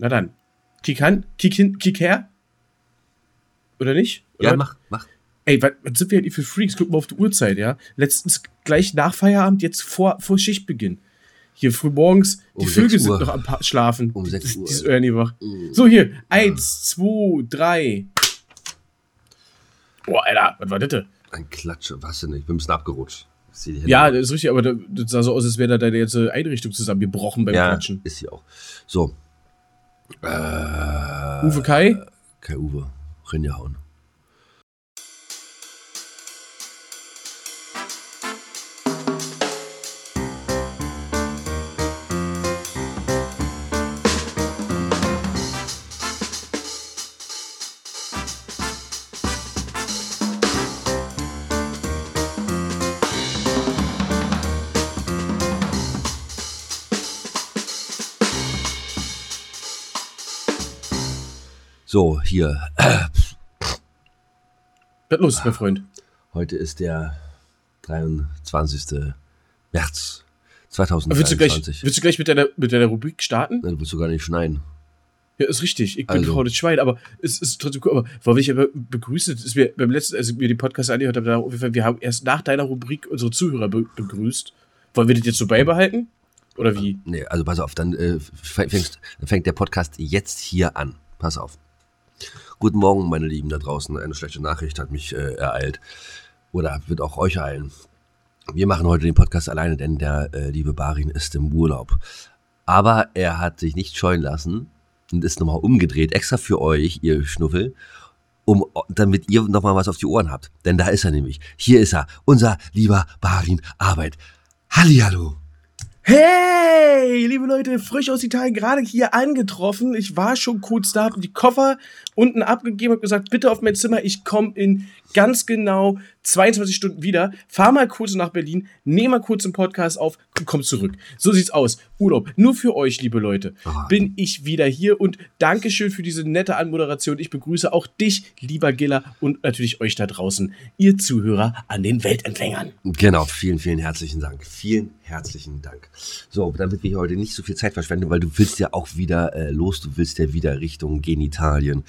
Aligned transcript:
Na 0.00 0.08
dann. 0.08 0.30
Kick 0.82 1.02
an, 1.02 1.26
kick 1.38 1.54
hin, 1.54 1.78
kick 1.78 2.00
her. 2.00 2.28
Oder 3.78 3.94
nicht? 3.94 4.24
Oder? 4.38 4.50
Ja, 4.50 4.56
mach, 4.56 4.76
mach. 4.88 5.06
Ey, 5.44 5.60
was, 5.62 5.72
was 5.82 5.98
sind 5.98 6.10
wir 6.10 6.22
denn 6.22 6.30
für 6.30 6.42
Freaks? 6.42 6.76
Guck 6.76 6.90
mal 6.90 6.98
auf 6.98 7.06
die 7.06 7.14
Uhrzeit, 7.16 7.58
ja? 7.58 7.76
Letztens 7.96 8.42
gleich 8.64 8.94
nach 8.94 9.14
Feierabend, 9.14 9.62
jetzt 9.62 9.82
vor, 9.82 10.18
vor 10.20 10.38
Schichtbeginn. 10.38 10.98
Hier 11.54 11.72
früh 11.72 11.90
morgens, 11.90 12.38
die 12.58 12.64
Um 12.64 12.68
Vögel 12.68 12.98
sind 12.98 13.20
noch 13.20 13.28
am 13.28 13.42
Pa- 13.42 13.62
Schlafen. 13.62 14.10
Um 14.12 14.24
sechs 14.24 14.44
Das- 14.46 14.56
Uhr, 14.56 14.66
Dieses 14.66 14.82
ey. 14.82 14.92
Ernie 14.94 15.14
wach. 15.14 15.34
Mm. 15.40 15.72
So, 15.72 15.86
hier. 15.86 16.12
Eins, 16.30 16.82
zwei, 16.84 17.42
drei. 17.48 18.06
Boah, 20.06 20.24
Alter, 20.26 20.56
was 20.58 20.70
war 20.70 20.78
das 20.78 20.88
denn? 20.88 21.06
Ein 21.32 21.48
Klatsche, 21.50 22.02
was 22.02 22.20
denn? 22.20 22.32
Ich 22.34 22.44
bin 22.46 22.54
ein 22.54 22.58
bisschen 22.58 22.72
abgerutscht. 22.74 23.26
Die. 23.66 23.72
Ja, 23.86 24.10
das 24.10 24.22
ist 24.22 24.32
richtig, 24.32 24.48
aber 24.50 24.62
das 24.62 24.76
das 24.88 25.10
sah 25.10 25.22
so 25.22 25.34
aus, 25.34 25.44
als 25.44 25.58
wäre 25.58 25.68
da 25.68 25.78
deine 25.78 25.98
ganze 25.98 26.32
Einrichtung 26.32 26.72
zusammengebrochen 26.72 27.44
beim 27.44 27.54
ja 27.54 27.68
Klatschen. 27.68 28.00
ist 28.04 28.16
sie 28.18 28.28
auch. 28.28 28.42
So. 28.86 29.14
Äh, 30.22 31.46
Uwe 31.46 31.62
Kai? 31.62 31.96
Kai 32.40 32.56
Uwe. 32.56 32.86
Rinjahauen. 33.32 33.76
Hier. 62.30 62.60
Was 65.08 65.18
los, 65.18 65.44
mein 65.44 65.52
Freund? 65.52 65.82
Heute 66.32 66.54
ist 66.56 66.78
der 66.78 67.16
23. 67.82 69.12
März 69.72 70.24
Aber 70.78 70.88
Willst 71.16 71.32
du, 71.32 71.36
gleich, 71.36 71.50
2023. 71.50 71.82
willst 71.82 71.96
du 71.96 72.00
gleich 72.00 72.20
mit 72.20 72.28
deiner, 72.28 72.46
mit 72.56 72.72
deiner 72.72 72.86
Rubrik 72.86 73.20
starten? 73.20 73.62
Nein, 73.64 73.72
du 73.72 73.80
willst 73.80 73.92
du 73.92 73.98
gar 73.98 74.06
nicht 74.06 74.22
schneiden. 74.22 74.60
Ja, 75.38 75.48
ist 75.48 75.60
richtig. 75.60 75.98
Ich 75.98 76.06
bin 76.06 76.18
Also. 76.18 76.44
das 76.44 76.54
Schwein, 76.54 76.78
aber 76.78 76.98
es 77.20 77.42
ist 77.42 77.60
trotzdem 77.60 77.82
cool. 77.84 77.98
Aber 77.98 78.04
warum 78.22 78.38
ich 78.38 78.48
aber 78.48 78.68
begrüße, 78.74 79.32
ist 79.32 79.56
mir 79.56 79.72
beim 79.76 79.90
letzten, 79.90 80.14
als 80.14 80.28
ich 80.28 80.36
mir 80.36 80.46
die 80.46 80.54
Podcast 80.54 80.88
angehört 80.92 81.16
habe, 81.16 81.74
wir 81.74 81.84
haben 81.84 81.98
erst 82.00 82.22
nach 82.24 82.42
deiner 82.42 82.62
Rubrik 82.62 83.08
unsere 83.10 83.32
Zuhörer 83.32 83.68
be 83.68 83.86
begrüßt. 83.96 84.52
Wollen 84.94 85.08
wir 85.08 85.16
das 85.16 85.26
jetzt 85.26 85.38
so 85.38 85.48
beibehalten? 85.48 86.06
Oder 86.56 86.76
wie? 86.76 86.96
Nee, 87.04 87.24
also 87.24 87.42
pass 87.42 87.58
auf, 87.58 87.74
dann, 87.74 87.92
äh, 87.94 88.20
fängst, 88.20 89.00
dann 89.18 89.26
fängt 89.26 89.46
der 89.46 89.52
Podcast 89.52 89.94
jetzt 89.98 90.38
hier 90.38 90.76
an. 90.76 90.94
Pass 91.18 91.36
auf. 91.36 91.58
Guten 92.58 92.78
Morgen, 92.78 93.08
meine 93.08 93.26
Lieben 93.26 93.48
da 93.48 93.58
draußen. 93.58 93.96
Eine 93.96 94.14
schlechte 94.14 94.42
Nachricht 94.42 94.78
hat 94.78 94.90
mich 94.90 95.14
äh, 95.14 95.34
ereilt. 95.34 95.80
Oder 96.52 96.82
wird 96.86 97.00
auch 97.00 97.16
euch 97.16 97.36
ereilen. 97.36 97.72
Wir 98.52 98.66
machen 98.66 98.86
heute 98.86 99.04
den 99.04 99.14
Podcast 99.14 99.48
alleine, 99.48 99.76
denn 99.76 99.98
der 99.98 100.30
äh, 100.32 100.50
liebe 100.50 100.74
Barin 100.74 101.10
ist 101.10 101.34
im 101.34 101.52
Urlaub. 101.52 101.98
Aber 102.66 103.08
er 103.14 103.38
hat 103.38 103.60
sich 103.60 103.76
nicht 103.76 103.96
scheuen 103.96 104.22
lassen 104.22 104.70
und 105.12 105.24
ist 105.24 105.40
nochmal 105.40 105.58
umgedreht, 105.58 106.12
extra 106.12 106.36
für 106.36 106.60
euch, 106.60 107.00
ihr 107.02 107.24
Schnuffel, 107.24 107.74
um, 108.44 108.64
damit 108.88 109.30
ihr 109.30 109.42
nochmal 109.42 109.74
was 109.74 109.88
auf 109.88 109.96
die 109.96 110.06
Ohren 110.06 110.30
habt. 110.30 110.50
Denn 110.64 110.78
da 110.78 110.88
ist 110.88 111.04
er 111.04 111.10
nämlich. 111.10 111.40
Hier 111.56 111.80
ist 111.80 111.94
er, 111.94 112.06
unser 112.24 112.58
lieber 112.72 113.06
Barin 113.20 113.60
Arbeit. 113.78 114.18
Hallihallo. 114.70 115.39
Hey, 116.02 117.26
liebe 117.26 117.44
Leute, 117.44 117.78
frisch 117.78 118.08
aus 118.08 118.24
Italien, 118.24 118.54
gerade 118.54 118.80
hier 118.80 119.12
angetroffen. 119.12 119.94
Ich 119.94 120.16
war 120.16 120.34
schon 120.34 120.62
kurz 120.62 120.92
da, 120.92 121.04
hab 121.04 121.20
die 121.20 121.32
Koffer 121.32 121.76
unten 122.14 122.42
abgegeben, 122.42 122.94
hab 122.94 123.02
gesagt, 123.02 123.28
bitte 123.28 123.50
auf 123.50 123.60
mein 123.60 123.74
Zimmer, 123.74 124.02
ich 124.02 124.24
komme 124.24 124.52
in 124.54 124.86
ganz 125.12 125.44
genau 125.44 125.98
22 126.22 126.74
Stunden 126.76 127.02
wieder. 127.02 127.32
Fahr 127.48 127.72
mal 127.72 127.88
kurz 127.88 128.14
nach 128.14 128.28
Berlin, 128.30 128.68
nehme 128.84 129.10
mal 129.18 129.20
kurz 129.20 129.44
einen 129.44 129.52
Podcast 129.52 129.98
auf 129.98 130.18
und 130.38 130.46
komm 130.46 130.62
zurück. 130.62 130.92
So 131.18 131.32
sieht's 131.32 131.50
aus. 131.50 131.78
Urlaub. 131.98 132.30
Nur 132.36 132.54
für 132.54 132.74
euch, 132.76 133.00
liebe 133.00 133.18
Leute, 133.18 133.54
Ah. 133.64 133.86
bin 133.88 134.12
ich 134.16 134.44
wieder 134.44 134.66
hier 134.66 135.00
und 135.00 135.18
Dankeschön 135.38 135.90
für 135.90 136.02
diese 136.02 136.28
nette 136.28 136.56
Anmoderation. 136.56 137.18
Ich 137.18 137.30
begrüße 137.30 137.72
auch 137.72 137.86
dich, 137.86 138.32
lieber 138.40 138.72
Giller, 138.72 139.04
und 139.20 139.42
natürlich 139.42 139.80
euch 139.80 139.94
da 139.94 140.06
draußen, 140.06 140.54
ihr 140.78 140.98
Zuhörer 140.98 141.54
an 141.68 141.82
den 141.82 142.04
Weltempfängern. 142.04 142.72
Genau, 142.84 143.24
vielen, 143.24 143.58
vielen 143.58 143.78
herzlichen 143.78 144.20
Dank. 144.20 144.44
Vielen 144.46 144.90
herzlichen 145.02 145.60
Dank. 145.62 145.88
So, 146.30 146.52
damit 146.56 146.82
wir 146.82 146.88
hier 146.88 146.98
heute 146.98 147.16
nicht 147.16 147.34
so 147.34 147.42
viel 147.42 147.54
Zeit 147.56 147.74
verschwenden, 147.74 148.10
weil 148.10 148.20
du 148.20 148.28
willst 148.36 148.58
ja 148.58 148.72
auch 148.72 148.96
wieder 148.96 149.34
äh, 149.34 149.50
los, 149.50 149.80
du 149.80 149.96
willst 149.96 150.18
ja 150.18 150.32
wieder 150.32 150.60
Richtung 150.60 151.02
Genitalien. 151.02 151.84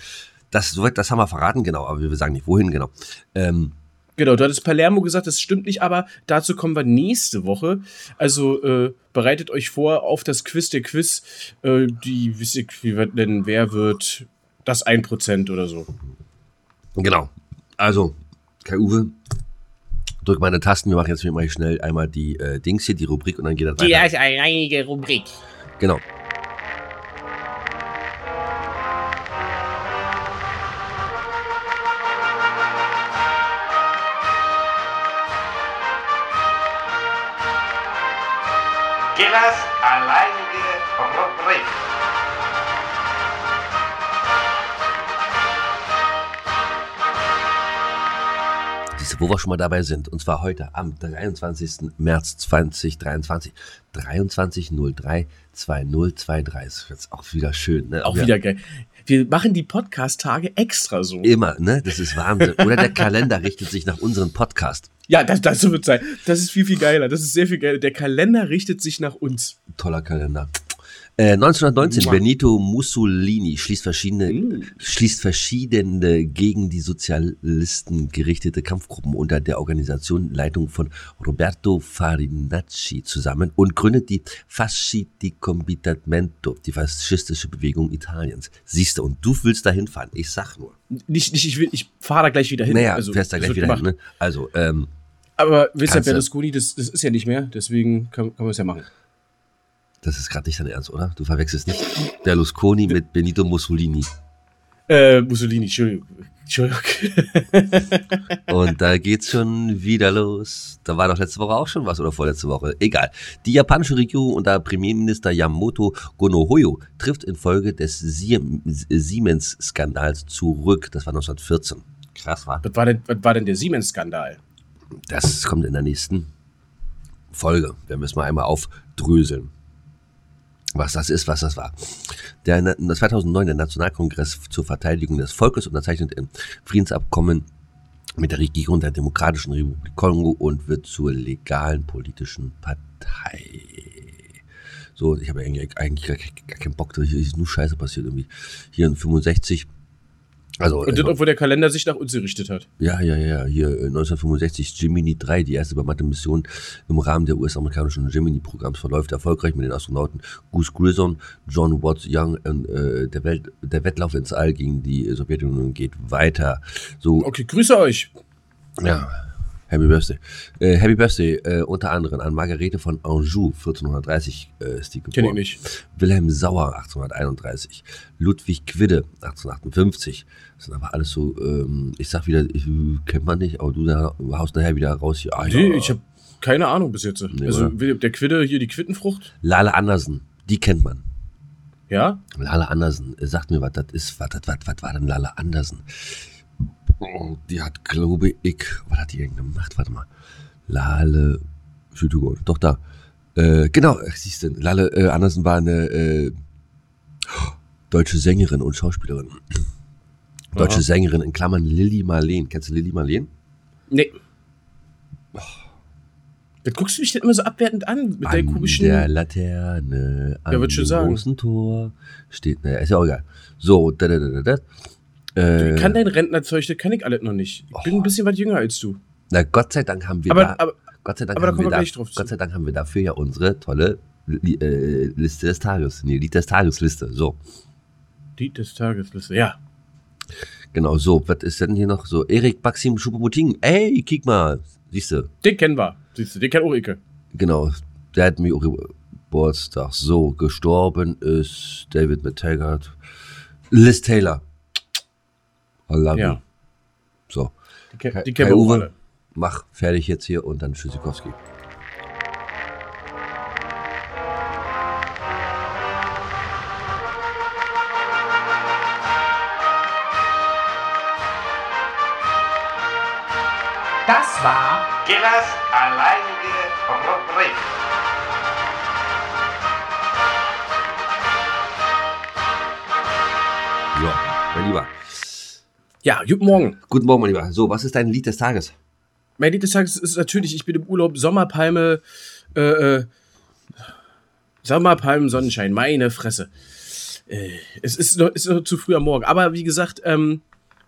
Das, 0.50 0.78
das 0.96 1.12
haben 1.12 1.18
wir 1.20 1.28
verraten, 1.28 1.64
genau, 1.64 1.86
aber 1.86 2.02
wir 2.02 2.16
sagen 2.16 2.34
nicht, 2.34 2.48
wohin 2.48 2.72
genau. 2.72 2.90
Ähm, 3.36 3.72
Genau, 4.18 4.36
du 4.36 4.44
hattest 4.44 4.64
Palermo 4.64 5.02
gesagt, 5.02 5.28
das 5.28 5.40
stimmt 5.40 5.66
nicht, 5.66 5.82
aber 5.82 6.06
dazu 6.28 6.56
kommen 6.56 6.76
wir 6.76 6.84
nächste 6.84 7.46
Woche. 7.46 7.80
Also 8.18 8.62
äh, 8.64 8.94
bereitet 9.14 9.50
euch 9.50 9.70
vor 9.70 10.04
auf 10.04 10.24
das 10.24 10.44
Quiz 10.44 10.70
der 10.70 10.82
Quiz. 10.82 11.24
Äh, 11.64 11.88
die, 12.04 12.38
wisst 12.40 12.56
ihr, 12.56 12.66
wie 12.82 12.96
wird 12.96 13.18
denn, 13.18 13.46
wer 13.46 13.72
wird 13.72 14.26
das 14.66 14.86
1% 14.86 15.52
oder 15.52 15.68
so? 15.68 15.86
genau. 16.96 17.30
Also, 17.78 18.14
Kai 18.64 18.78
Uwe, 18.78 19.08
drück 20.24 20.40
meine 20.40 20.60
Tasten, 20.60 20.90
wir 20.90 20.98
machen 20.98 21.10
jetzt 21.10 21.24
mal 21.26 21.50
schnell 21.50 21.82
einmal 21.82 22.08
die 22.08 22.36
äh, 22.38 22.60
Dings 22.60 22.86
hier, 22.86 22.96
die 22.96 23.06
Rubrik 23.06 23.40
und 23.40 23.46
dann 23.46 23.56
geht 23.56 23.68
das 23.68 23.80
weiter. 23.80 23.88
ist 24.06 24.16
eine 24.16 24.42
einige 24.42 24.86
Rubrik. 24.86 25.24
Genau. 25.80 26.00
Gillers 39.32 39.56
alleinige 39.82 40.68
Rubrik. 41.00 41.66
Siehst 48.98 49.14
du, 49.14 49.20
wo 49.22 49.30
wir 49.30 49.40
schon 49.40 49.50
mal 49.50 49.58
dabei 49.58 49.82
sind. 49.82 50.08
Und 50.10 50.22
zwar 50.22 50.44
heute 50.44 50.76
am 50.76 50.94
23. 51.00 51.92
März 51.98 52.38
2023. 52.38 53.52
23.03.2023. 53.96 56.64
Das 56.64 56.78
ist 56.84 56.90
jetzt 56.90 57.12
auch 57.12 57.24
wieder 57.34 57.52
schön. 57.54 57.90
Ne? 57.90 58.06
Auch 58.06 58.14
Wir- 58.16 58.24
wieder 58.24 58.38
geil. 58.40 58.58
Wir 59.08 59.26
machen 59.26 59.56
die 59.56 59.64
Podcast-Tage 59.64 60.56
extra 60.56 61.04
so. 61.04 61.20
Immer, 61.22 61.56
ne? 61.58 61.82
Das 61.84 61.98
ist 61.98 62.16
Wahnsinn. 62.16 62.54
Oder 62.64 62.76
der 62.76 62.94
Kalender 62.94 63.42
richtet 63.42 63.72
sich 63.72 63.88
nach 63.88 63.98
unserem 63.98 64.32
Podcast. 64.34 64.92
Ja, 65.12 65.24
das, 65.26 65.42
das 65.42 65.70
wird 65.70 65.84
sein. 65.84 66.00
Das 66.26 66.40
ist 66.40 66.52
viel, 66.52 66.66
viel 66.66 66.78
geiler. 66.80 67.10
Das 67.10 67.20
ist 67.22 67.34
sehr 67.34 67.46
viel 67.46 67.58
geiler. 67.58 67.80
Der 67.80 67.92
Kalender 67.92 68.48
richtet 68.48 68.80
sich 68.82 69.00
nach 69.02 69.16
uns. 69.16 69.58
Toller 69.76 70.02
Kalender. 70.02 70.50
Äh, 71.18 71.34
1919, 71.34 72.06
Mua. 72.06 72.14
Benito 72.14 72.58
Mussolini 72.58 73.58
schließt 73.58 73.84
verschiedene, 73.84 74.32
Mm. 74.32 74.64
schließt 74.78 75.20
verschiedene 75.22 76.26
gegen 76.26 76.70
die 76.70 76.80
Sozialisten 76.80 78.08
gerichtete 78.10 78.62
Kampfgruppen 78.62 79.14
unter 79.14 79.42
der 79.42 79.60
Organisation 79.60 80.34
Leitung 80.34 80.70
von 80.70 80.90
Roberto 81.26 81.80
Farinacci 81.82 83.04
zusammen 83.04 83.52
und 83.56 83.76
gründet 83.76 84.10
die 84.10 84.22
Fasci 84.48 85.08
di 85.22 85.32
Combattimento, 85.40 86.56
die 86.66 86.72
faschistische 86.72 87.50
Bewegung 87.50 87.92
Italiens. 87.92 88.50
Siehst 88.64 88.98
du, 88.98 89.04
und 89.04 89.18
du 89.22 89.36
willst 89.44 89.66
da 89.66 89.72
hinfahren. 89.72 90.10
Ich 90.14 90.30
sag 90.30 90.58
nur. 90.58 90.74
Nicht, 91.08 91.34
nicht, 91.34 91.46
ich 91.46 91.58
will, 91.60 91.68
ich 91.74 91.90
fahre 92.00 92.24
da 92.28 92.30
gleich 92.30 92.50
wieder 92.52 92.64
hin. 92.66 92.74
Naja, 92.76 92.96
also, 92.96 93.12
fährst 93.12 93.34
da 93.34 93.38
gleich 93.38 93.52
wieder 93.56 93.68
hin, 93.68 93.76
gemacht. 93.84 93.84
ne? 93.84 93.98
Also, 94.18 94.50
ähm, 94.56 94.88
Aber 95.42 95.70
wisst 95.74 95.96
ihr, 95.96 96.02
Berlusconi, 96.02 96.52
das, 96.52 96.76
das 96.76 96.90
ist 96.90 97.02
ja 97.02 97.10
nicht 97.10 97.28
mehr. 97.28 97.42
Deswegen 97.44 98.10
kann, 98.12 98.36
kann 98.36 98.46
man 98.46 98.52
es 98.52 98.58
ja 98.58 98.64
machen. 98.64 98.84
das 100.02 100.18
ist 100.18 100.30
gerade 100.30 100.48
nicht 100.50 100.60
dein 100.60 100.68
Ernst, 100.68 100.90
oder? 100.90 101.12
Du 101.16 101.24
verwechselst 101.26 101.68
nicht 101.68 101.80
Berlusconi 102.24 102.88
mit 102.88 103.12
Benito 103.14 103.44
Mussolini. 103.44 104.06
Äh, 104.90 105.22
Mussolini, 105.22 105.66
Entschuldigung. 105.66 106.08
Entschuldigung. 106.42 106.82
Und 108.52 108.82
da 108.82 108.98
geht's 108.98 109.30
schon 109.30 109.82
wieder 109.82 110.12
los. 110.12 110.80
Da 110.84 110.98
war 110.98 111.08
doch 111.08 111.18
letzte 111.18 111.40
Woche 111.40 111.54
auch 111.56 111.68
schon 111.68 111.86
was 111.86 112.00
oder 112.00 112.12
vorletzte 112.12 112.48
Woche. 112.50 112.76
Egal. 112.80 113.10
Die 113.46 113.54
japanische 113.54 113.96
Regierung 113.96 114.34
unter 114.34 114.60
Premierminister 114.60 115.32
Yamamoto 115.32 115.96
Gonohoyo 116.18 116.80
trifft 116.98 117.24
infolge 117.24 117.74
des 117.74 118.00
Siem- 118.00 118.62
Siemens-Skandals 118.66 120.26
zurück. 120.26 120.90
Das 120.92 121.06
war 121.06 121.14
1914. 121.14 121.82
Krass, 122.16 122.46
war. 122.46 122.60
was, 122.64 122.76
war 122.76 122.86
denn, 122.86 123.02
was 123.08 123.18
war 123.22 123.34
denn 123.34 123.46
der 123.46 123.56
Siemens-Skandal? 123.56 124.38
Das 125.08 125.44
kommt 125.44 125.66
in 125.66 125.74
der 125.74 125.82
nächsten 125.82 126.28
Folge. 127.32 127.76
Da 127.88 127.98
müssen 127.98 128.18
wir 128.18 128.24
einmal 128.24 128.46
aufdröseln. 128.46 129.50
Was 130.74 130.94
das 130.94 131.10
ist, 131.10 131.28
was 131.28 131.42
das 131.42 131.58
war. 131.58 131.74
Der, 132.46 132.62
das 132.62 133.00
2009 133.00 133.48
der 133.48 133.56
Nationalkongress 133.56 134.40
zur 134.50 134.64
Verteidigung 134.64 135.18
des 135.18 135.32
Volkes 135.32 135.68
unterzeichnet 135.68 136.18
ein 136.18 136.30
Friedensabkommen 136.64 137.44
mit 138.16 138.32
der 138.32 138.40
Regierung 138.40 138.80
der 138.80 138.92
Demokratischen 138.92 139.54
Republik 139.54 139.96
Kongo 139.96 140.32
und 140.32 140.68
wird 140.68 140.86
zur 140.86 141.14
legalen 141.14 141.86
politischen 141.86 142.54
Partei. 142.62 143.62
So, 144.94 145.18
ich 145.18 145.30
habe 145.30 145.42
eigentlich, 145.42 146.08
gar, 146.08 146.18
gar 146.18 146.58
keinen 146.60 146.76
Bock, 146.76 146.94
da 146.94 147.02
ist 147.02 147.38
nur 147.38 147.48
Scheiße 147.48 147.76
passiert 147.76 148.06
irgendwie. 148.06 148.28
Hier 148.70 148.88
in 148.88 148.96
65. 148.96 149.68
Also, 150.64 150.82
Und 150.82 150.98
das, 150.98 151.06
äh, 151.06 151.10
obwohl 151.10 151.26
der 151.26 151.36
Kalender 151.36 151.70
sich 151.70 151.86
nach 151.86 151.96
uns 151.96 152.12
gerichtet 152.14 152.50
hat. 152.50 152.68
ja, 152.80 153.02
ja, 153.02 153.16
ja, 153.16 153.46
hier 153.46 153.70
äh, 153.70 153.86
1965 153.88 154.78
Gemini 154.78 155.18
3, 155.18 155.44
die 155.44 155.54
erste 155.54 155.76
bemannte 155.76 156.04
Mission 156.04 156.44
im 156.90 157.00
Rahmen 157.00 157.26
der 157.26 157.38
US-amerikanischen 157.38 158.10
Gemini-Programms 158.10 158.80
verläuft 158.80 159.12
erfolgreich 159.12 159.56
mit 159.56 159.66
den 159.66 159.72
Astronauten 159.72 160.22
Goose 160.52 160.72
Grissom, 160.74 161.18
John 161.48 161.82
Watts 161.84 162.08
Young 162.10 162.38
und 162.44 162.68
äh, 162.70 163.08
der, 163.08 163.24
Welt, 163.24 163.52
der 163.62 163.84
Wettlauf 163.84 164.14
ins 164.14 164.34
All 164.34 164.54
gegen 164.54 164.84
die 164.84 165.08
äh, 165.08 165.16
Sowjetunion 165.16 165.74
geht 165.74 165.94
weiter. 166.10 166.62
So, 167.00 167.24
Okay, 167.26 167.44
grüße 167.44 167.78
euch. 167.78 168.12
ja, 168.82 169.10
Happy 169.72 169.88
Birthday. 169.88 170.20
Äh, 170.60 170.76
Happy 170.76 170.96
Birthday 170.96 171.36
äh, 171.46 171.62
unter 171.62 171.92
anderem 171.92 172.20
an 172.20 172.34
Margarete 172.34 172.78
von 172.78 173.00
Anjou, 173.04 173.54
1430 173.58 174.52
äh, 174.60 174.80
ist 174.80 174.94
die 174.94 175.02
geboren. 175.02 175.14
Kenn 175.14 175.38
ich 175.38 175.62
nicht. 175.62 175.88
Wilhelm 175.98 176.30
Sauer, 176.30 176.76
1831. 176.76 177.82
Ludwig 178.20 178.66
Quidde, 178.66 179.06
1858. 179.22 180.26
Das 180.62 180.68
sind 180.68 180.76
aber 180.76 180.94
alles 180.94 181.10
so, 181.10 181.36
ähm, 181.40 181.94
ich 181.98 182.08
sag 182.08 182.28
wieder, 182.28 182.46
ich, 182.54 182.68
kennt 183.08 183.26
man 183.26 183.40
nicht, 183.40 183.60
aber 183.60 183.74
du 183.74 183.84
da, 183.84 184.14
haust 184.34 184.56
nachher 184.56 184.76
wieder 184.76 184.94
raus 184.94 185.18
hier. 185.18 185.36
Ah, 185.36 185.48
Nee, 185.48 185.72
ja. 185.72 185.76
ich 185.76 185.90
habe 185.90 186.02
keine 186.40 186.68
Ahnung 186.68 186.92
bis 186.92 187.02
jetzt. 187.02 187.26
Nee, 187.34 187.48
also 187.48 187.66
oder? 187.66 187.96
der 187.96 188.12
Quidde, 188.12 188.44
hier 188.44 188.60
die 188.60 188.68
Quittenfrucht. 188.68 189.34
Lale 189.42 189.74
Andersen, 189.74 190.22
die 190.50 190.60
kennt 190.60 190.84
man. 190.84 191.02
Ja? 191.90 192.22
Lale 192.38 192.70
Andersen, 192.70 193.18
äh, 193.18 193.26
sagt 193.26 193.50
mir, 193.50 193.60
was 193.60 193.72
das 193.72 193.88
ist. 193.94 194.20
Was, 194.20 194.30
was, 194.34 194.58
was, 194.64 194.76
war 194.84 194.94
denn 194.94 195.08
Lale 195.08 195.36
Andersen? 195.36 195.80
Oh, 197.00 197.38
die 197.50 197.64
hat, 197.64 197.84
glaube 197.84 198.36
ich, 198.44 198.64
was 198.88 199.00
hat 199.00 199.14
die 199.14 199.18
denn 199.18 199.36
gemacht? 199.36 199.76
Warte 199.80 199.92
mal. 199.92 200.06
Lale, 200.68 201.40
Entschuldigung, 201.90 202.38
doch 202.46 202.60
da. 202.60 202.78
Äh, 203.34 203.70
genau, 203.70 203.98
siehst 204.14 204.44
du, 204.44 204.50
Lale 204.50 204.90
äh, 204.90 205.08
Andersen 205.08 205.44
war 205.44 205.58
eine 205.58 205.90
äh, 205.90 206.32
deutsche 207.90 208.20
Sängerin 208.20 208.62
und 208.62 208.76
Schauspielerin. 208.76 209.28
Deutsche 210.56 210.76
Aha. 210.76 210.82
Sängerin, 210.82 211.22
in 211.22 211.32
Klammern 211.34 211.64
Lilly 211.66 212.04
Marleen. 212.04 212.50
Kennst 212.50 212.70
du 212.70 212.74
Lilly 212.74 212.92
Marleen? 212.92 213.28
Nee. 213.90 214.12
Das 216.64 216.74
guckst 216.76 216.98
du 216.98 217.02
mich 217.02 217.12
denn 217.12 217.24
immer 217.24 217.34
so 217.34 217.42
abwertend 217.44 217.88
an 217.88 218.18
mit 218.20 218.26
deinen 218.26 218.48
An 218.48 218.54
komischen. 218.54 218.86
der 218.86 219.08
Laterne, 219.08 220.40
an 220.44 220.54
Ja, 220.54 220.60
dem 220.60 220.86
sagen. 220.86 221.08
großen 221.10 221.36
Tor 221.38 221.92
steht, 222.30 222.64
naja, 222.64 222.78
ist 222.80 222.90
ja 222.90 222.98
auch 222.98 223.06
egal. 223.06 223.24
So, 223.58 223.90
da, 223.92 224.08
da, 224.08 224.20
da, 224.20 224.30
da, 224.30 224.42
da. 225.36 225.42
Äh, 225.42 225.74
Ich 225.76 225.82
kann 225.82 225.94
dein 225.96 226.06
Rentnerzeug, 226.08 226.66
das 226.68 226.78
kann 226.78 226.92
ich 226.92 227.04
alles 227.04 227.22
noch 227.24 227.34
nicht. 227.34 227.66
Ich 227.78 227.84
bin 227.84 227.96
ein 227.96 228.04
bisschen 228.04 228.26
was 228.28 228.38
jünger 228.38 228.58
als 228.58 228.80
du. 228.80 228.96
na, 229.32 229.42
Gott 229.44 229.74
sei 229.74 229.84
Dank 229.84 230.08
haben 230.08 230.24
wir 230.24 230.32
Aber, 230.34 230.44
da, 230.44 230.56
aber 230.60 230.74
Gott 231.04 231.18
sei 231.18 231.26
Dank 231.26 231.38
aber 231.38 231.48
da 231.48 231.52
kommen 231.54 231.66
wir 231.68 231.72
da, 231.72 231.78
gleich 231.78 231.94
drauf 231.94 232.12
zu. 232.12 232.16
Gott 232.18 232.28
sei 232.28 232.36
Dank 232.36 232.54
haben 232.54 232.66
wir 232.66 232.74
dafür 232.74 233.02
ja 233.02 233.12
unsere 233.14 233.60
tolle 233.60 233.98
äh, 234.28 235.06
Liste 235.16 235.48
des 235.48 235.58
Tages, 235.60 236.04
nee, 236.04 236.18
Lied 236.20 236.36
des 236.36 236.46
Tagesliste. 236.46 237.12
So, 237.12 237.38
die 238.38 238.52
des 238.54 238.76
Tagesliste, 238.76 239.34
ja. 239.34 239.56
Genau, 240.74 240.98
so, 240.98 241.22
was 241.28 241.38
ist 241.44 241.62
denn 241.62 241.76
hier 241.76 241.88
noch 241.88 242.06
so? 242.06 242.26
Erik 242.28 242.64
Maxim 242.64 242.98
Schuppemuting, 242.98 243.58
ey, 243.62 244.02
kick 244.04 244.26
mal, 244.26 244.60
siehst 244.92 245.12
du, 245.12 245.30
Den 245.46 245.58
kennen 245.58 245.78
wir. 245.78 245.96
Siehst 246.14 246.36
du, 246.36 246.40
den 246.40 246.50
kennt 246.50 246.66
auch 246.66 246.74
Ike. 246.74 246.98
genau, 247.34 247.70
der 248.16 248.26
hat 248.26 248.40
mir 248.40 248.56
auch 248.56 248.62
Geburtstag. 248.62 249.94
So, 249.94 250.32
gestorben 250.32 251.18
ist 251.22 251.88
David 251.92 252.24
McTaggart, 252.24 252.92
Liz 253.70 254.02
Taylor. 254.02 254.42
I 255.90 255.96
love 255.96 256.18
you. 256.20 256.24
Ja. 256.28 256.42
So, 257.30 257.52
Die, 257.94 258.10
die 258.26 258.34
kennen 258.34 258.50
wir 258.52 258.58
Uwe. 258.58 258.74
alle. 258.74 258.94
mach 259.36 259.64
fertig 259.72 260.08
jetzt 260.08 260.26
hier 260.26 260.44
und 260.46 260.62
dann 260.62 260.74
Tschüssikowski. 260.74 261.30
War 274.44 275.06
Gillers 275.06 275.46
alleinige 275.72 276.58
Rubrik. 276.90 277.56
Ja, 284.04 284.20
mein 284.56 284.66
Lieber. 284.66 284.88
Ja, 286.02 286.24
guten 286.28 286.46
Morgen. 286.46 286.78
Guten 286.90 287.06
Morgen, 287.06 287.22
mein 287.22 287.34
Lieber. 287.34 287.52
So, 287.52 287.70
was 287.70 287.84
ist 287.84 287.94
dein 287.94 288.08
Lied 288.08 288.26
des 288.26 288.38
Tages? 288.38 288.74
Mein 289.38 289.52
Lied 289.52 289.62
des 289.62 289.72
Tages 289.72 289.96
ist 289.98 290.18
natürlich, 290.18 290.56
ich 290.56 290.66
bin 290.66 290.76
im 290.76 290.84
Urlaub, 290.84 291.20
Sommerpalme, 291.20 292.02
äh, 292.56 292.62
äh, 292.62 293.06
Sommerpalmen, 294.64 295.30
Sonnenschein, 295.30 295.72
meine 295.72 296.10
Fresse. 296.10 296.50
Äh, 297.28 297.52
es 297.84 297.96
ist 297.96 298.18
noch, 298.18 298.30
ist 298.30 298.48
noch 298.48 298.64
zu 298.64 298.78
früh 298.78 298.96
am 298.96 299.04
Morgen. 299.04 299.24
Aber 299.24 299.54
wie 299.54 299.64
gesagt, 299.64 300.02
ähm, 300.04 300.42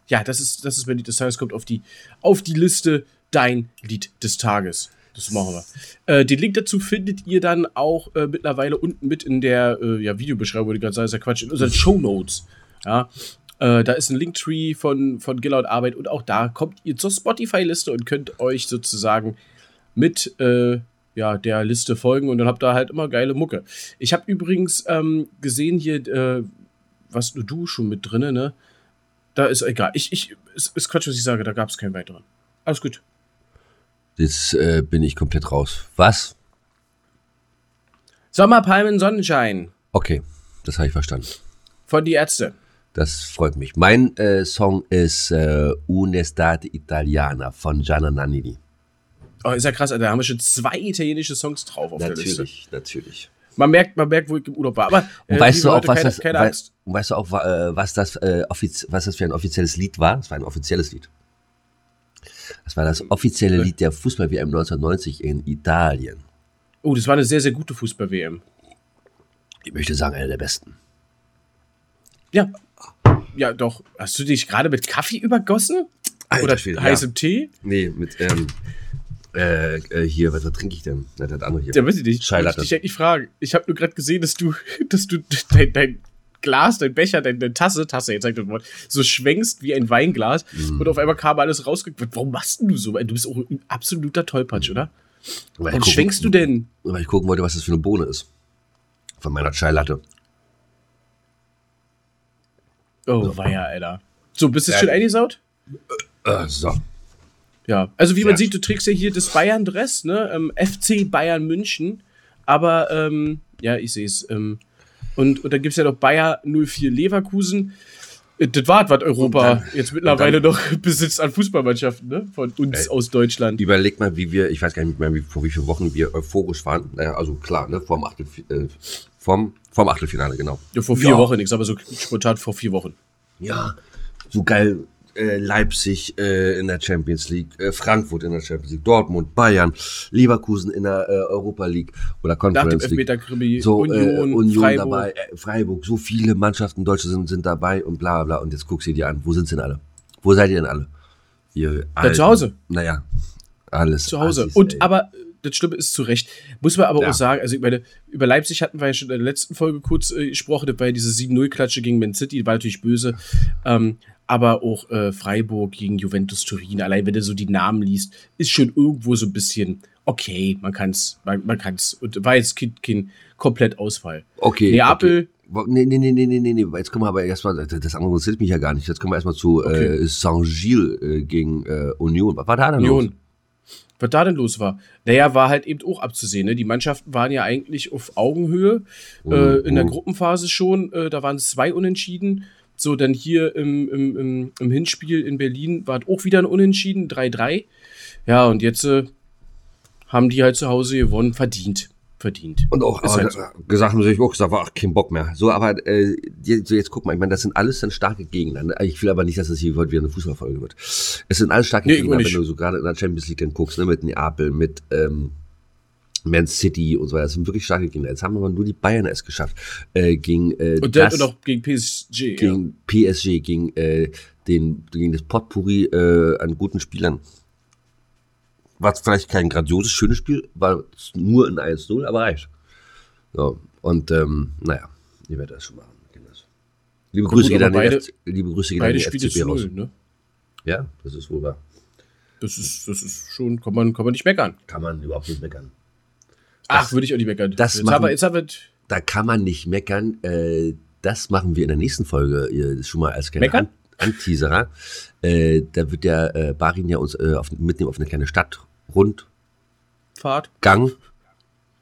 ja, 0.08 0.24
das 0.24 0.42
ist, 0.42 0.66
das 0.66 0.80
ist 0.80 0.88
mein 0.88 0.98
Lied 0.98 1.08
des 1.08 1.18
Tages, 1.18 1.38
kommt 1.38 1.54
auf 1.54 1.66
die, 1.66 1.84
auf 2.22 2.42
die 2.42 2.56
Liste 2.56 3.06
dein 3.36 3.70
Lied 3.82 4.12
des 4.24 4.38
Tages. 4.38 4.90
Das 5.14 5.30
machen 5.32 5.54
wir. 5.54 5.64
Äh, 6.08 6.26
den 6.26 6.40
Link 6.40 6.56
dazu 6.56 6.80
findet 6.80 7.28
ihr 7.28 7.40
dann 7.40 7.68
auch 7.76 8.14
äh, 8.16 8.26
mittlerweile 8.26 8.78
unten 8.78 9.08
mit 9.08 9.24
in 9.24 9.42
der 9.42 9.78
äh, 9.82 10.02
ja, 10.02 10.18
Videobeschreibung, 10.18 10.68
würde 10.68 10.78
ich 10.78 10.82
gerade 10.82 10.94
sagen, 10.94 11.06
ist 11.06 11.14
ja 11.14 11.20
Quatsch, 11.20 11.44
in 11.44 11.52
unseren 11.52 11.72
Show 11.72 12.00
Notes. 12.00 12.48
Ja, 12.84 13.10
äh, 13.60 13.84
da 13.84 13.94
ist 13.94 14.10
ein 14.10 14.18
Linktree 14.18 14.74
von, 14.74 15.20
von 15.20 15.38
und 15.38 15.66
Arbeit 15.66 15.96
und 15.96 16.08
auch 16.08 16.24
da 16.24 16.48
kommt 16.48 16.80
ihr 16.84 16.98
zur 16.98 17.12
Spotify-Liste 17.12 17.92
und 17.92 18.06
könnt 18.06 18.40
euch 18.40 18.68
sozusagen 18.68 19.38
mit 19.94 20.34
äh, 20.40 20.80
ja, 21.16 21.38
der 21.38 21.64
Liste 21.64 21.96
folgen 21.96 22.30
und 22.30 22.40
dann 22.40 22.48
habt 22.48 22.64
ihr 22.64 22.74
halt 22.74 22.90
immer 22.90 23.08
geile 23.08 23.36
Mucke. 23.36 23.64
Ich 24.00 24.14
habe 24.14 24.24
übrigens 24.26 24.84
ähm, 24.88 25.28
gesehen 25.42 25.78
hier, 25.78 26.08
äh, 26.08 26.44
was 27.10 27.36
nur 27.36 27.44
du 27.44 27.68
schon 27.68 27.88
mit 27.88 28.00
drinne, 28.02 28.32
ne? 28.32 28.54
Da 29.36 29.46
ist 29.46 29.62
egal. 29.62 29.92
Ich, 29.94 30.12
ich, 30.12 30.36
ist, 30.56 30.76
ist 30.76 30.90
Quatsch, 30.90 31.08
was 31.08 31.16
ich 31.16 31.24
sage, 31.24 31.44
da 31.44 31.54
gab 31.54 31.70
es 31.70 31.78
keinen 31.78 31.94
weiteren. 31.94 32.24
Alles 32.66 32.82
gut. 32.82 33.02
Jetzt 34.18 34.54
äh, 34.54 34.82
bin 34.88 35.02
ich 35.04 35.16
komplett 35.16 35.52
raus. 35.52 35.86
Was? 35.96 36.36
Sommerpalmen, 38.32 39.00
Sonnenschein 39.00 39.70
Okay, 39.92 40.22
das 40.66 40.78
habe 40.80 40.88
ich 40.88 40.94
verstanden. 40.94 41.28
von 41.86 42.04
die 42.04 42.14
Ärzte. 42.14 42.54
Das 42.94 43.24
freut 43.24 43.56
mich. 43.56 43.76
Mein 43.76 44.16
äh, 44.18 44.46
Song 44.46 44.84
ist 44.90 45.32
äh, 45.32 45.72
Un'estate 45.88 46.70
Italiana 46.74 47.52
von 47.52 47.82
Gianna 47.82 48.12
Nannini. 48.12 48.58
Oh, 49.44 49.52
ist 49.52 49.64
ja 49.64 49.72
krass, 49.72 49.92
Alter. 49.92 50.06
Da 50.06 50.12
haben 50.12 50.20
wir 50.20 50.24
schon 50.24 50.40
zwei 50.40 50.78
italienische 50.80 51.36
Songs 51.36 51.66
drauf 51.66 51.92
auf 51.92 52.00
der 52.00 52.10
Liste. 52.16 52.30
Natürlich, 52.44 52.68
natürlich. 52.72 53.30
Man 53.56 53.70
merkt, 53.72 53.98
man 53.98 54.08
merkt, 54.08 54.30
wo 54.30 54.38
ich 54.38 54.48
im 54.48 54.54
Urlaub 54.56 54.78
war. 54.78 54.88
Aber 54.88 55.08
Und 55.28 55.36
äh, 55.36 55.40
weißt 55.40 55.64
du 55.64 55.72
auch, 55.72 55.82
keine, 55.84 56.04
das, 56.04 56.20
keine 56.20 56.40
wei- 56.40 56.46
Angst. 56.48 56.72
und 56.86 56.94
weißt 56.94 57.12
du 57.12 57.16
auch, 57.16 57.30
wa- 57.32 57.72
was 57.76 57.94
das, 57.94 58.16
äh, 58.18 58.44
was 58.50 59.06
das 59.06 59.16
für 59.16 59.26
ein 59.26 59.32
offizielles 59.32 59.76
Lied 59.78 59.98
war? 60.00 60.20
Es 60.20 60.30
war 60.32 60.38
ein 60.38 60.44
offizielles 60.44 60.92
Lied. 60.92 61.10
Das 62.64 62.78
war 62.78 62.86
das 62.86 63.10
offizielle 63.10 63.62
Lied 63.62 63.80
der 63.80 63.92
Fußball-WM 63.92 64.48
1990 64.48 65.24
in 65.24 65.46
Italien. 65.46 66.24
Oh, 66.82 66.96
das 66.96 67.08
war 67.08 67.14
eine 67.14 67.26
sehr, 67.26 67.42
sehr 67.42 67.52
gute 67.52 67.74
Fußball-WM. 67.74 68.42
Ich 69.64 69.74
möchte 69.74 69.96
sagen, 69.96 70.16
einer 70.16 70.28
der 70.28 70.38
besten. 70.38 70.76
Ja. 72.32 72.52
Ja, 73.36 73.54
doch. 73.54 73.84
Hast 73.98 74.18
du 74.20 74.24
dich 74.24 74.48
gerade 74.48 74.70
mit 74.70 74.88
Kaffee 74.88 75.18
übergossen? 75.18 75.88
Alter 76.30 76.44
Oder 76.44 76.58
Schwede, 76.58 76.82
heißem 76.82 77.14
Tee? 77.14 77.50
Nee, 77.62 77.90
mit, 77.90 78.20
ähm, 78.20 78.48
äh, 79.36 79.78
äh, 79.78 80.08
hier, 80.08 80.34
was, 80.34 80.46
was 80.46 80.52
trinke 80.52 80.76
ich 80.76 80.84
denn? 80.84 81.06
Na, 81.18 81.28
das 81.28 81.42
andere 81.42 81.64
hier. 81.64 81.74
Ja, 81.74 81.86
weiß 81.86 81.98
ich 81.98 82.04
nicht. 82.04 82.22
Ich 82.22 82.56
dich 82.56 82.76
eigentlich 82.76 82.94
fragen. 82.94 83.30
Ich 83.40 83.56
habe 83.56 83.66
nur 83.68 83.76
gerade 83.76 83.94
gesehen, 83.94 84.22
dass 84.22 84.34
du, 84.36 84.54
dass 84.90 85.08
du 85.08 85.24
dein, 85.50 85.74
dein 85.74 86.00
Glas, 86.44 86.78
dein 86.78 86.94
Becher, 86.94 87.22
dein, 87.22 87.40
deine 87.40 87.54
Tasse, 87.56 87.88
Tasse, 87.88 88.14
jetzt 88.14 88.22
sag 88.24 88.30
ich 88.32 88.36
das 88.36 88.48
Wort, 88.48 88.64
so 88.88 89.02
schwenkst 89.02 89.64
wie 89.64 89.74
ein 89.74 89.90
Weinglas 89.90 90.46
Mhm. 90.54 90.80
und 90.82 90.88
auf 90.88 90.98
einmal 91.00 91.16
kam 91.16 91.40
alles 91.40 91.66
rausgekommen. 91.66 92.12
Warum 92.14 92.30
machst 92.32 92.62
du 92.62 92.78
so? 92.78 92.92
Du 92.92 93.06
bist 93.14 93.26
auch 93.28 93.38
ein 93.38 93.62
absoluter 93.68 94.26
Tollpatsch, 94.28 94.70
oder? 94.70 94.92
Weil 95.58 95.74
Warum 95.74 95.84
schwenkst 95.84 96.24
du 96.24 96.30
denn? 96.30 96.68
Weil 96.84 97.02
ich 97.02 97.08
gucken 97.08 97.28
wollte, 97.28 97.42
was 97.42 97.54
das 97.56 97.64
für 97.64 97.72
eine 97.72 97.82
Bohne 97.82 98.06
ist. 98.06 98.30
Von 99.20 99.34
meiner 99.34 99.52
Chai 99.52 99.72
Latte. 99.72 100.00
Oh, 103.08 103.36
weia, 103.36 103.64
Alter. 103.64 104.02
So, 104.34 104.50
bist 104.50 104.68
du 104.68 104.72
Ja. 104.72 104.80
schon 104.80 104.90
eingesaut? 104.90 105.40
Äh, 106.26 106.48
so. 106.48 106.74
Ja. 107.68 107.90
Also, 107.98 108.16
wie 108.16 108.24
man 108.24 108.32
Ja. 108.34 108.38
sieht, 108.38 108.54
du 108.54 108.60
trägst 108.60 108.88
ja 108.88 108.94
hier 108.94 109.12
das 109.12 109.30
Bayern-Dress, 109.30 110.04
ne? 110.04 110.30
Ähm, 110.34 110.52
FC 110.56 111.06
Bayern 111.10 111.46
München. 111.46 112.04
Aber, 112.46 112.92
ähm, 112.92 113.40
ja, 113.62 113.78
ich 113.78 113.94
sehe 113.94 114.06
es. 114.06 114.30
Ähm, 114.30 114.60
und, 115.16 115.44
und 115.44 115.54
dann 115.54 115.62
gibt 115.62 115.74
es 115.74 115.78
ja 115.78 115.84
noch 115.84 115.96
Bayer 115.96 116.40
04 116.44 116.92
Leverkusen. 116.92 117.74
Äh, 118.40 118.48
Das 118.48 118.68
war 118.68 118.90
was 118.90 119.02
Europa 119.04 119.56
dann- 119.56 119.64
jetzt 119.74 119.94
mittlerweile 119.94 120.38
und 120.38 120.44
noch 120.44 120.60
besitzt 120.82 121.22
an 121.22 121.32
Fußballmannschaften, 121.32 122.08
ne? 122.08 122.28
Von 122.34 122.52
uns 122.58 122.86
Ey. 122.86 122.90
aus 122.90 123.10
Deutschland. 123.10 123.62
Überleg 123.62 124.00
mal, 124.00 124.16
wie 124.18 124.32
wir, 124.32 124.50
ich 124.50 124.62
weiß 124.62 124.74
gar 124.74 124.84
nicht 124.84 125.00
mehr, 125.00 125.14
wie, 125.14 125.22
vor 125.22 125.44
wie 125.44 125.50
vielen 125.50 125.68
Wochen 125.68 125.94
wir 125.94 126.14
euphorisch 126.16 126.66
waren. 126.66 126.90
Naja, 126.96 127.14
also 127.16 127.36
klar, 127.36 127.68
ne, 127.70 127.80
vorm, 127.82 128.04
Achtel, 128.04 128.26
äh, 128.50 128.68
vorm, 129.20 129.54
vorm 129.72 129.88
Achtelfinale, 129.90 130.36
genau. 130.36 130.60
Ja, 130.74 130.82
vor 130.82 130.98
vier 130.98 131.10
Ja. 131.12 131.18
Wochen, 131.18 131.40
ich 131.40 131.48
sag 131.50 131.56
aber 131.58 131.66
so 131.66 131.76
spontan 131.98 132.38
vor 132.38 132.54
vier 132.54 132.72
Wochen. 132.72 132.94
Ja, 133.40 133.76
so 134.30 134.44
geil. 134.44 134.80
Äh, 135.16 135.38
Leipzig 135.38 136.18
äh, 136.20 136.60
in 136.60 136.68
der 136.68 136.80
Champions 136.82 137.30
League, 137.30 137.48
äh, 137.60 137.72
Frankfurt 137.72 138.24
in 138.24 138.32
der 138.32 138.42
Champions 138.42 138.72
League, 138.72 138.84
Dortmund, 138.84 139.36
Bayern, 139.36 139.72
Leverkusen 140.12 140.72
in 140.72 140.84
der 140.84 141.08
äh, 141.10 141.12
Europa 141.32 141.66
League 141.66 141.92
oder 142.24 142.34
Nach 142.36 142.40
dem 142.42 142.54
Conference 142.54 142.84
League. 142.90 142.92
Elfmeterkrimi, 143.10 143.62
So, 143.62 143.78
Union, 143.82 144.10
äh, 144.30 144.34
Union 144.34 144.64
Freiburg. 144.64 144.90
dabei, 144.90 145.10
äh, 145.12 145.36
Freiburg, 145.38 145.86
so 145.86 145.98
viele 145.98 146.36
Mannschaften 146.36 146.84
Deutsche 146.84 147.08
sind, 147.10 147.30
sind 147.30 147.46
dabei 147.46 147.84
und 147.84 147.98
bla 148.00 148.16
bla 148.18 148.24
bla. 148.24 148.36
Und 148.38 148.54
jetzt 148.54 148.68
guckst 148.68 148.88
du 148.88 148.94
dir 148.94 149.08
an, 149.08 149.22
wo 149.24 149.34
sind 149.34 149.48
sie 149.48 149.56
denn 149.56 149.64
alle? 149.66 149.80
Wo 150.22 150.34
seid 150.34 150.50
ihr 150.50 150.58
denn 150.58 150.66
alle? 150.66 150.88
Ihr 151.54 151.86
alten- 151.94 152.16
zu 152.16 152.24
Hause. 152.24 152.54
Naja, 152.70 153.04
alles. 153.70 154.06
zu 154.06 154.20
Hause. 154.20 154.44
Assis, 154.44 154.56
und 154.56 154.74
ey. 154.74 154.80
aber 154.82 155.02
äh, 155.14 155.18
das 155.44 155.56
Schlimme 155.56 155.76
ist 155.76 155.94
zu 155.94 156.02
Recht. 156.04 156.28
Muss 156.62 156.78
man 156.78 156.88
aber 156.88 157.02
Ja. 157.02 157.10
auch 157.10 157.14
sagen, 157.14 157.42
also 157.42 157.56
ich 157.56 157.62
meine, 157.62 157.84
über 158.10 158.26
Leipzig 158.26 158.62
hatten 158.62 158.80
wir 158.80 158.88
ja 158.88 158.94
schon 158.94 159.10
in 159.10 159.18
der 159.20 159.26
letzten 159.26 159.54
Folge 159.56 159.80
kurz 159.82 160.12
äh, 160.12 160.30
gesprochen, 160.30 160.76
ja 160.80 160.92
diese 160.92 161.12
7-0-Klatsche 161.12 161.82
gegen 161.82 162.00
Man 162.00 162.14
City, 162.14 162.38
die 162.38 162.46
war 162.46 162.54
natürlich 162.56 162.82
böse. 162.82 163.16
Ähm, 163.66 163.98
aber 164.26 164.64
auch 164.64 164.90
äh, 164.90 165.12
Freiburg 165.12 165.74
gegen 165.74 165.98
Juventus 165.98 166.44
Turin, 166.46 166.82
allein 166.82 167.06
wenn 167.06 167.14
du 167.14 167.22
so 167.22 167.34
die 167.34 167.46
Namen 167.46 167.82
liest, 167.84 168.14
ist 168.38 168.50
schon 168.50 168.72
irgendwo 168.76 169.16
so 169.16 169.26
ein 169.26 169.34
bisschen 169.34 169.82
okay, 170.06 170.58
man 170.62 170.74
kann's, 170.74 171.20
man, 171.24 171.46
man 171.46 171.58
kann's. 171.58 171.94
Und 171.94 172.24
war 172.26 172.36
jetzt 172.36 172.56
kein, 172.56 172.76
kein 172.82 173.12
Komplettausfall. 173.38 174.24
Okay. 174.38 174.72
Neapel, 174.72 175.30
Okay. 175.56 175.70
Nee, 175.72 175.86
nee, 175.86 175.98
nee, 176.00 176.12
nee, 176.12 176.26
nee, 176.26 176.40
nee, 176.40 176.54
nee. 176.54 176.66
Jetzt 176.78 176.92
kommen 176.92 177.04
wir 177.04 177.10
aber 177.10 177.24
erstmal, 177.26 177.56
das 177.56 177.94
andere 177.96 178.10
interessiert 178.12 178.40
mich 178.40 178.50
ja 178.50 178.58
gar 178.58 178.74
nicht. 178.74 178.88
Jetzt 178.88 179.00
kommen 179.00 179.12
wir 179.12 179.18
erstmal 179.18 179.36
zu 179.36 179.64
Okay. 179.64 179.86
äh, 179.86 180.08
Saint-Gilles 180.08 181.02
äh, 181.02 181.22
gegen 181.24 181.64
äh, 181.66 181.92
Union. 182.00 182.36
Was 182.38 182.48
war 182.48 182.58
da 182.58 182.72
denn 182.72 182.82
los? 182.82 183.06
Was 184.00 184.10
da 184.10 184.26
denn 184.26 184.36
los 184.36 184.60
war? 184.60 184.80
Naja, 185.06 185.34
war 185.34 185.48
halt 185.50 185.66
eben 185.66 185.80
auch 185.86 186.00
abzusehen. 186.02 186.46
Ne? 186.46 186.56
Die 186.56 186.66
Mannschaften 186.66 187.14
waren 187.14 187.32
ja 187.32 187.44
eigentlich 187.44 187.94
auf 187.94 188.18
Augenhöhe. 188.18 188.82
Äh, 189.26 189.60
in 189.68 189.76
der 189.76 189.86
Mhm. 189.86 189.90
Gruppenphase 189.90 190.50
schon. 190.50 190.92
Äh, 190.92 191.10
da 191.10 191.24
waren 191.24 191.38
es 191.38 191.50
zwei 191.52 191.74
Unentschieden. 191.74 192.46
So, 192.76 192.96
dann 192.96 193.14
hier 193.14 193.56
im, 193.56 193.88
im, 193.90 194.18
im, 194.18 194.52
im 194.60 194.72
Hinspiel 194.72 195.22
in 195.22 195.38
Berlin 195.38 195.88
war 195.88 196.00
es 196.02 196.08
auch 196.08 196.26
wieder 196.26 196.40
ein 196.40 196.46
Unentschieden, 196.46 197.08
3-3. 197.08 197.66
Ja, 198.26 198.46
und 198.48 198.62
jetzt 198.62 198.84
äh, 198.84 199.04
haben 200.08 200.30
die 200.30 200.44
halt 200.44 200.56
zu 200.58 200.68
Hause 200.68 200.98
gewonnen, 200.98 201.34
verdient. 201.34 201.90
Verdient. 202.24 202.68
Und 202.70 202.84
auch 202.84 203.04
Ist 203.04 203.18
halt 203.18 203.34
so. 203.34 203.40
gesagt 203.68 204.02
sich 204.02 204.18
auch 204.18 204.32
gesagt, 204.32 204.50
war 204.50 204.64
ach, 204.66 204.74
kein 204.74 204.94
Bock 204.94 205.12
mehr. 205.12 205.34
So, 205.36 205.52
aber 205.52 205.86
äh, 205.86 206.16
jetzt, 206.42 206.72
jetzt 206.72 206.90
guck 206.90 207.06
mal, 207.06 207.12
ich 207.12 207.20
meine, 207.20 207.32
das 207.32 207.42
sind 207.42 207.58
alles 207.58 207.82
dann 207.82 207.92
starke 207.92 208.24
Gegner. 208.24 208.64
Ne? 208.64 208.74
Ich 208.82 209.04
will 209.04 209.10
aber 209.10 209.26
nicht, 209.26 209.38
dass 209.38 209.50
das 209.50 209.60
hier 209.60 209.76
heute 209.76 209.92
wieder 209.92 210.04
eine 210.04 210.10
Fußballfolge 210.10 210.62
wird. 210.62 210.74
Es 210.78 211.38
sind 211.40 211.52
alles 211.52 211.68
starke 211.68 211.90
Nee, 211.90 211.98
Gegner, 211.98 212.18
wenn 212.18 212.24
du 212.24 212.44
so 212.44 212.56
gerade 212.56 212.78
in 212.78 212.86
der 212.86 212.96
Champions 212.96 213.28
League 213.28 213.40
dann 213.40 213.54
guckst, 213.54 213.78
ne? 213.78 213.86
mit 213.86 214.06
Neapel, 214.06 214.52
mit 214.52 214.82
ähm, 214.92 215.32
Man 216.24 216.48
City 216.48 216.96
und 216.96 217.10
so 217.10 217.16
weiter. 217.18 217.24
Das 217.26 217.34
sind 217.34 217.46
wirklich 217.46 217.66
starke 217.66 217.90
Gegner. 217.90 218.08
Jetzt 218.08 218.24
haben 218.24 218.38
aber 218.38 218.48
nur 218.48 218.64
die 218.64 218.72
Bayern 218.72 219.06
es 219.06 219.26
geschafft. 219.26 219.58
Äh, 219.94 220.16
gegen 220.16 220.52
äh, 220.52 220.80
Und 220.82 220.96
der 220.96 221.10
das, 221.10 221.16
und 221.16 221.24
auch 221.24 221.42
gegen 221.42 221.62
PSG. 221.62 222.22
ja. 222.22 222.36
gegen 222.38 222.78
PSG, 222.88 223.42
gegen, 223.42 223.76
äh, 223.76 224.12
den, 224.48 224.86
gegen 224.94 225.12
das 225.12 225.24
Potpourri 225.24 225.88
äh, 225.88 226.38
an 226.38 226.58
guten 226.58 226.80
Spielern. 226.80 227.20
War 228.84 228.96
vielleicht 228.96 229.30
kein 229.30 229.50
grandioses, 229.50 229.92
schönes 229.92 230.18
Spiel, 230.18 230.48
war 230.56 230.84
nur 231.16 231.48
ein 231.48 231.56
1-0, 231.58 232.06
aber 232.06 232.22
reicht. 232.22 232.50
So, 233.34 233.60
und 233.82 234.12
ähm, 234.12 234.52
naja, 234.62 234.90
ihr 235.30 235.38
werdet 235.38 235.56
das 235.58 235.64
schon 235.64 235.78
machen. 235.78 235.88
Liebe 237.16 237.28
gut, 237.28 237.36
Grüße 237.44 237.56
aber 237.56 237.66
an 237.68 237.72
den 237.74 237.78
beide- 237.78 237.98
F- 237.98 238.10
liebe 238.26 238.50
Grüße 238.52 238.74
gehen 238.74 238.82
an 238.82 238.88
Beide 238.88 238.98
den 238.98 239.04
Spiele 239.04 239.30
FCB 239.30 239.46
raus. 239.48 239.68
ne? 239.72 239.90
Ja, 240.66 240.86
das 241.04 241.14
ist 241.14 241.30
wohl 241.30 241.44
wahr. 241.44 241.58
Das 242.40 242.58
ist, 242.58 242.88
das 242.88 243.04
ist 243.04 243.28
schon, 243.32 243.62
kann 243.62 243.74
man, 243.76 243.94
kann 243.94 244.04
man 244.04 244.14
nicht 244.14 244.26
meckern. 244.26 244.56
Kann 244.66 244.82
man 244.82 245.02
überhaupt 245.04 245.30
nicht 245.30 245.40
meckern. 245.42 245.72
Ach, 246.68 246.92
würde 246.92 247.06
ich 247.06 247.14
auch 247.14 247.18
nicht 247.18 247.28
meckern. 247.28 247.52
das 247.56 247.76
jetzt, 247.76 247.84
machen- 247.84 247.94
haben 247.96 248.04
wir, 248.06 248.10
jetzt 248.10 248.24
haben 248.24 248.34
wir 248.34 248.46
Da 248.88 249.00
kann 249.00 249.28
man 249.28 249.44
nicht 249.44 249.68
meckern. 249.68 250.18
Äh, 250.24 250.74
das 251.04 251.30
machen 251.30 251.56
wir 251.56 251.64
in 251.64 251.68
der 251.68 251.78
nächsten 251.78 252.04
Folge. 252.04 252.48
Ihr, 252.52 252.76
das 252.78 252.88
schon 252.88 253.02
mal 253.02 253.12
als 253.12 253.30
kleiner 253.32 253.46
Meckern? 253.46 253.68
An 254.00 254.10
Anteaserer. 254.10 254.72
Äh, 255.22 255.62
da 255.72 255.92
wird 255.92 256.04
der 256.04 256.36
äh, 256.36 256.54
Barin 256.54 256.90
ja 256.90 256.98
uns 256.98 257.14
äh, 257.14 257.36
auf, 257.36 257.52
mitnehmen 257.52 257.90
auf 257.90 257.98
eine 257.98 258.08
kleine 258.08 258.26
Stadtrundgang. 258.94 259.28
Fahrt. 260.20 260.50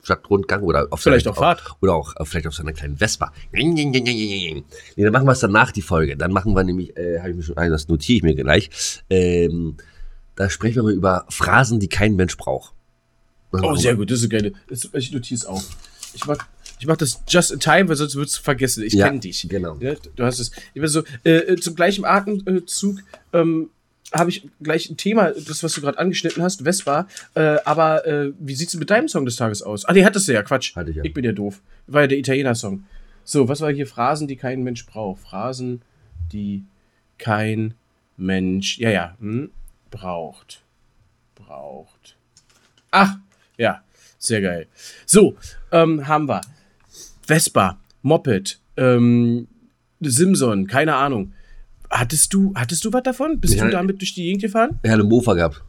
Stadtrundgang 0.04 0.64
oder 0.64 0.88
auf 0.90 1.02
Vielleicht 1.02 1.26
seiner, 1.26 1.36
auch 1.38 1.40
Fahrt. 1.40 1.64
Oder 1.82 1.94
auch 1.94 2.16
äh, 2.18 2.26
vielleicht 2.26 2.48
auf 2.48 2.56
seiner 2.56 2.74
kleinen 2.74 2.98
Vespa. 2.98 3.32
Nee, 3.52 4.64
dann 4.98 5.12
machen 5.14 5.28
wir 5.28 5.32
es 5.34 5.40
danach, 5.42 5.72
die 5.72 5.82
Folge. 5.84 6.18
Dann 6.18 6.32
machen 6.32 6.56
wir 6.56 6.64
nämlich, 6.64 6.98
äh, 6.98 7.20
habe 7.20 7.30
ich 7.32 7.36
mir 7.36 7.44
schon, 7.44 7.58
ah, 7.58 7.70
das 7.70 7.88
notiere 7.88 8.18
ich 8.18 8.24
mir 8.24 8.36
gleich. 8.36 8.70
Ähm, 9.10 9.78
da 10.36 10.50
sprechen 10.50 10.78
wir 10.78 10.84
mal 10.84 10.94
über 10.94 11.26
Phrasen, 11.30 11.80
die 11.80 11.88
kein 11.88 12.16
Mensch 12.16 12.36
braucht. 12.38 12.74
Oh, 13.52 13.76
sehr 13.76 13.96
gut, 13.96 14.10
das 14.10 14.22
ist 14.22 14.30
geil. 14.30 14.54
Das, 14.70 14.90
ich 14.94 15.12
notiere 15.12 15.38
es 15.38 15.46
auch. 15.46 15.62
Ich 16.14 16.26
mach, 16.26 16.38
ich 16.80 16.88
mach 16.88 16.98
das 16.98 17.22
just 17.28 17.52
in 17.52 17.60
time, 17.60 17.88
weil 17.90 17.96
sonst 17.96 18.16
würdest 18.16 18.38
du 18.38 18.42
vergessen. 18.42 18.84
Ich 18.84 18.94
Ja, 18.94 19.08
kenne 19.08 19.20
dich. 19.20 19.46
genau. 19.48 19.76
Ja, 19.80 19.94
du 20.16 20.24
hast 20.24 20.40
es. 20.40 20.52
Ich 20.74 20.82
bin 20.82 20.88
so, 20.88 21.04
äh, 21.24 21.32
äh, 21.32 21.56
zum 21.58 21.76
gleichen 21.76 22.06
Atemzug 22.06 23.00
ähm, 23.34 23.70
habe 24.14 24.30
ich 24.30 24.48
gleich 24.62 24.90
ein 24.90 24.98
Thema, 24.98 25.32
das, 25.32 25.64
was 25.64 25.74
du 25.74 25.82
gerade 25.82 25.98
angeschnitten 25.98 26.44
hast, 26.44 26.64
Vespa. 26.64 27.08
Äh, 27.34 27.58
aber 27.66 28.06
äh, 28.06 28.32
wie 28.40 28.56
sieht's 28.56 28.72
denn 28.72 28.80
mit 28.80 28.90
deinem 28.90 29.08
Song 29.08 29.26
des 29.26 29.36
Tages 29.36 29.62
aus? 29.62 29.86
Ah, 29.86 29.94
nee, 29.94 30.04
hattest 30.04 30.28
du 30.28 30.34
ja, 30.34 30.44
Quatsch. 30.44 30.76
Hatte 30.76 30.92
ich 30.92 30.98
ja. 30.98 31.04
Ich 31.04 31.14
bin 31.14 31.24
ja 31.24 31.32
doof. 31.32 31.62
War 31.88 32.02
ja 32.02 32.08
der 32.08 32.18
Italiener-Song. 32.18 32.84
So, 33.24 33.48
was 33.48 33.62
war 33.62 33.72
hier? 33.72 33.88
Phrasen, 33.88 34.28
die 34.28 34.36
kein 34.36 34.64
Mensch 34.64 34.86
braucht. 34.86 35.22
Phrasen, 35.22 35.82
die 36.32 36.64
kein 37.18 37.76
Mensch, 38.18 38.78
ja, 38.80 38.90
ja, 38.90 39.16
hm, 39.20 39.52
braucht. 39.90 40.64
Braucht. 41.36 42.16
Ach, 42.92 43.16
ja, 43.58 43.84
sehr 44.18 44.42
geil. 44.42 44.68
So, 45.06 45.36
ähm, 45.72 46.08
haben 46.08 46.28
wir 46.28 46.42
Vespa, 47.22 47.80
Moped, 48.02 48.60
ähm, 48.78 49.48
Simson, 50.02 50.68
keine 50.68 50.96
Ahnung. 50.96 51.34
Hattest 51.92 52.34
du, 52.34 52.54
hattest 52.56 52.86
du 52.86 52.94
was 52.94 53.04
davon? 53.04 53.40
Bist 53.40 53.56
Ja. 53.56 53.66
du 53.66 53.72
damit 53.72 54.00
durch 54.00 54.14
die 54.14 54.24
Gegend 54.24 54.42
gefahren? 54.42 54.80
Er 54.82 54.92
hat 54.94 55.00
eine 55.00 55.08
Mofa 55.10 55.34
gehabt. 55.34 55.62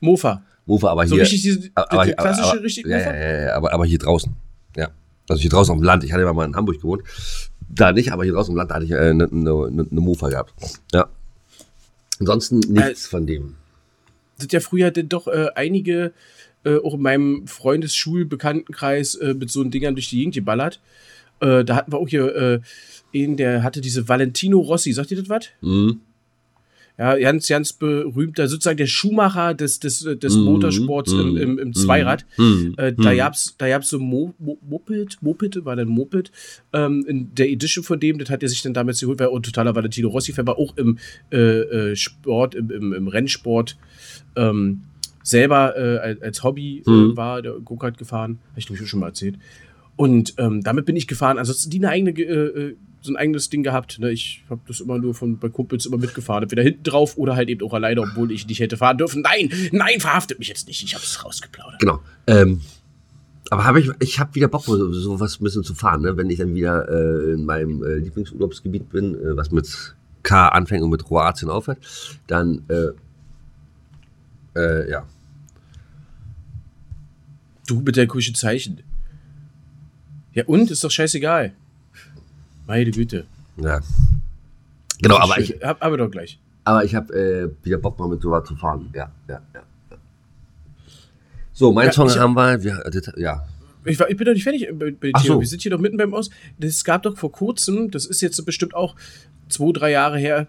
Mofa. 0.00 0.42
Mofa, 0.64 0.88
aber 0.90 1.06
So 1.06 1.14
hier. 1.14 1.22
richtig 1.22 1.42
diese 1.42 1.70
aber, 1.74 2.06
die 2.06 2.12
klassische 2.12 2.50
aber, 2.52 2.62
richtig 2.62 2.86
ja, 2.86 2.96
Mofa? 2.98 3.14
ja, 3.14 3.20
ja, 3.30 3.40
ja, 3.42 3.54
aber, 3.56 3.72
aber 3.72 3.84
hier 3.84 3.98
draußen. 3.98 4.34
Ja. 4.76 4.88
Also 5.28 5.42
hier 5.42 5.50
draußen 5.50 5.72
auf 5.72 5.78
dem 5.78 5.84
Land. 5.84 6.04
Ich 6.04 6.12
hatte 6.12 6.22
ja 6.22 6.32
mal 6.32 6.46
in 6.46 6.56
Hamburg 6.56 6.76
gewohnt. 6.76 7.02
Da 7.68 7.92
nicht, 7.92 8.12
aber 8.12 8.24
hier 8.24 8.32
draußen 8.32 8.52
im 8.52 8.56
Land 8.56 8.72
hatte 8.72 8.84
ich 8.84 8.94
eine 8.94 9.08
äh, 9.10 9.14
ne, 9.14 9.28
ne, 9.30 9.86
ne, 9.90 10.00
Mofa 10.00 10.28
gehabt. 10.30 10.54
Ja. 10.92 11.08
Ansonsten 12.18 12.60
nichts 12.60 13.06
von 13.06 13.26
dem. 13.26 13.56
sind 14.38 14.52
ja 14.52 14.60
früher 14.60 14.90
denn 14.90 15.08
doch 15.08 15.26
äh, 15.28 15.48
einige, 15.54 16.12
äh, 16.64 16.76
auch 16.78 16.94
in 16.94 17.02
meinem 17.02 17.46
Freundesschulbekanntenkreis, 17.46 19.14
äh, 19.16 19.34
mit 19.34 19.50
so 19.50 19.60
einen 19.60 19.70
Dingern 19.70 19.94
durch 19.94 20.08
die 20.10 20.16
Gegend 20.18 20.34
geballert. 20.34 20.80
Äh, 21.40 21.64
da 21.64 21.76
hatten 21.76 21.92
wir 21.92 21.98
auch 21.98 22.08
hier 22.08 22.60
einen, 23.14 23.36
der 23.36 23.62
hatte 23.62 23.80
diese 23.80 24.08
Valentino 24.08 24.58
Rossi. 24.60 24.92
Sagt 24.92 25.10
ihr 25.10 25.18
das 25.18 25.28
was? 25.28 25.46
Mhm. 25.60 26.00
Ja, 26.98 27.16
ganz, 27.18 27.48
ganz 27.48 27.72
berühmter, 27.72 28.46
sozusagen 28.48 28.76
der 28.76 28.86
Schuhmacher 28.86 29.54
des, 29.54 29.80
des, 29.80 30.00
des 30.18 30.36
Mhm. 30.36 30.42
Motorsports 30.44 31.10
im, 31.12 31.30
Mhm. 31.30 31.36
im, 31.38 31.58
im 31.58 31.74
Zweirad. 31.74 32.26
Mhm. 32.36 32.74
Äh, 32.76 32.92
da 32.92 33.12
Mhm. 33.12 33.16
gab's, 33.16 33.54
da 33.56 33.66
gab's 33.68 33.88
so 33.88 33.98
Mo, 33.98 34.34
Mo, 34.38 34.58
Moped, 34.68 35.16
Moped, 35.22 35.64
war 35.64 35.74
dann 35.74 35.88
Moped, 35.88 36.30
ähm, 36.74 37.04
in 37.08 37.34
der 37.34 37.48
Edition 37.48 37.82
von 37.82 37.98
dem, 37.98 38.18
das 38.18 38.28
hat 38.28 38.42
er 38.42 38.48
sich 38.50 38.60
dann 38.60 38.74
damals 38.74 39.00
geholt, 39.00 39.18
weil 39.20 39.28
er 39.28 39.42
totaler 39.42 39.74
Valentino 39.74 40.10
Rossi-Fan 40.10 40.46
war, 40.46 40.58
auch 40.58 40.76
im 40.76 40.98
äh, 41.32 41.36
äh, 41.92 41.96
Sport, 41.96 42.54
im, 42.54 42.70
im, 42.70 42.92
im 42.92 43.08
Rennsport 43.08 43.78
ähm, 44.36 44.82
selber 45.22 45.74
äh, 45.76 46.18
als, 46.20 46.42
Hobby 46.44 46.82
Mhm. 46.84 47.12
äh, 47.12 47.16
war, 47.16 47.40
der 47.40 47.52
Go-Kart 47.54 47.96
gefahren, 47.96 48.38
habe 48.50 48.60
ich 48.60 48.66
glaube 48.66 48.82
ich 48.82 48.88
schon 48.88 49.00
mal 49.00 49.06
erzählt. 49.08 49.36
Und 49.96 50.34
ähm, 50.36 50.62
damit 50.62 50.84
bin 50.84 50.96
ich 50.96 51.06
gefahren. 51.06 51.38
Ansonsten 51.38 51.70
die 51.70 51.78
eine 51.78 51.88
eigene, 51.88 52.10
äh, 52.10 52.24
äh, 52.70 52.76
so 53.02 53.12
ein 53.12 53.16
eigenes 53.16 53.50
Ding 53.50 53.62
gehabt. 53.62 53.98
Ne? 53.98 54.10
Ich 54.12 54.44
habe 54.48 54.60
das 54.66 54.80
immer 54.80 54.98
nur 54.98 55.14
von 55.14 55.38
bei 55.38 55.48
Kumpels 55.48 55.86
immer 55.86 55.98
mitgefahren. 55.98 56.44
Entweder 56.44 56.62
hinten 56.62 56.84
drauf 56.84 57.18
oder 57.18 57.36
halt 57.36 57.48
eben 57.48 57.66
auch 57.66 57.74
alleine, 57.74 58.00
obwohl 58.00 58.30
ich 58.30 58.46
nicht 58.46 58.60
hätte 58.60 58.76
fahren 58.76 58.96
dürfen. 58.96 59.22
Nein, 59.22 59.50
nein, 59.72 60.00
verhaftet 60.00 60.38
mich 60.38 60.48
jetzt 60.48 60.68
nicht. 60.68 60.82
Ich 60.82 60.94
habe 60.94 61.04
es 61.04 61.24
rausgeplaudert. 61.24 61.80
Genau. 61.80 62.00
Ähm, 62.28 62.60
aber 63.50 63.64
habe 63.64 63.80
ich, 63.80 63.90
ich 63.98 64.18
habe 64.20 64.34
wieder 64.34 64.48
Bock, 64.48 64.64
so, 64.64 64.92
so 64.92 65.20
was 65.20 65.40
ein 65.40 65.44
bisschen 65.44 65.64
zu 65.64 65.74
fahren, 65.74 66.02
ne? 66.02 66.16
wenn 66.16 66.30
ich 66.30 66.38
dann 66.38 66.54
wieder 66.54 66.88
äh, 66.88 67.32
in 67.32 67.44
meinem 67.44 67.82
äh, 67.82 67.96
Lieblingsurlaubsgebiet 67.96 68.88
bin, 68.88 69.14
äh, 69.14 69.36
was 69.36 69.50
mit 69.50 69.94
K 70.22 70.48
anfängt 70.48 70.82
und 70.82 70.90
mit 70.90 71.04
Kroatien 71.04 71.50
aufhört, 71.50 71.78
dann, 72.28 72.62
äh, 72.68 74.58
äh, 74.58 74.90
ja. 74.90 75.06
Du 77.66 77.80
mit 77.80 77.96
deinen 77.96 78.08
komischen 78.08 78.34
Zeichen. 78.34 78.80
Ja, 80.32 80.44
und? 80.46 80.70
Ist 80.70 80.82
doch 80.82 80.90
scheißegal. 80.90 81.52
Meine 82.66 82.90
Güte. 82.90 83.26
ja. 83.56 83.80
Genau, 85.00 85.18
aber 85.18 85.34
Schön. 85.34 85.44
ich, 85.44 85.64
Hab, 85.64 85.82
aber 85.84 85.96
doch 85.96 86.10
gleich. 86.10 86.38
aber 86.64 86.84
ich 86.84 86.94
habe 86.94 87.12
äh, 87.12 87.64
wieder 87.64 87.78
Bock, 87.78 87.98
mal 87.98 88.08
mit 88.08 88.22
sowas 88.22 88.46
zu 88.46 88.54
fahren. 88.54 88.88
Ja, 88.94 89.10
ja, 89.28 89.40
ja. 89.52 89.62
So, 91.52 91.72
mein 91.72 91.86
Ja, 91.86 91.92
Song 91.92 92.06
ich- 92.08 92.18
haben 92.18 92.34
wir, 92.34 92.62
wir 92.62 92.82
das, 92.90 93.12
ja. 93.16 93.44
Ich, 93.84 93.98
war, 93.98 94.08
ich 94.08 94.16
bin 94.16 94.26
doch 94.26 94.32
nicht 94.32 94.44
fertig 94.44 94.68
bei, 94.72 94.94
Ach 95.12 95.22
Thema. 95.22 95.34
so. 95.34 95.40
Wir 95.40 95.46
sind 95.48 95.60
hier 95.62 95.72
doch 95.72 95.80
mitten 95.80 95.96
beim 95.96 96.14
Aus. 96.14 96.30
Es 96.60 96.84
gab 96.84 97.02
doch 97.02 97.16
vor 97.16 97.32
kurzem, 97.32 97.90
das 97.90 98.06
ist 98.06 98.20
jetzt 98.20 98.44
bestimmt 98.46 98.74
auch 98.74 98.94
zwei, 99.48 99.72
drei 99.72 99.90
Jahre 99.90 100.18
her, 100.18 100.46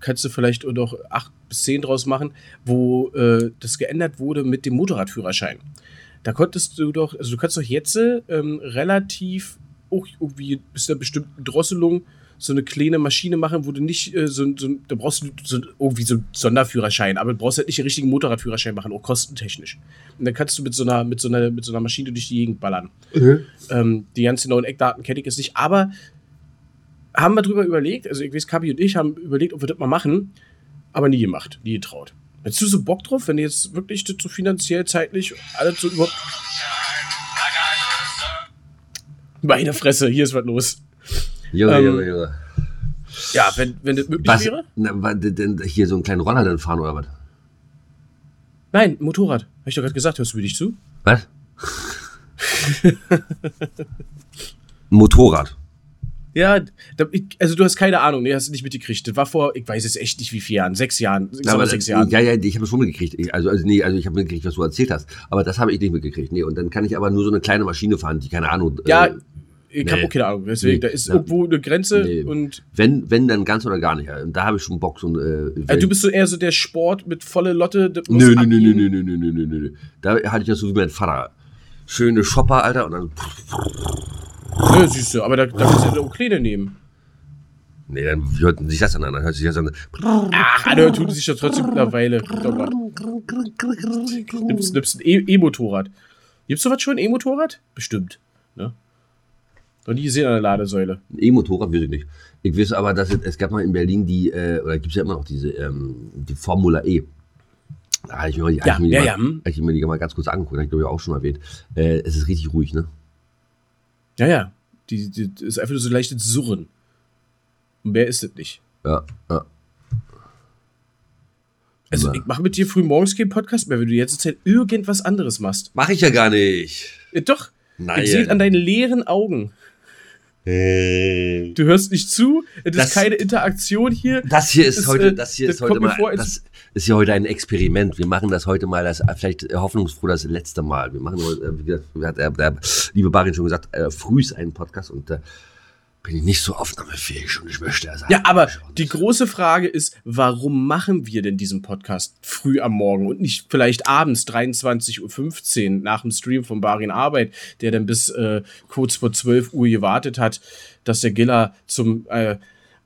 kannst 0.00 0.24
du 0.24 0.28
vielleicht 0.30 0.64
noch 0.64 0.96
acht 1.10 1.30
bis 1.48 1.62
zehn 1.62 1.80
draus 1.80 2.06
machen, 2.06 2.32
wo 2.64 3.08
äh, 3.10 3.52
das 3.60 3.78
geändert 3.78 4.18
wurde 4.18 4.42
mit 4.42 4.66
dem 4.66 4.74
Motorradführerschein. 4.74 5.58
Da 6.24 6.32
konntest 6.32 6.76
du 6.78 6.90
doch, 6.90 7.16
also 7.16 7.30
du 7.30 7.36
kannst 7.36 7.56
doch 7.56 7.62
jetzt 7.62 7.96
ähm, 7.96 8.60
relativ 8.64 9.58
auch 9.92 10.06
irgendwie 10.20 10.60
bis 10.72 10.86
zu 10.86 10.92
einer 10.92 10.98
bestimmten 10.98 11.44
Drosselung 11.44 12.02
so 12.42 12.52
eine 12.52 12.64
kleine 12.64 12.98
Maschine 12.98 13.36
machen, 13.36 13.66
wo 13.66 13.72
du 13.72 13.80
nicht 13.80 14.16
äh, 14.16 14.26
so, 14.26 14.44
so 14.56 14.68
da 14.88 14.96
brauchst 14.96 15.22
du 15.22 15.30
so, 15.44 15.60
irgendwie 15.78 16.02
so 16.02 16.14
einen 16.14 16.26
Sonderführerschein, 16.32 17.16
aber 17.16 17.32
du 17.32 17.38
brauchst 17.38 17.58
halt 17.58 17.68
nicht 17.68 17.78
den 17.78 17.84
richtigen 17.84 18.08
Motorradführerschein 18.08 18.74
machen, 18.74 18.92
auch 18.92 19.02
kostentechnisch. 19.02 19.78
Und 20.18 20.24
dann 20.24 20.34
kannst 20.34 20.58
du 20.58 20.64
mit 20.64 20.74
so 20.74 20.82
einer, 20.82 21.04
mit 21.04 21.20
so 21.20 21.28
einer, 21.28 21.50
mit 21.52 21.64
so 21.64 21.70
einer 21.72 21.80
Maschine 21.80 22.10
durch 22.10 22.28
die 22.28 22.34
Gegend 22.34 22.58
ballern. 22.58 22.90
Ähm, 23.70 24.06
die 24.16 24.24
ganz 24.24 24.42
genauen 24.42 24.64
Eckdaten 24.64 25.04
kenne 25.04 25.20
ich 25.20 25.26
jetzt 25.26 25.38
nicht, 25.38 25.56
aber 25.56 25.92
haben 27.14 27.34
wir 27.34 27.42
drüber 27.42 27.64
überlegt, 27.64 28.08
also 28.08 28.22
ich 28.22 28.34
weiß, 28.34 28.48
Kabi 28.48 28.72
und 28.72 28.80
ich 28.80 28.96
haben 28.96 29.14
überlegt, 29.16 29.52
ob 29.52 29.60
wir 29.60 29.68
das 29.68 29.78
mal 29.78 29.86
machen, 29.86 30.32
aber 30.92 31.08
nie 31.08 31.20
gemacht, 31.20 31.60
nie 31.62 31.74
getraut. 31.74 32.12
Hättest 32.42 32.62
du 32.62 32.66
so 32.66 32.82
Bock 32.82 33.04
drauf, 33.04 33.28
wenn 33.28 33.36
du 33.36 33.44
jetzt 33.44 33.74
wirklich 33.74 34.02
das 34.02 34.16
so 34.20 34.28
finanziell, 34.28 34.84
zeitlich, 34.84 35.32
alles 35.58 35.80
so 35.80 35.88
überhaupt. 35.88 36.12
Meine 39.46 39.72
Fresse, 39.72 40.08
hier 40.08 40.24
ist 40.24 40.34
was 40.34 40.44
los. 40.44 40.82
Junge, 41.52 41.76
Ähm, 41.76 41.84
Junge, 41.84 42.06
Junge. 42.06 42.34
Ja, 43.32 43.50
wenn, 43.56 43.76
wenn 43.82 43.96
das 43.96 44.08
möglich 44.08 44.26
Was, 44.26 44.44
wäre? 44.44 44.64
na, 44.74 45.14
denn 45.14 45.60
hier 45.64 45.86
so 45.86 45.96
einen 45.96 46.02
kleinen 46.04 46.20
Roller 46.22 46.44
dann 46.44 46.58
fahren 46.58 46.80
oder 46.80 46.94
was? 46.94 47.06
Nein, 48.72 48.96
Motorrad. 49.00 49.42
Habe 49.42 49.68
ich 49.68 49.74
doch 49.74 49.82
gerade 49.82 49.92
gesagt, 49.94 50.18
hörst 50.18 50.32
du 50.32 50.38
mir 50.38 50.44
nicht 50.44 50.56
zu? 50.56 50.72
Was? 51.04 51.26
Motorrad. 54.90 55.56
Ja, 56.34 56.60
da, 56.96 57.06
also 57.38 57.54
du 57.54 57.64
hast 57.64 57.76
keine 57.76 58.00
Ahnung, 58.00 58.22
nee, 58.22 58.34
hast 58.34 58.48
du 58.48 58.52
nicht 58.52 58.62
mitgekriegt. 58.62 59.06
Das 59.06 59.16
war 59.16 59.26
vor, 59.26 59.54
ich 59.54 59.68
weiß 59.68 59.84
jetzt 59.84 60.00
echt 60.00 60.18
nicht 60.18 60.32
wie 60.32 60.40
vier 60.40 60.56
Jahren, 60.56 60.74
sechs 60.74 60.98
Jahren, 60.98 61.28
sechs 61.32 61.48
aber 61.48 61.58
oder 61.58 61.66
sechs 61.66 61.86
Jahren. 61.86 62.08
Ja, 62.08 62.20
ja, 62.20 62.34
ich 62.34 62.54
habe 62.54 62.64
es 62.64 62.70
schon 62.70 62.80
mitgekriegt. 62.80 63.14
Ich, 63.18 63.34
also, 63.34 63.50
also, 63.50 63.66
nee, 63.66 63.82
also 63.82 63.98
ich 63.98 64.06
habe 64.06 64.16
mitgekriegt, 64.16 64.44
was 64.46 64.54
du 64.54 64.62
erzählt 64.62 64.90
hast. 64.90 65.08
Aber 65.30 65.44
das 65.44 65.58
habe 65.58 65.72
ich 65.72 65.80
nicht 65.80 65.92
mitgekriegt. 65.92 66.32
Nee, 66.32 66.42
und 66.42 66.56
dann 66.56 66.70
kann 66.70 66.84
ich 66.84 66.96
aber 66.96 67.10
nur 67.10 67.24
so 67.24 67.30
eine 67.30 67.40
kleine 67.40 67.64
Maschine 67.64 67.98
fahren, 67.98 68.20
die 68.20 68.28
keine 68.28 68.50
Ahnung. 68.50 68.80
Ja, 68.86 69.06
äh, 69.06 69.14
ich 69.68 69.86
habe 69.90 70.00
nee. 70.00 70.06
auch 70.06 70.10
keine 70.10 70.26
Ahnung. 70.26 70.44
Deswegen, 70.46 70.74
Nee, 70.74 70.80
da 70.80 70.88
ist 70.88 71.08
ja. 71.08 71.14
irgendwo 71.14 71.44
eine 71.44 71.60
Grenze 71.60 72.02
Nee. 72.02 72.22
und 72.24 72.62
wenn, 72.74 73.10
wenn, 73.10 73.26
dann 73.26 73.44
ganz 73.44 73.64
oder 73.64 73.78
gar 73.78 73.96
nicht. 73.96 74.10
Und 74.10 74.34
da 74.34 74.44
habe 74.44 74.58
ich 74.58 74.62
schon 74.62 74.78
Bock, 74.78 75.00
so 75.00 75.08
ein. 75.08 75.16
Äh, 75.16 75.64
also 75.66 75.80
du 75.80 75.88
bist 75.88 76.02
so 76.02 76.08
eher 76.08 76.26
so 76.26 76.36
der 76.36 76.50
Sport 76.50 77.06
mit 77.06 77.24
volle 77.24 77.52
Lotte. 77.52 77.92
Nö, 78.08 78.34
nö, 78.34 78.46
nö, 78.46 78.60
nö, 78.60 78.74
nö, 78.74 79.02
nö, 79.02 79.16
nö, 79.16 79.32
nö, 79.32 79.46
nö. 79.46 79.70
Da 80.00 80.16
hatte 80.24 80.42
ich 80.42 80.48
das 80.48 80.58
so 80.58 80.68
wie 80.68 80.72
mein 80.72 80.90
Vater. 80.90 81.32
Schöne 81.86 82.22
Shopper, 82.24 82.64
Alter, 82.64 82.86
und 82.86 82.92
dann. 82.92 83.10
Nö, 84.58 84.86
siehst 84.88 85.14
du, 85.14 85.22
aber 85.22 85.36
da, 85.36 85.46
da 85.46 85.64
kannst 85.66 85.96
du 85.96 86.02
auch 86.02 86.12
kleine 86.14 86.40
nehmen. 86.40 86.76
Nee, 87.88 88.04
dann 88.04 88.24
hört 88.40 88.58
sich 88.70 88.78
das 88.78 88.94
an, 88.96 89.02
dann 89.02 89.22
hört 89.22 89.34
sich 89.34 89.44
das 89.44 89.56
an. 89.56 89.70
Ach, 90.02 90.66
anhören 90.66 90.92
tun 90.94 91.10
sich 91.10 91.26
ja 91.26 91.34
trotzdem 91.34 91.66
mittlerweile. 91.66 92.22
Nimmst, 94.46 94.74
nimmst 94.74 94.96
ein 94.96 95.00
E- 95.04 95.24
E-Motorrad. 95.34 95.90
Gibt's 96.48 96.62
sowas 96.62 96.80
schon, 96.82 96.94
ein 96.94 96.98
E-Motorrad? 96.98 97.60
Bestimmt. 97.74 98.18
Ne? 98.56 98.72
Noch 99.86 99.94
nie 99.94 100.02
gesehen 100.04 100.26
an 100.26 100.32
der 100.32 100.40
Ladesäule. 100.40 101.00
E-Motorrad 101.18 101.72
weiß 101.72 101.82
ich 101.82 101.88
nicht. 101.90 102.06
Ich 102.42 102.56
weiß 102.56 102.72
aber, 102.72 102.94
dass 102.94 103.10
es, 103.10 103.20
es 103.22 103.38
gab 103.38 103.50
mal 103.50 103.62
in 103.62 103.72
Berlin 103.72 104.06
die, 104.06 104.30
äh, 104.30 104.60
oder 104.60 104.74
gibt 104.78 104.88
es 104.88 104.94
ja 104.94 105.02
immer 105.02 105.14
noch 105.14 105.24
diese, 105.24 105.50
ähm, 105.50 106.10
die 106.14 106.34
Formula 106.34 106.82
E. 106.84 107.02
Da 108.08 108.18
habe 108.18 108.30
ich 108.30 108.38
mir, 108.38 108.50
die- 108.52 108.60
hab 108.60 108.66
Ja, 108.66 108.74
ich 108.74 108.80
mir 108.80 108.86
die 108.88 108.92
ja, 108.94 109.00
mal, 109.00 109.06
ja, 109.06 109.16
hm. 109.16 109.40
hab 109.44 109.46
ich 109.52 109.60
mir 109.60 109.72
die 109.72 109.84
mal 109.84 109.98
ganz 109.98 110.14
kurz 110.14 110.28
angeguckt, 110.28 110.54
habe 110.56 110.64
ich 110.64 110.70
glaube 110.70 110.82
ich 110.84 110.88
auch 110.88 111.00
schon 111.00 111.14
erwähnt. 111.14 111.40
Äh, 111.74 112.00
es 112.00 112.16
ist 112.16 112.28
richtig 112.28 112.52
ruhig, 112.52 112.74
ne? 112.74 112.86
Ja, 114.18 114.26
ja. 114.26 114.52
Die, 114.90 115.08
die, 115.08 115.30
ist 115.44 115.58
einfach 115.58 115.72
nur 115.72 115.80
so 115.80 115.88
leichtes 115.88 116.24
Surren. 116.24 116.68
Und 117.82 117.92
mehr 117.92 118.06
ist 118.06 118.22
es 118.22 118.34
nicht. 118.34 118.60
Ja, 118.84 119.04
ja. 119.30 119.44
Also, 121.90 122.12
ich 122.14 122.24
mache 122.24 122.40
mit 122.40 122.56
dir 122.56 122.66
früh 122.66 122.82
morgens 122.82 123.16
keinen 123.16 123.28
Podcast 123.28 123.68
mehr, 123.68 123.78
wenn 123.78 123.86
du 123.86 123.92
jetzt 123.92 124.18
Zeit 124.20 124.38
irgendwas 124.44 125.02
anderes 125.02 125.40
machst. 125.40 125.72
Mach 125.74 125.90
ich 125.90 126.00
ja 126.00 126.08
gar 126.08 126.30
nicht. 126.30 126.90
Doch. 127.26 127.50
Nein. 127.76 128.02
Ich 128.02 128.10
sehe 128.10 128.30
an 128.30 128.38
deinen 128.38 128.54
leeren 128.54 129.06
Augen. 129.06 129.52
Äh, 130.44 131.52
Du 131.54 131.64
hörst 131.64 131.92
nicht 131.92 132.10
zu, 132.10 132.42
es 132.64 132.76
Das- 132.76 132.88
ist 132.88 132.94
keine 132.94 133.14
Interaktion 133.14 133.92
hier. 133.92 134.22
Das 134.22 134.50
hier 134.50 134.66
ist 134.66 134.78
Das, 134.78 134.86
heute, 134.88 135.08
äh, 135.08 135.14
das 135.14 135.34
hier 135.34 135.46
das 135.48 135.56
ist 135.56 135.62
heute 135.62 135.80
mal, 135.80 135.94
vor, 135.96 136.12
das 136.14 136.42
ist 136.74 136.88
ja 136.88 136.94
heute 136.96 137.12
ein 137.12 137.24
Experiment. 137.26 137.98
Wir 137.98 138.06
machen 138.06 138.28
das 138.30 138.46
heute 138.46 138.66
mal, 138.66 138.82
das 138.84 139.00
äh, 139.00 139.14
vielleicht 139.16 139.44
äh, 139.50 139.54
hoffnungsfroh 139.56 140.06
das 140.08 140.24
letzte 140.24 140.62
Mal. 140.62 140.92
Wir 140.92 141.00
machen 141.00 141.18
heute, 141.22 141.42
äh, 141.44 141.90
wie 142.00 142.04
hat 142.06 142.16
der, 142.18 142.30
der 142.30 142.56
liebe 142.94 143.10
Barin 143.10 143.34
schon 143.34 143.44
gesagt, 143.44 143.68
äh, 143.74 143.90
frühs 143.90 144.32
einen 144.32 144.52
Podcast 144.52 144.90
und 144.90 145.10
da 145.10 145.20
bin 146.02 146.16
ich 146.16 146.22
nicht 146.22 146.42
so 146.42 146.54
aufnahmefähig 146.54 147.40
und 147.40 147.48
ich 147.48 147.60
möchte 147.60 147.86
ja 147.86 147.96
sagen. 147.96 148.12
Ja, 148.12 148.22
aber 148.24 148.48
die 148.76 148.88
große 148.88 149.26
Frage 149.26 149.68
ist, 149.68 149.96
warum 150.04 150.66
machen 150.66 151.06
wir 151.06 151.22
denn 151.22 151.36
diesen 151.36 151.62
Podcast 151.62 152.16
früh 152.22 152.60
am 152.60 152.72
Morgen 152.72 153.06
und 153.06 153.20
nicht 153.20 153.46
vielleicht 153.48 153.86
abends 153.86 154.26
23.15 154.26 155.76
Uhr 155.76 155.82
nach 155.82 156.02
dem 156.02 156.10
Stream 156.10 156.44
von 156.44 156.60
Barin 156.60 156.90
Arbeit, 156.90 157.32
der 157.60 157.70
dann 157.70 157.86
bis 157.86 158.08
äh, 158.08 158.42
kurz 158.68 158.96
vor 158.96 159.12
12 159.12 159.52
Uhr 159.52 159.68
gewartet 159.68 160.18
hat, 160.18 160.40
dass 160.84 161.00
der 161.00 161.12
Giller 161.12 161.54
zum 161.66 162.06
äh, 162.08 162.36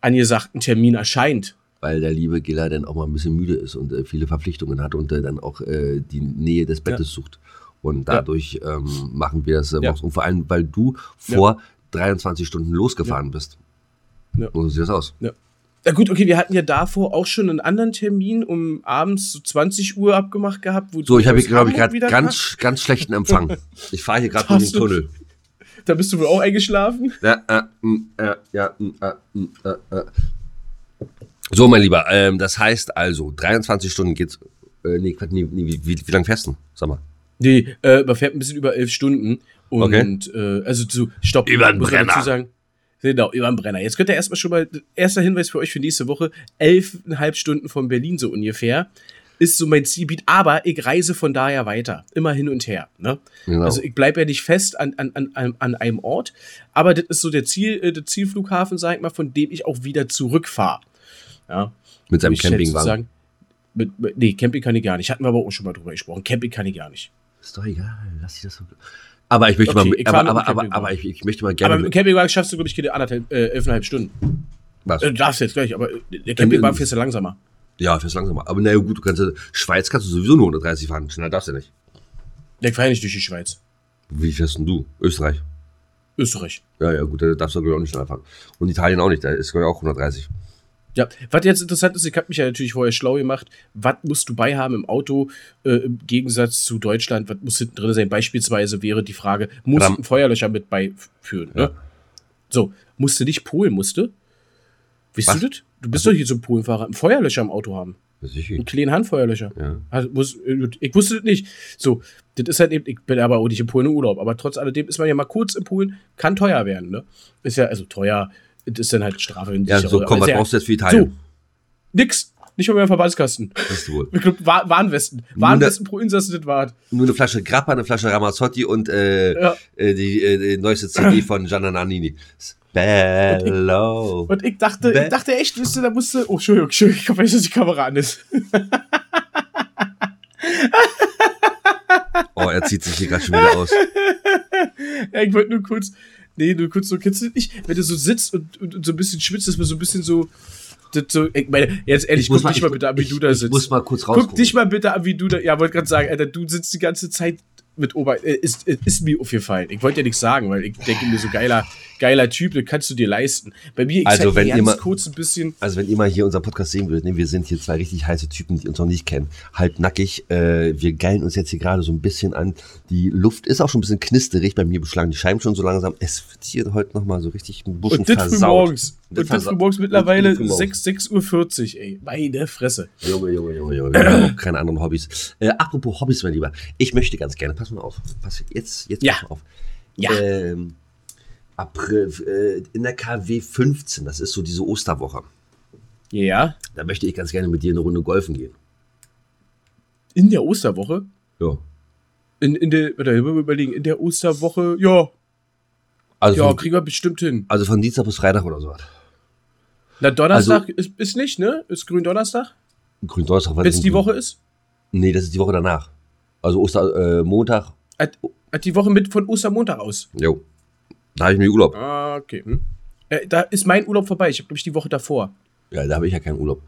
angesagten 0.00 0.61
Termin 0.61 0.94
erscheint. 0.94 1.57
Weil 1.81 2.00
der 2.00 2.12
liebe 2.12 2.40
Giller 2.40 2.68
dann 2.68 2.85
auch 2.85 2.94
mal 2.94 3.05
ein 3.05 3.12
bisschen 3.12 3.37
müde 3.37 3.55
ist 3.55 3.76
und 3.76 3.92
äh, 3.92 4.05
viele 4.05 4.26
Verpflichtungen 4.26 4.83
hat 4.83 4.94
und 4.94 5.11
dann 5.11 5.38
auch 5.40 5.61
äh, 5.62 6.00
die 6.00 6.20
Nähe 6.20 6.66
des 6.66 6.81
Bettes 6.81 7.11
sucht. 7.11 7.38
Und 7.83 8.09
dadurch 8.09 8.59
ähm, 8.64 9.11
machen 9.12 9.46
wir 9.46 9.59
das 9.59 9.72
äh, 9.72 9.79
Ja. 9.81 9.94
Und 10.00 10.11
vor 10.11 10.24
allem, 10.24 10.44
weil 10.48 10.64
du 10.64 10.96
vor 11.16 11.59
23 11.96 12.46
Stunden 12.46 12.72
losgefahren 12.72 13.30
bist. 13.30 13.59
Ja. 14.37 14.48
So 14.52 14.68
sieht 14.68 14.82
das 14.82 14.90
aus. 14.90 15.14
Ja. 15.20 15.32
Na 15.85 15.92
gut, 15.92 16.11
okay, 16.11 16.26
wir 16.26 16.37
hatten 16.37 16.52
ja 16.52 16.62
davor 16.62 17.14
auch 17.14 17.26
schon 17.26 17.48
einen 17.48 17.61
anderen 17.61 17.92
Termin 17.92 18.42
um 18.42 18.80
abends 18.85 19.32
so 19.32 19.38
20 19.38 19.96
Uhr 19.96 20.16
abgemacht 20.16 20.61
gehabt. 20.61 20.92
Wo 20.92 21.02
So, 21.04 21.20
ich 21.20 21.28
habe 21.28 21.40
glaube 21.42 21.70
ich, 21.70 21.76
gerade 21.76 21.98
ganz, 22.00 22.56
ganz 22.59 22.82
schlechten 22.82 23.12
Empfang. 23.12 23.56
Ich 23.92 24.02
fahre 24.02 24.20
hier 24.20 24.28
gerade 24.28 24.48
durch 24.48 24.70
den 24.70 24.78
Tunnel. 24.78 25.09
Da 25.85 25.94
bist 25.94 26.12
du 26.12 26.18
wohl 26.18 26.26
auch 26.26 26.40
eingeschlafen. 26.40 27.12
Ja, 27.22 27.42
äh, 27.46 27.62
mm, 27.80 28.09
äh, 28.16 28.35
ja, 28.52 28.74
mm, 28.76 28.88
äh, 29.00 29.12
mm, 29.35 29.48
äh, 29.62 29.96
äh. 29.96 30.04
So, 31.52 31.68
mein 31.68 31.82
Lieber, 31.82 32.04
ähm, 32.11 32.38
das 32.38 32.59
heißt 32.59 32.96
also, 32.96 33.32
23 33.37 33.92
Stunden 33.92 34.14
geht's. 34.14 34.40
Äh, 34.85 34.98
nee, 34.98 35.16
nee, 35.30 35.46
wie, 35.52 35.87
wie, 35.87 36.02
wie 36.04 36.11
lange 36.11 36.24
fährst 36.24 36.48
du? 36.48 36.56
Sag 36.74 36.88
mal. 36.88 36.98
Nee, 37.38 37.77
äh, 37.83 38.03
man 38.03 38.16
fährt 38.16 38.35
ein 38.35 38.38
bisschen 38.38 38.57
über 38.57 38.77
elf 38.77 38.90
Stunden. 38.90 39.40
Und 39.68 39.83
Okay. 39.83 40.18
äh, 40.35 40.64
also 40.64 40.85
zu 40.85 41.11
Stopp. 41.22 41.49
Über 41.49 41.66
den 41.72 41.79
man 41.81 41.90
dazu 41.90 41.96
Brenner. 41.96 42.22
Sagen, 42.22 42.49
genau, 43.03 43.33
über 43.33 43.46
den 43.51 43.57
Brenner. 43.57 43.81
Jetzt 43.81 43.96
könnt 43.96 44.09
ihr 44.09 44.14
erstmal 44.14 44.37
schon 44.37 44.51
mal, 44.53 44.68
erster 44.94 45.20
Hinweis 45.22 45.51
für 45.51 45.59
euch 45.59 45.72
für 45.72 45.81
nächste 45.81 46.07
Woche, 46.09 46.31
elfeinhalb 46.59 47.37
Stunden 47.37 47.68
von 47.68 47.88
Berlin 47.88 48.16
so 48.18 48.31
ungefähr. 48.31 48.90
Ist 49.38 49.59
so 49.59 49.66
mein 49.66 49.85
Zielgebiet, 49.85 50.22
aber 50.25 50.64
ich 50.64 50.87
reise 50.87 51.12
von 51.12 51.35
daher 51.35 51.66
weiter. 51.66 52.07
Immer 52.14 52.33
hin 52.33 52.49
und 52.49 52.66
her. 52.68 52.88
Ne? 52.96 53.18
Genau. 53.44 53.64
Also 53.64 53.83
ich 53.83 53.94
bleibe 53.94 54.20
ja 54.20 54.25
nicht 54.25 54.40
fest 54.40 54.81
an, 54.81 54.94
an, 54.96 55.11
an, 55.12 55.31
an- 55.35 55.55
an 55.59 55.75
einem 55.75 55.99
Ort, 55.99 56.33
aber 56.72 56.94
das 56.94 57.05
ist 57.07 57.20
so 57.20 57.29
der, 57.29 57.44
Ziel, 57.44 57.79
äh, 57.83 57.92
der 57.92 58.07
Zielflughafen, 58.07 58.79
sag 58.79 58.96
ich 58.96 59.03
mal, 59.03 59.11
von 59.11 59.35
dem 59.35 59.51
ich 59.51 59.66
auch 59.66 59.83
wieder 59.85 60.09
zurückfahre. 60.09 60.81
Ja. 61.51 61.70
Mit 62.09 62.22
seinem 62.22 62.35
Campingwagen. 62.37 63.09
mit, 63.75 63.90
nee, 64.16 64.33
Camping 64.33 64.62
kann 64.62 64.75
ich 64.75 64.83
gar 64.83 64.96
nicht. 64.96 65.11
Hatten 65.11 65.22
wir 65.25 65.29
aber 65.29 65.38
auch 65.38 65.51
schon 65.51 65.66
mal 65.66 65.75
drüber 65.75 65.90
gesprochen. 65.90 66.25
Camping 66.25 66.51
kann 66.51 66.64
ich 66.64 66.75
gar 66.77 66.88
nicht. 66.88 67.11
Ist 67.46 67.56
doch 67.56 67.64
egal, 67.64 67.96
lass 68.20 68.35
ich 68.37 68.42
das 68.42 68.56
so. 68.56 68.64
Aber 69.28 69.48
ich 69.50 69.56
möchte 69.56 69.76
Okay, 69.76 69.88
mal, 69.88 69.94
ich 69.96 70.09
aber, 70.09 70.28
aber, 70.28 70.48
aber, 70.48 70.66
aber 70.70 70.92
ich, 70.92 71.04
ich 71.04 71.24
möchte 71.24 71.44
mal 71.44 71.50
Aber 71.50 71.54
gerne. 71.54 71.76
mit 71.76 71.85
dem 71.87 71.90
Campingwagen 71.92 72.28
schaffst 72.28 72.50
du, 72.52 72.56
glaube 72.56 72.68
ich, 72.68 72.92
anderthalb, 72.92 73.30
äh, 73.32 73.46
elfeinhalb 73.50 73.85
Stunden. 73.85 74.46
was? 74.85 75.00
Äh, 75.02 75.09
Du 75.09 75.14
darfst 75.14 75.40
jetzt 75.40 75.52
gleich, 75.54 75.72
aber 75.72 75.88
der 76.11 76.35
Campingwagen 76.35 76.76
fährst 76.76 76.90
du 76.90 76.96
langsamer. 76.96 77.37
Ja, 77.78 78.00
fährst 78.00 78.16
langsamer. 78.16 78.48
Aber 78.48 78.61
naja, 78.61 78.78
gut, 78.78 78.98
du 78.98 79.00
kannst, 79.00 79.22
ja- 79.22 79.30
Schweiz 79.52 79.88
kannst 79.88 80.09
du 80.09 80.11
sowieso 80.11 80.35
nur 80.35 80.46
130 80.46 80.88
fahren. 80.88 81.09
Schneller 81.09 81.30
darfst 81.30 81.46
du 81.48 81.52
nicht. 81.52 81.70
Der 82.62 82.72
fährt 82.74 82.88
nicht 82.90 83.02
durch 83.04 83.12
die 83.12 83.20
Schweiz. 83.20 83.61
Wie 84.11 84.32
fährst 84.32 84.59
denn 84.59 84.66
du? 84.66 84.85
Österreich. 85.00 85.40
Österreich. 86.18 86.62
Ja, 86.80 86.92
ja, 86.92 87.02
gut, 87.02 87.22
da 87.22 87.32
darfst 87.35 87.54
du 87.54 87.64
ich, 87.64 87.72
auch 87.72 87.78
nicht 87.78 87.90
schneller 87.90 88.06
fahren. 88.09 88.22
Und 88.59 88.68
Italien 88.70 88.98
auch 88.98 89.09
nicht, 89.09 89.22
da 89.22 89.30
ist 89.30 89.52
glaub 89.52 89.62
ich, 89.62 89.66
auch 89.66 89.76
130. 89.76 90.28
Ja, 90.96 91.09
was 91.30 91.44
jetzt 91.44 91.61
interessant 91.61 91.94
ist, 91.94 92.06
ich 92.06 92.16
habe 92.16 92.26
mich 92.28 92.38
ja 92.38 92.46
natürlich 92.46 92.72
vorher 92.72 92.92
schlau 92.92 93.14
gemacht, 93.14 93.48
was 93.74 93.96
musst 94.02 94.28
du 94.28 94.35
beihaben 94.35 94.74
im 94.74 94.88
Auto 94.88 95.28
äh, 95.64 95.70
im 95.70 95.98
Gegensatz 96.06 96.64
zu 96.64 96.78
Deutschland, 96.78 97.28
was 97.28 97.37
muss 97.42 97.59
hinten 97.59 97.76
drin 97.76 97.92
sein? 97.92 98.09
Beispielsweise 98.09 98.82
wäre 98.82 99.02
die 99.02 99.12
Frage, 99.12 99.48
muss 99.64 99.82
Ram- 99.82 99.96
ein 99.98 100.04
Feuerlöscher 100.04 100.48
mit 100.48 100.70
beiführen? 100.70 101.50
Ne? 101.54 101.62
Ja. 101.62 101.70
So, 102.48 102.72
musste 102.96 103.24
nicht 103.24 103.44
Polen, 103.44 103.72
musste? 103.74 104.11
Wisst 105.14 105.28
Was? 105.28 105.40
du 105.40 105.48
das? 105.50 105.62
Du 105.82 105.90
bist 105.90 106.06
doch 106.06 106.12
hier 106.12 106.26
so 106.26 106.37
ein 106.37 106.40
Polenfahrer, 106.40 106.87
ein 106.87 106.94
Feuerlöscher 106.94 107.42
im 107.42 107.50
Auto 107.50 107.74
haben. 107.76 107.96
Ist 108.22 108.35
Einen 108.50 108.64
kleinen 108.64 108.90
Handfeuerlöscher. 108.92 109.52
Ja. 109.59 109.76
Also, 109.90 110.09
muss, 110.09 110.38
ich 110.80 110.94
wusste 110.94 111.16
das 111.16 111.24
nicht. 111.24 111.46
So, 111.76 112.00
das 112.37 112.48
ist 112.48 112.61
halt 112.61 112.72
eben, 112.72 112.85
ich 112.87 112.98
bin 113.02 113.18
aber 113.18 113.37
auch 113.37 113.48
nicht 113.48 113.61
in 113.61 113.66
Polen 113.66 113.87
im 113.87 113.92
Urlaub, 113.92 114.18
aber 114.18 114.37
trotz 114.38 114.56
alledem 114.56 114.88
ist 114.88 114.98
man 114.98 115.06
ja 115.06 115.14
mal 115.14 115.26
kurz 115.26 115.54
in 115.54 115.64
Polen, 115.64 115.98
kann 116.16 116.35
teuer 116.35 116.64
werden, 116.64 116.88
ne? 116.90 117.04
Ist 117.42 117.56
ja, 117.56 117.66
also 117.66 117.85
teuer, 117.85 118.30
das 118.66 118.81
ist 118.87 118.92
dann 118.92 119.02
halt 119.05 119.20
Strafe. 119.20 119.52
wenn 119.52 119.64
Ja, 119.64 119.81
so 119.81 120.00
komm, 120.05 120.20
was 120.20 120.29
ist 120.29 120.35
brauchst 120.35 120.52
du 120.52 120.57
jetzt 120.59 120.66
für 120.66 120.72
Italien? 120.72 121.05
So, 121.05 121.11
nix. 121.92 122.33
Nicht 122.59 122.68
mal 122.68 122.74
mehr 122.74 122.85
im 122.85 122.88
Verbandskasten. 122.88 123.52
Weißt 123.68 123.88
du 123.88 123.92
wohl. 123.92 124.09
Ich 124.12 124.20
glaub, 124.22 124.37
Wa- 124.44 124.62
Warnwesten. 124.66 125.22
Warnwesten 125.35 125.85
pro 125.85 125.98
Insasse 125.98 126.38
das 126.38 126.46
wart. 126.46 126.72
Nur 126.90 127.05
eine 127.07 127.12
Flasche 127.14 127.42
Grappa, 127.42 127.72
eine 127.72 127.85
Flasche 127.85 128.11
Ramazzotti 128.11 128.64
und 128.64 128.88
äh, 128.88 129.38
Ja. 129.38 129.57
äh, 129.76 129.92
die, 129.92 130.22
äh, 130.24 130.38
die 130.57 130.57
neueste 130.62 130.88
CD 130.88 131.20
von 131.20 131.44
Gianna 131.44 131.70
Nannini. 131.70 132.16
Bello. 132.72 134.22
Und 134.22 134.42
ich 134.42 134.57
dachte, 134.57 134.88
Bä- 134.90 135.02
ich 135.05 135.09
dachte 135.11 135.35
echt, 135.37 135.59
wisst 135.61 135.76
ihr, 135.76 135.83
da 135.83 135.90
musste. 135.90 136.24
Oh, 136.31 136.35
Entschuldigung, 136.35 136.68
Entschuldigung, 136.68 137.02
ich 137.14 137.18
weiß, 137.18 137.33
dass 137.33 137.42
die 137.42 137.50
Kamera 137.50 137.85
an 137.87 137.96
ist. 137.96 138.24
Oh, 142.35 142.48
er 142.48 142.62
zieht 142.62 142.83
sich 142.85 142.94
hier 142.96 143.09
gerade 143.09 143.22
schon 143.22 143.35
wieder 143.35 143.57
aus. 143.57 143.70
Ja, 145.12 145.20
ich 145.22 145.33
wollte 145.33 145.50
nur 145.50 145.62
kurz. 145.62 145.92
Nee, 146.37 146.55
du 146.55 146.68
kennst, 146.68 146.90
du 146.92 146.99
kennst 146.99 147.35
nicht, 147.35 147.53
wenn 147.66 147.77
du 147.77 147.83
so 147.83 147.96
sitzt 147.96 148.35
und, 148.35 148.61
und, 148.61 148.75
und 148.75 148.87
so 148.87 148.92
ein 148.92 148.96
bisschen 148.96 149.20
schwitzt, 149.20 149.49
dass 149.49 149.57
man 149.57 149.66
so 149.66 149.75
ein 149.75 149.79
bisschen 149.79 150.03
so. 150.03 150.29
So 151.11 151.29
ich 151.35 151.49
meine, 151.51 151.81
jetzt 151.85 152.09
ehrlich, 152.09 152.27
Ich 152.27 152.31
guck 152.31 152.42
mal- 152.42 152.53
dich 152.53 152.62
mal 152.62 152.68
ich- 152.68 152.72
bitte 152.72 152.88
an, 152.88 152.96
wie 152.96 153.03
ich- 153.03 153.09
du 153.11 153.18
da 153.18 153.31
ich 153.31 153.38
sitzt. 153.38 153.53
muss 153.53 153.68
mal 153.68 153.81
kurz 153.81 154.03
Guck 154.05 154.16
rausgucken. 154.16 154.37
dich 154.37 154.55
mal 154.55 154.66
bitte 154.66 154.94
an, 154.94 155.05
wie 155.05 155.14
du 155.14 155.29
da. 155.29 155.38
Ja, 155.40 155.59
wollte 155.59 155.72
gerade 155.75 155.87
sagen, 155.88 156.09
Alter, 156.09 156.27
du 156.27 156.49
sitzt 156.49 156.72
die 156.72 156.79
ganze 156.79 157.11
Zeit 157.11 157.38
mit 157.77 157.94
Ober. 157.94 158.25
Äh, 158.25 158.37
ist, 158.37 158.66
äh, 158.66 158.79
ist 158.87 159.03
mir 159.03 159.20
aufgefallen. 159.20 159.68
Ich 159.70 159.83
wollte 159.83 159.99
ja 160.01 160.05
nichts 160.05 160.20
sagen, 160.20 160.49
weil 160.49 160.64
ich 160.64 160.77
denke 160.79 161.05
mir 161.07 161.18
so 161.18 161.29
geiler, 161.29 161.66
geiler 161.98 162.28
Typ, 162.30 162.54
das 162.54 162.64
kannst 162.66 162.90
du 162.90 162.94
dir 162.94 163.09
leisten. 163.09 163.52
Bei 163.74 163.85
mir, 163.85 164.00
ich 164.00 164.06
Also, 164.06 164.35
wenn 164.35 164.46
ihr 164.48 164.54
ganz 164.56 164.66
mal- 164.66 164.76
kurz 164.76 165.06
ein 165.06 165.12
bisschen. 165.12 165.54
Also 165.61 165.76
wenn 165.76 165.88
ihr 165.88 165.96
mal 165.96 166.09
hier 166.09 166.24
unseren 166.24 166.42
Podcast 166.42 166.72
sehen 166.72 166.88
würdet, 166.88 167.04
ne, 167.04 167.16
wir 167.16 167.26
sind 167.26 167.46
hier 167.46 167.61
zwei 167.61 167.76
richtig 167.76 168.06
heiße 168.06 168.28
Typen, 168.28 168.59
die 168.59 168.68
uns 168.68 168.78
noch 168.78 168.87
nicht 168.87 169.06
kennen, 169.06 169.28
halb 169.54 169.78
nackig. 169.78 170.28
Äh, 170.30 170.80
wir 170.80 170.92
geilen 170.94 171.22
uns 171.22 171.35
jetzt 171.35 171.50
hier 171.50 171.59
gerade 171.59 171.82
so 171.82 171.92
ein 171.92 172.00
bisschen 172.00 172.35
an. 172.35 172.54
Die 172.90 173.11
Luft 173.11 173.46
ist 173.46 173.61
auch 173.61 173.68
schon 173.68 173.78
ein 173.78 173.82
bisschen 173.82 174.00
knisterig. 174.00 174.54
Bei 174.54 174.64
mir 174.64 174.80
beschlagen 174.80 175.11
die 175.11 175.16
Scheiben 175.16 175.40
schon 175.40 175.54
so 175.54 175.62
langsam. 175.62 175.94
Es 175.98 176.22
wird 176.30 176.44
hier 176.44 176.74
heute 176.74 176.96
nochmal 176.96 177.20
so 177.20 177.28
richtig 177.30 177.64
ein 177.66 177.80
Buschen 177.80 178.00
Und 178.00 178.09
das 178.09 178.16
früh 178.22 178.28
versaut. 178.30 178.48
morgens. 178.48 178.98
Und 179.11 179.30
das 179.30 179.44
früh 179.44 179.54
morgens 179.54 179.78
mittlerweile 179.78 180.30
Und 180.30 180.35
das 180.35 180.38
früh 180.38 180.64
morgens. 180.66 180.82
6, 180.85 181.11
6.40 181.11 181.74
Uhr, 181.76 181.80
ey. 181.82 182.00
Meine 182.04 182.46
Fresse. 182.46 182.88
Junge, 183.00 183.30
Junge, 183.32 183.54
Junge, 183.56 183.74
Junge. 183.76 183.92
Wir 183.92 184.11
haben 184.11 184.24
auch 184.32 184.37
keine 184.37 184.59
anderen 184.59 184.80
Hobbys. 184.80 185.35
Äh, 185.38 185.48
apropos 185.50 186.00
Hobbys, 186.00 186.22
mein 186.22 186.32
Lieber. 186.32 186.52
Ich 186.78 186.92
möchte 186.94 187.16
ganz 187.16 187.35
gerne, 187.37 187.54
pass 187.54 187.70
mal 187.70 187.80
auf. 187.80 188.00
Pass, 188.20 188.42
jetzt, 188.52 188.88
jetzt 188.90 189.02
Ja. 189.04 189.14
pass 189.14 189.22
mal 189.22 189.28
auf. 189.30 189.40
Ja. 189.96 190.11
Ähm, 190.20 190.74
April, 191.57 192.12
äh, 192.27 192.62
in 192.77 192.83
der 192.83 192.95
KW 192.95 193.40
15, 193.40 194.05
das 194.05 194.21
ist 194.21 194.33
so 194.33 194.42
diese 194.42 194.62
Osterwoche. 194.66 195.23
Ja. 196.12 196.55
Da 196.75 196.85
möchte 196.85 197.07
ich 197.07 197.14
ganz 197.14 197.33
gerne 197.33 197.49
mit 197.49 197.62
dir 197.62 197.73
eine 197.73 197.81
Runde 197.81 198.03
golfen 198.03 198.35
gehen. 198.35 198.53
In 200.14 200.31
der 200.31 200.42
Osterwoche. 200.42 201.05
Ja. 201.40 201.59
In, 202.40 202.55
in 202.55 202.71
der, 202.71 202.92
warte, 202.97 203.21
mal 203.23 203.38
überlegen, 203.38 203.73
in 203.73 203.83
der 203.83 204.01
Osterwoche, 204.01 204.77
ja, 204.79 205.09
Also, 206.21 206.42
ja, 206.42 206.49
von, 206.49 206.57
kriegen 206.57 206.75
wir 206.75 206.81
bestimmt 206.83 207.21
hin. 207.21 207.45
also 207.49 207.64
von 207.64 207.81
Dienstag 207.81 208.05
bis 208.05 208.16
Freitag 208.16 208.45
oder 208.45 208.61
so. 208.61 208.75
Na, 210.01 210.11
Donnerstag 210.11 210.62
Also- 210.62 210.73
ist, 210.75 210.90
ist 210.99 211.16
nicht, 211.16 211.38
ne? 211.38 211.64
Ist 211.69 211.87
Gründonnerstag, 211.87 212.55
Gründonnerstag, 213.07 213.57
was 213.57 213.64
wenn 213.64 213.71
ist 213.71 213.77
es 213.77 213.83
die 213.83 213.92
Woche 213.92 214.12
ist. 214.12 214.38
Nee, 214.92 215.12
das 215.12 215.25
ist 215.25 215.35
die 215.35 215.38
Woche 215.38 215.53
danach. 215.53 215.90
Also 216.42 216.61
Oster, 216.62 217.19
äh, 217.21 217.23
Montag. 217.23 217.73
Hat, 217.99 218.19
hat 218.53 218.64
die 218.64 218.75
Woche 218.75 218.90
mit 218.90 219.11
von 219.12 219.27
Ostermontag 219.27 219.79
aus. 219.79 220.09
Jo. 220.12 220.42
Da 221.16 221.24
habe 221.24 221.33
ich 221.35 221.38
mir 221.38 221.48
Urlaub. 221.50 221.74
Ah, 221.74 222.16
okay. 222.16 222.42
Hm. 222.44 222.61
Äh, 223.09 223.26
da 223.26 223.40
ist 223.42 223.66
mein 223.66 223.87
Urlaub 223.87 224.07
vorbei. 224.07 224.29
Ich 224.31 224.38
habe, 224.38 224.48
glaube 224.48 224.59
ich, 224.59 224.64
die 224.64 224.74
Woche 224.74 224.88
davor. 224.88 225.33
Ja, 225.70 225.87
da 225.87 225.96
habe 225.96 226.07
ich 226.07 226.12
ja 226.12 226.20
keinen 226.20 226.38
Urlaub. 226.38 226.62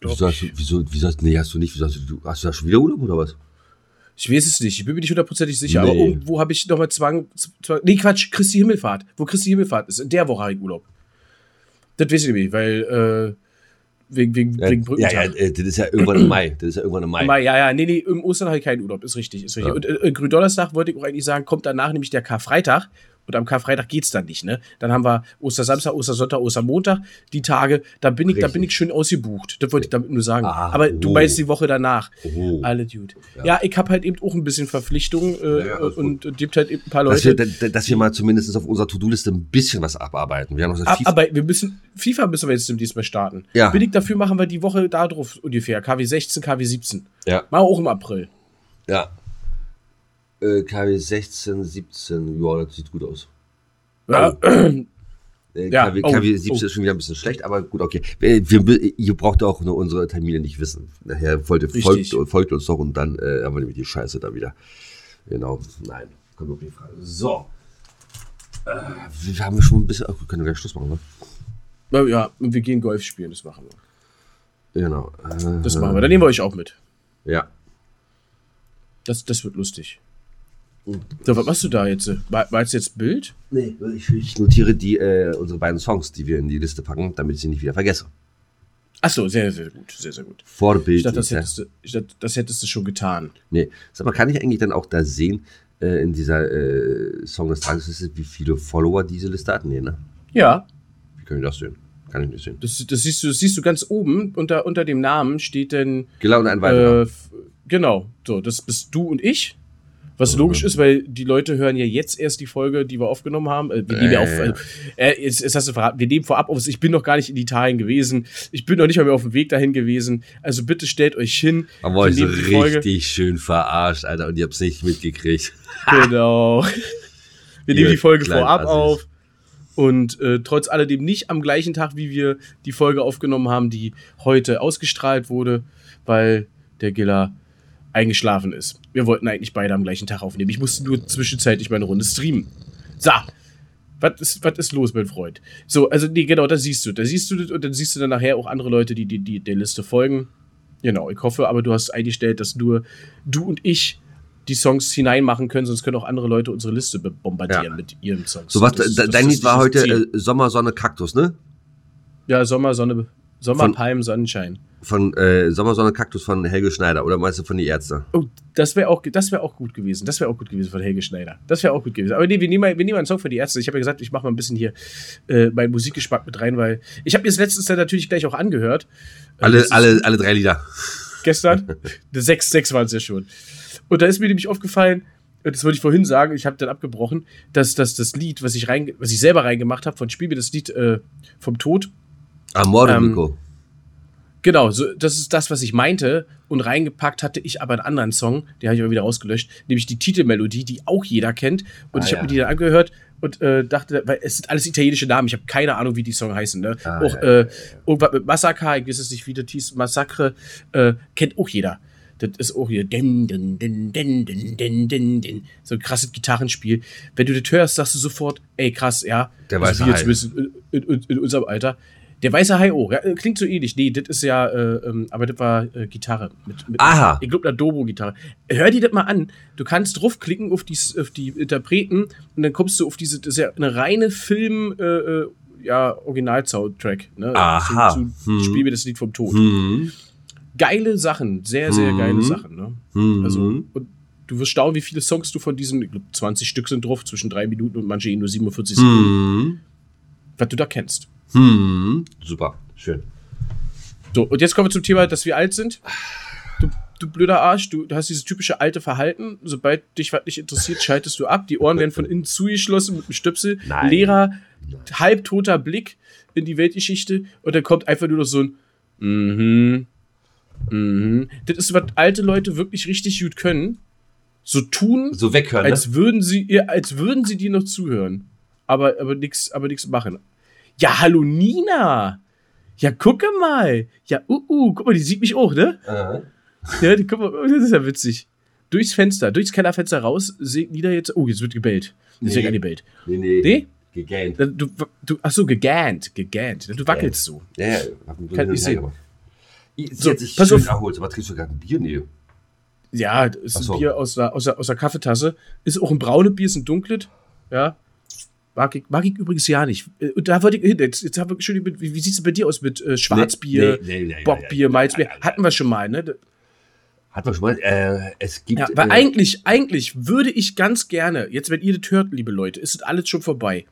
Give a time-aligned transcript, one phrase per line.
[0.00, 0.10] Doch.
[0.12, 2.48] Wieso hast du, wieso, wieso hast, nee, hast du nicht, wieso hast du, hast du
[2.48, 3.36] da schon wieder Urlaub oder was?
[4.16, 4.78] Ich weiß es nicht.
[4.78, 5.82] Ich bin mir nicht hundertprozentig sicher.
[5.82, 6.08] Aber Nee.
[6.08, 7.26] irgendwo habe ich nochmal Zwang,
[7.62, 7.80] Zwang.
[7.84, 8.30] Nee, Quatsch.
[8.30, 9.04] Christi Himmelfahrt.
[9.16, 9.98] Wo Christi Himmelfahrt ist.
[10.00, 10.84] In der Woche habe ich Urlaub.
[11.96, 13.39] Das weiß ich nicht, weil, äh,
[14.10, 15.34] wegen, wegen, Ja, wegen ja, Brückentag.
[15.34, 16.50] ja, äh, das ist ja irgendwann im Mai.
[16.50, 17.20] Das ist ja irgendwann im Mai.
[17.22, 19.56] Im Mai, ja, ja, nee, nee, im Ostern habe ich keinen Urlaub, ist richtig, ist
[19.56, 19.68] richtig.
[19.68, 19.74] Ja.
[19.74, 22.88] Und äh, Gründonnerstag wollte ich auch eigentlich sagen, kommt danach nämlich der Karfreitag.
[23.26, 24.60] Und am Karfreitag geht's dann nicht, ne?
[24.80, 26.98] Dann haben wir Ostersamstag, Ostersonntag, Ostermontag,
[27.32, 29.62] die Tage, da bin ich, da bin ich schön ausgebucht.
[29.62, 30.46] Das wollte ich damit nur sagen.
[30.46, 31.12] Ah, Aber du oh.
[31.12, 32.10] meinst die Woche danach.
[32.36, 32.60] Oh.
[32.62, 33.14] Alle gut.
[33.36, 33.44] Ja.
[33.44, 36.56] Ja, ich habe halt eben auch ein bisschen Verpflichtungen äh, Ja, alles und, und gibt
[36.56, 37.38] halt eben ein paar dass, Leute.
[37.38, 40.56] wir, da- dass wir mal zumindest auf unserer To-Do-Liste ein bisschen was abarbeiten.
[40.56, 43.44] Wir haben noch Ab, FIFA- aber wir müssen, FIFA müssen wir jetzt demnächst mal starten.
[43.52, 43.70] Ja.
[43.70, 45.80] Bin ich dafür, machen wir die Woche da drauf ungefähr.
[45.82, 47.06] KW 16, KW 17.
[47.26, 47.44] Ja.
[47.50, 48.28] Mal auch im April.
[48.88, 49.10] Ja.
[50.40, 53.28] Äh, KW 16, 17, ja, das sieht gut aus.
[54.08, 54.36] Ja,
[55.52, 56.66] Äh, Ja, KW, oh, KW 17 oh.
[56.66, 58.00] ist schon wieder ein bisschen schlecht, aber gut, okay.
[58.20, 60.92] Wir, wir, ihr braucht auch nur unsere Termine nicht wissen.
[61.04, 61.82] Nachher ihr- Richtig.
[62.12, 64.54] folgt, folgt uns doch und dann äh, haben wir nämlich die Scheiße da wieder.
[65.26, 65.60] Genau.
[65.86, 66.92] Nein, kommt auf die Frage.
[67.00, 67.46] So.
[68.64, 68.70] Äh,
[69.22, 70.06] wir haben schon ein bisschen.
[70.08, 71.00] Ach, wir können gleich Schluss machen,
[71.90, 72.08] ne?
[72.08, 74.82] ja, wir gehen Golf spielen, das machen wir.
[74.82, 75.12] Genau.
[75.28, 76.00] Äh, Das machen wir.
[76.00, 76.76] Dann nehmen wir euch auch mit.
[77.24, 77.48] Ja.
[79.04, 79.98] Das, das wird lustig.
[80.86, 82.10] So, was machst du da jetzt?
[82.30, 83.34] War, war jetzt Bild?
[83.50, 87.14] Nee, ich, ich notiere die, äh, unsere beiden Songs, die wir in die Liste packen,
[87.14, 88.06] damit ich sie nicht wieder vergesse.
[89.02, 89.90] Achso, sehr, sehr gut.
[89.90, 90.42] Sehr, sehr gut.
[90.44, 90.98] Vorbild.
[90.98, 93.30] Ich dachte, das hättest, du, ich dachte, das hättest du schon getan.
[93.50, 95.44] Nee, sag mal, kann ich eigentlich dann auch da sehen,
[95.80, 99.64] äh, in dieser äh, Song des Tages, wie viele Follower diese Liste hat?
[99.64, 99.96] Nee, ne?
[100.32, 100.66] Ja,
[101.18, 101.76] Wie können wir das sehen?
[102.10, 102.56] Kann ich nicht sehen.
[102.60, 104.32] das, das, siehst, du, das siehst du ganz oben.
[104.34, 106.06] Unter, unter dem Namen steht dann.
[106.18, 107.02] Genau, und ein weiterer.
[107.02, 107.06] Äh,
[107.66, 108.10] genau.
[108.26, 109.56] So, das bist du und ich.
[110.20, 113.48] Was logisch ist, weil die Leute hören ja jetzt erst die Folge, die wir aufgenommen
[113.48, 113.70] haben.
[113.70, 114.52] Äh, Wir nehmen ja Äh, auf, also,
[114.96, 117.30] äh, jetzt, jetzt hast du verraten, wir nehmen vorab auf, ich bin noch gar nicht
[117.30, 118.26] in Italien gewesen.
[118.52, 120.22] Ich bin noch nicht mal mehr auf dem Weg dahin gewesen.
[120.42, 121.66] Also bitte stellt euch hin.
[121.82, 125.52] Haben wir euch so die Folge- richtig schön verarscht, Alter, und ihr habt's nicht mitgekriegt.
[126.02, 126.64] Genau.
[127.66, 128.70] Wir nehmen die Folge vorab Assis.
[128.70, 129.06] auf.
[129.76, 133.94] Und äh, trotz alledem nicht am gleichen Tag, wie wir die Folge aufgenommen haben, die
[134.24, 135.62] heute ausgestrahlt wurde,
[136.04, 136.46] weil
[136.82, 137.32] der Giller
[137.92, 138.80] eingeschlafen ist.
[138.92, 140.50] Wir wollten eigentlich beide am gleichen Tag aufnehmen.
[140.50, 142.46] Ich musste nur zwischenzeitlich meine Runde streamen.
[142.98, 143.10] So.
[144.02, 145.42] Was ist, was ist los, mein Freund?
[145.66, 146.92] So, also, nee, genau, da siehst du.
[146.92, 149.18] Da siehst du das und dann siehst du dann nachher auch andere Leute, die, die,
[149.18, 150.28] die der Liste folgen.
[150.82, 152.84] Genau, ich hoffe, aber du hast eingestellt, dass nur
[153.26, 154.00] du und ich
[154.48, 157.74] die Songs hineinmachen können, sonst können auch andere Leute unsere Liste bombardieren Ja.
[157.74, 158.50] mit ihren Songs.
[158.54, 161.34] So was, Das- de- das- dein Lied war heute äh, Sommer, Sonne, Kaktus, ne?
[162.26, 163.06] ja, Sommer, Sonne,
[163.38, 164.58] Sommer, Von- Palm, Sonnenschein.
[164.82, 168.06] Von äh, Sommer, Sonne, Kaktus von Helge Schneider oder meinst du von die Ärzte?
[168.12, 170.06] Oh, das wäre auch, das wär auch gut gewesen.
[170.06, 171.38] Das wäre auch gut gewesen von Helge Schneider.
[171.46, 172.14] Das wäre auch gut gewesen.
[172.14, 173.60] Aber nee, wir nehmen, mal, wir nehmen mal einen Song für die Ärzte.
[173.60, 174.72] Ich habe ja gesagt, ich mache mal ein bisschen hier
[175.28, 178.34] äh, meinen Musikgeschmack mit rein, weil ich habe mir das letztens dann natürlich gleich auch
[178.34, 178.86] angehört.
[179.38, 180.64] Äh, Alle, alle, alle drei Lieder.
[181.24, 181.74] Gestern.
[182.12, 183.26] sechs, sechs waren es ja schon.
[183.88, 185.02] Und da ist mir nämlich aufgefallen,
[185.42, 188.68] das wollte ich vorhin sagen, ich habe dann abgebrochen, dass, dass das Lied, was ich,
[188.68, 191.00] rein, was ich selber reingemacht habe, von Spiel mir das Lied äh,
[191.38, 191.90] vom Tod,
[192.54, 193.38] Amor Ähm, Nico.
[194.42, 196.26] Genau, so, das ist das, was ich meinte.
[196.48, 199.86] Und reingepackt hatte ich aber einen anderen Song, den habe ich aber wieder rausgelöscht, nämlich
[199.86, 201.62] die Titelmelodie, die auch jeder kennt.
[201.92, 202.22] Und Ah, ich habe ja.
[202.22, 205.44] mir die dann angehört und äh, dachte, weil es sind alles italienische Namen, ich habe
[205.46, 206.60] keine Ahnung, wie die Song heißen.
[206.60, 206.76] Ne?
[206.82, 207.46] Ah, auch ja, äh,
[207.86, 210.34] irgendwas mit Massaker, ich weiß es nicht, wie das hieß, Massacre,
[210.72, 211.78] äh, kennt auch jeder.
[212.18, 212.84] Das ist auch hier.
[212.84, 215.44] Din, din, din, din, din, din, din.
[215.62, 216.82] So ein krasses Gitarrenspiel.
[217.16, 219.30] Wenn du das hörst, sagst du sofort, ey, krass, ja.
[219.50, 220.30] Der Also weiße wir zumindest
[220.72, 221.78] in, in, in unserem Alter.
[222.22, 222.92] Der weiße Hai auch.
[222.92, 223.76] Ja, äh, klingt so ähnlich.
[223.76, 226.30] Nee, das ist ja, äh, ähm, aber das war äh, Gitarre.
[226.46, 227.18] Mit, mit, Aha.
[227.22, 228.14] Ich glaube, eine Dobo-Gitarre.
[228.50, 229.32] Hör dir das mal an.
[229.56, 232.04] Du kannst draufklicken auf die, auf die Interpreten
[232.36, 235.26] und dann kommst du auf diese, das ist ja eine reine Film, äh, äh,
[235.62, 237.10] ja, Original-Soundtrack.
[237.16, 237.34] Ne?
[237.34, 237.90] Aha.
[237.90, 238.44] Zu, zu Hm.
[238.44, 239.34] Spiel mir das Lied vom Tod.
[239.34, 239.90] Hm.
[240.58, 241.44] Geile Sachen.
[241.44, 241.98] Sehr, sehr Mhm.
[241.98, 242.54] geile Sachen.
[242.56, 242.72] Ne?
[242.92, 243.24] Hm.
[243.24, 243.40] Also,
[243.72, 243.86] und
[244.26, 247.04] du wirst staunen, wie viele Songs du von diesen, ich glaub, 20 Stück sind drauf,
[247.04, 249.60] zwischen drei Minuten und manche eh nur 47 Sekunden, Hm.
[250.36, 251.08] was du da kennst.
[251.32, 252.04] Hm.
[252.22, 253.02] Super, schön.
[254.14, 255.80] So, und jetzt kommen wir zum Thema, dass wir alt sind.
[256.60, 259.38] Du, du blöder Arsch, du, du hast dieses typische alte Verhalten.
[259.42, 261.46] Sobald dich was nicht interessiert, schaltest du ab.
[261.46, 263.60] Die Ohren werden von innen zugeschlossen mit einem Stöpsel.
[263.66, 263.90] Nein.
[263.90, 264.32] Leerer,
[264.92, 265.96] halbtoter Blick
[266.34, 267.24] in die Weltgeschichte.
[267.42, 268.56] Und dann kommt einfach nur noch so ein
[269.00, 269.86] Mhm.
[270.70, 271.30] Mhm.
[271.46, 273.78] Das ist, was alte Leute wirklich richtig gut können.
[274.42, 275.70] So tun, So weghören, ne?
[275.70, 278.26] als würden sie, ja, als würden sie dir noch zuhören.
[278.66, 280.18] Aber, aber nix, aber nix machen.
[280.78, 282.20] Ja, hallo Nina!
[282.78, 283.86] Ja, gucke mal!
[284.06, 285.78] Ja, uh, uh, guck mal, die sieht mich auch, ne?
[285.86, 286.22] Aha.
[286.80, 288.26] Ja, die, guck mal, das ist ja witzig.
[288.70, 291.94] Durchs Fenster, durchs Kellerfenster raus, seht Nina jetzt, oh, jetzt wird gebellt.
[292.20, 292.46] Nee.
[292.46, 292.84] an die bellt.
[293.06, 293.40] Nee, nee.
[293.42, 293.66] Nee?
[293.92, 294.38] Gegähnt.
[294.38, 294.68] Du,
[295.02, 296.68] du, ach so, gegähnt, gegähnt.
[296.68, 297.42] Du wackelst so.
[297.56, 297.78] Ja, ja.
[298.06, 298.84] Hab Kann ich sehen.
[299.76, 300.68] Sie So, hat sich pass schön auf.
[300.68, 300.96] erholt.
[300.98, 301.80] Aber trinkst du gerade ein Bier?
[301.80, 302.02] Nee.
[302.92, 303.74] Ja, das ist so.
[303.74, 305.34] ein Bier aus der, aus, der, aus der Kaffeetasse.
[305.64, 307.08] Ist auch ein braunes Bier, ist ein dunkles.
[307.50, 307.76] Ja.
[308.60, 309.86] Mag ich, mag ich übrigens ja nicht.
[310.00, 310.76] Äh, Und da wollte ich hin.
[310.78, 313.78] Jetzt, jetzt haben wir schon, wie, wie sieht es bei dir aus mit äh, Schwarzbier,
[313.80, 315.08] Nee, nee, nee, Bockbier, Malzbier?
[315.22, 316.16] Hatten wir schon mal, ne?
[317.10, 317.58] Hat man schon mal.
[317.62, 318.60] Äh, es gibt.
[318.60, 322.30] Ja, weil äh, eigentlich, eigentlich würde ich ganz gerne, jetzt wenn ihr das hört, liebe
[322.32, 323.64] Leute, ist das alles schon vorbei.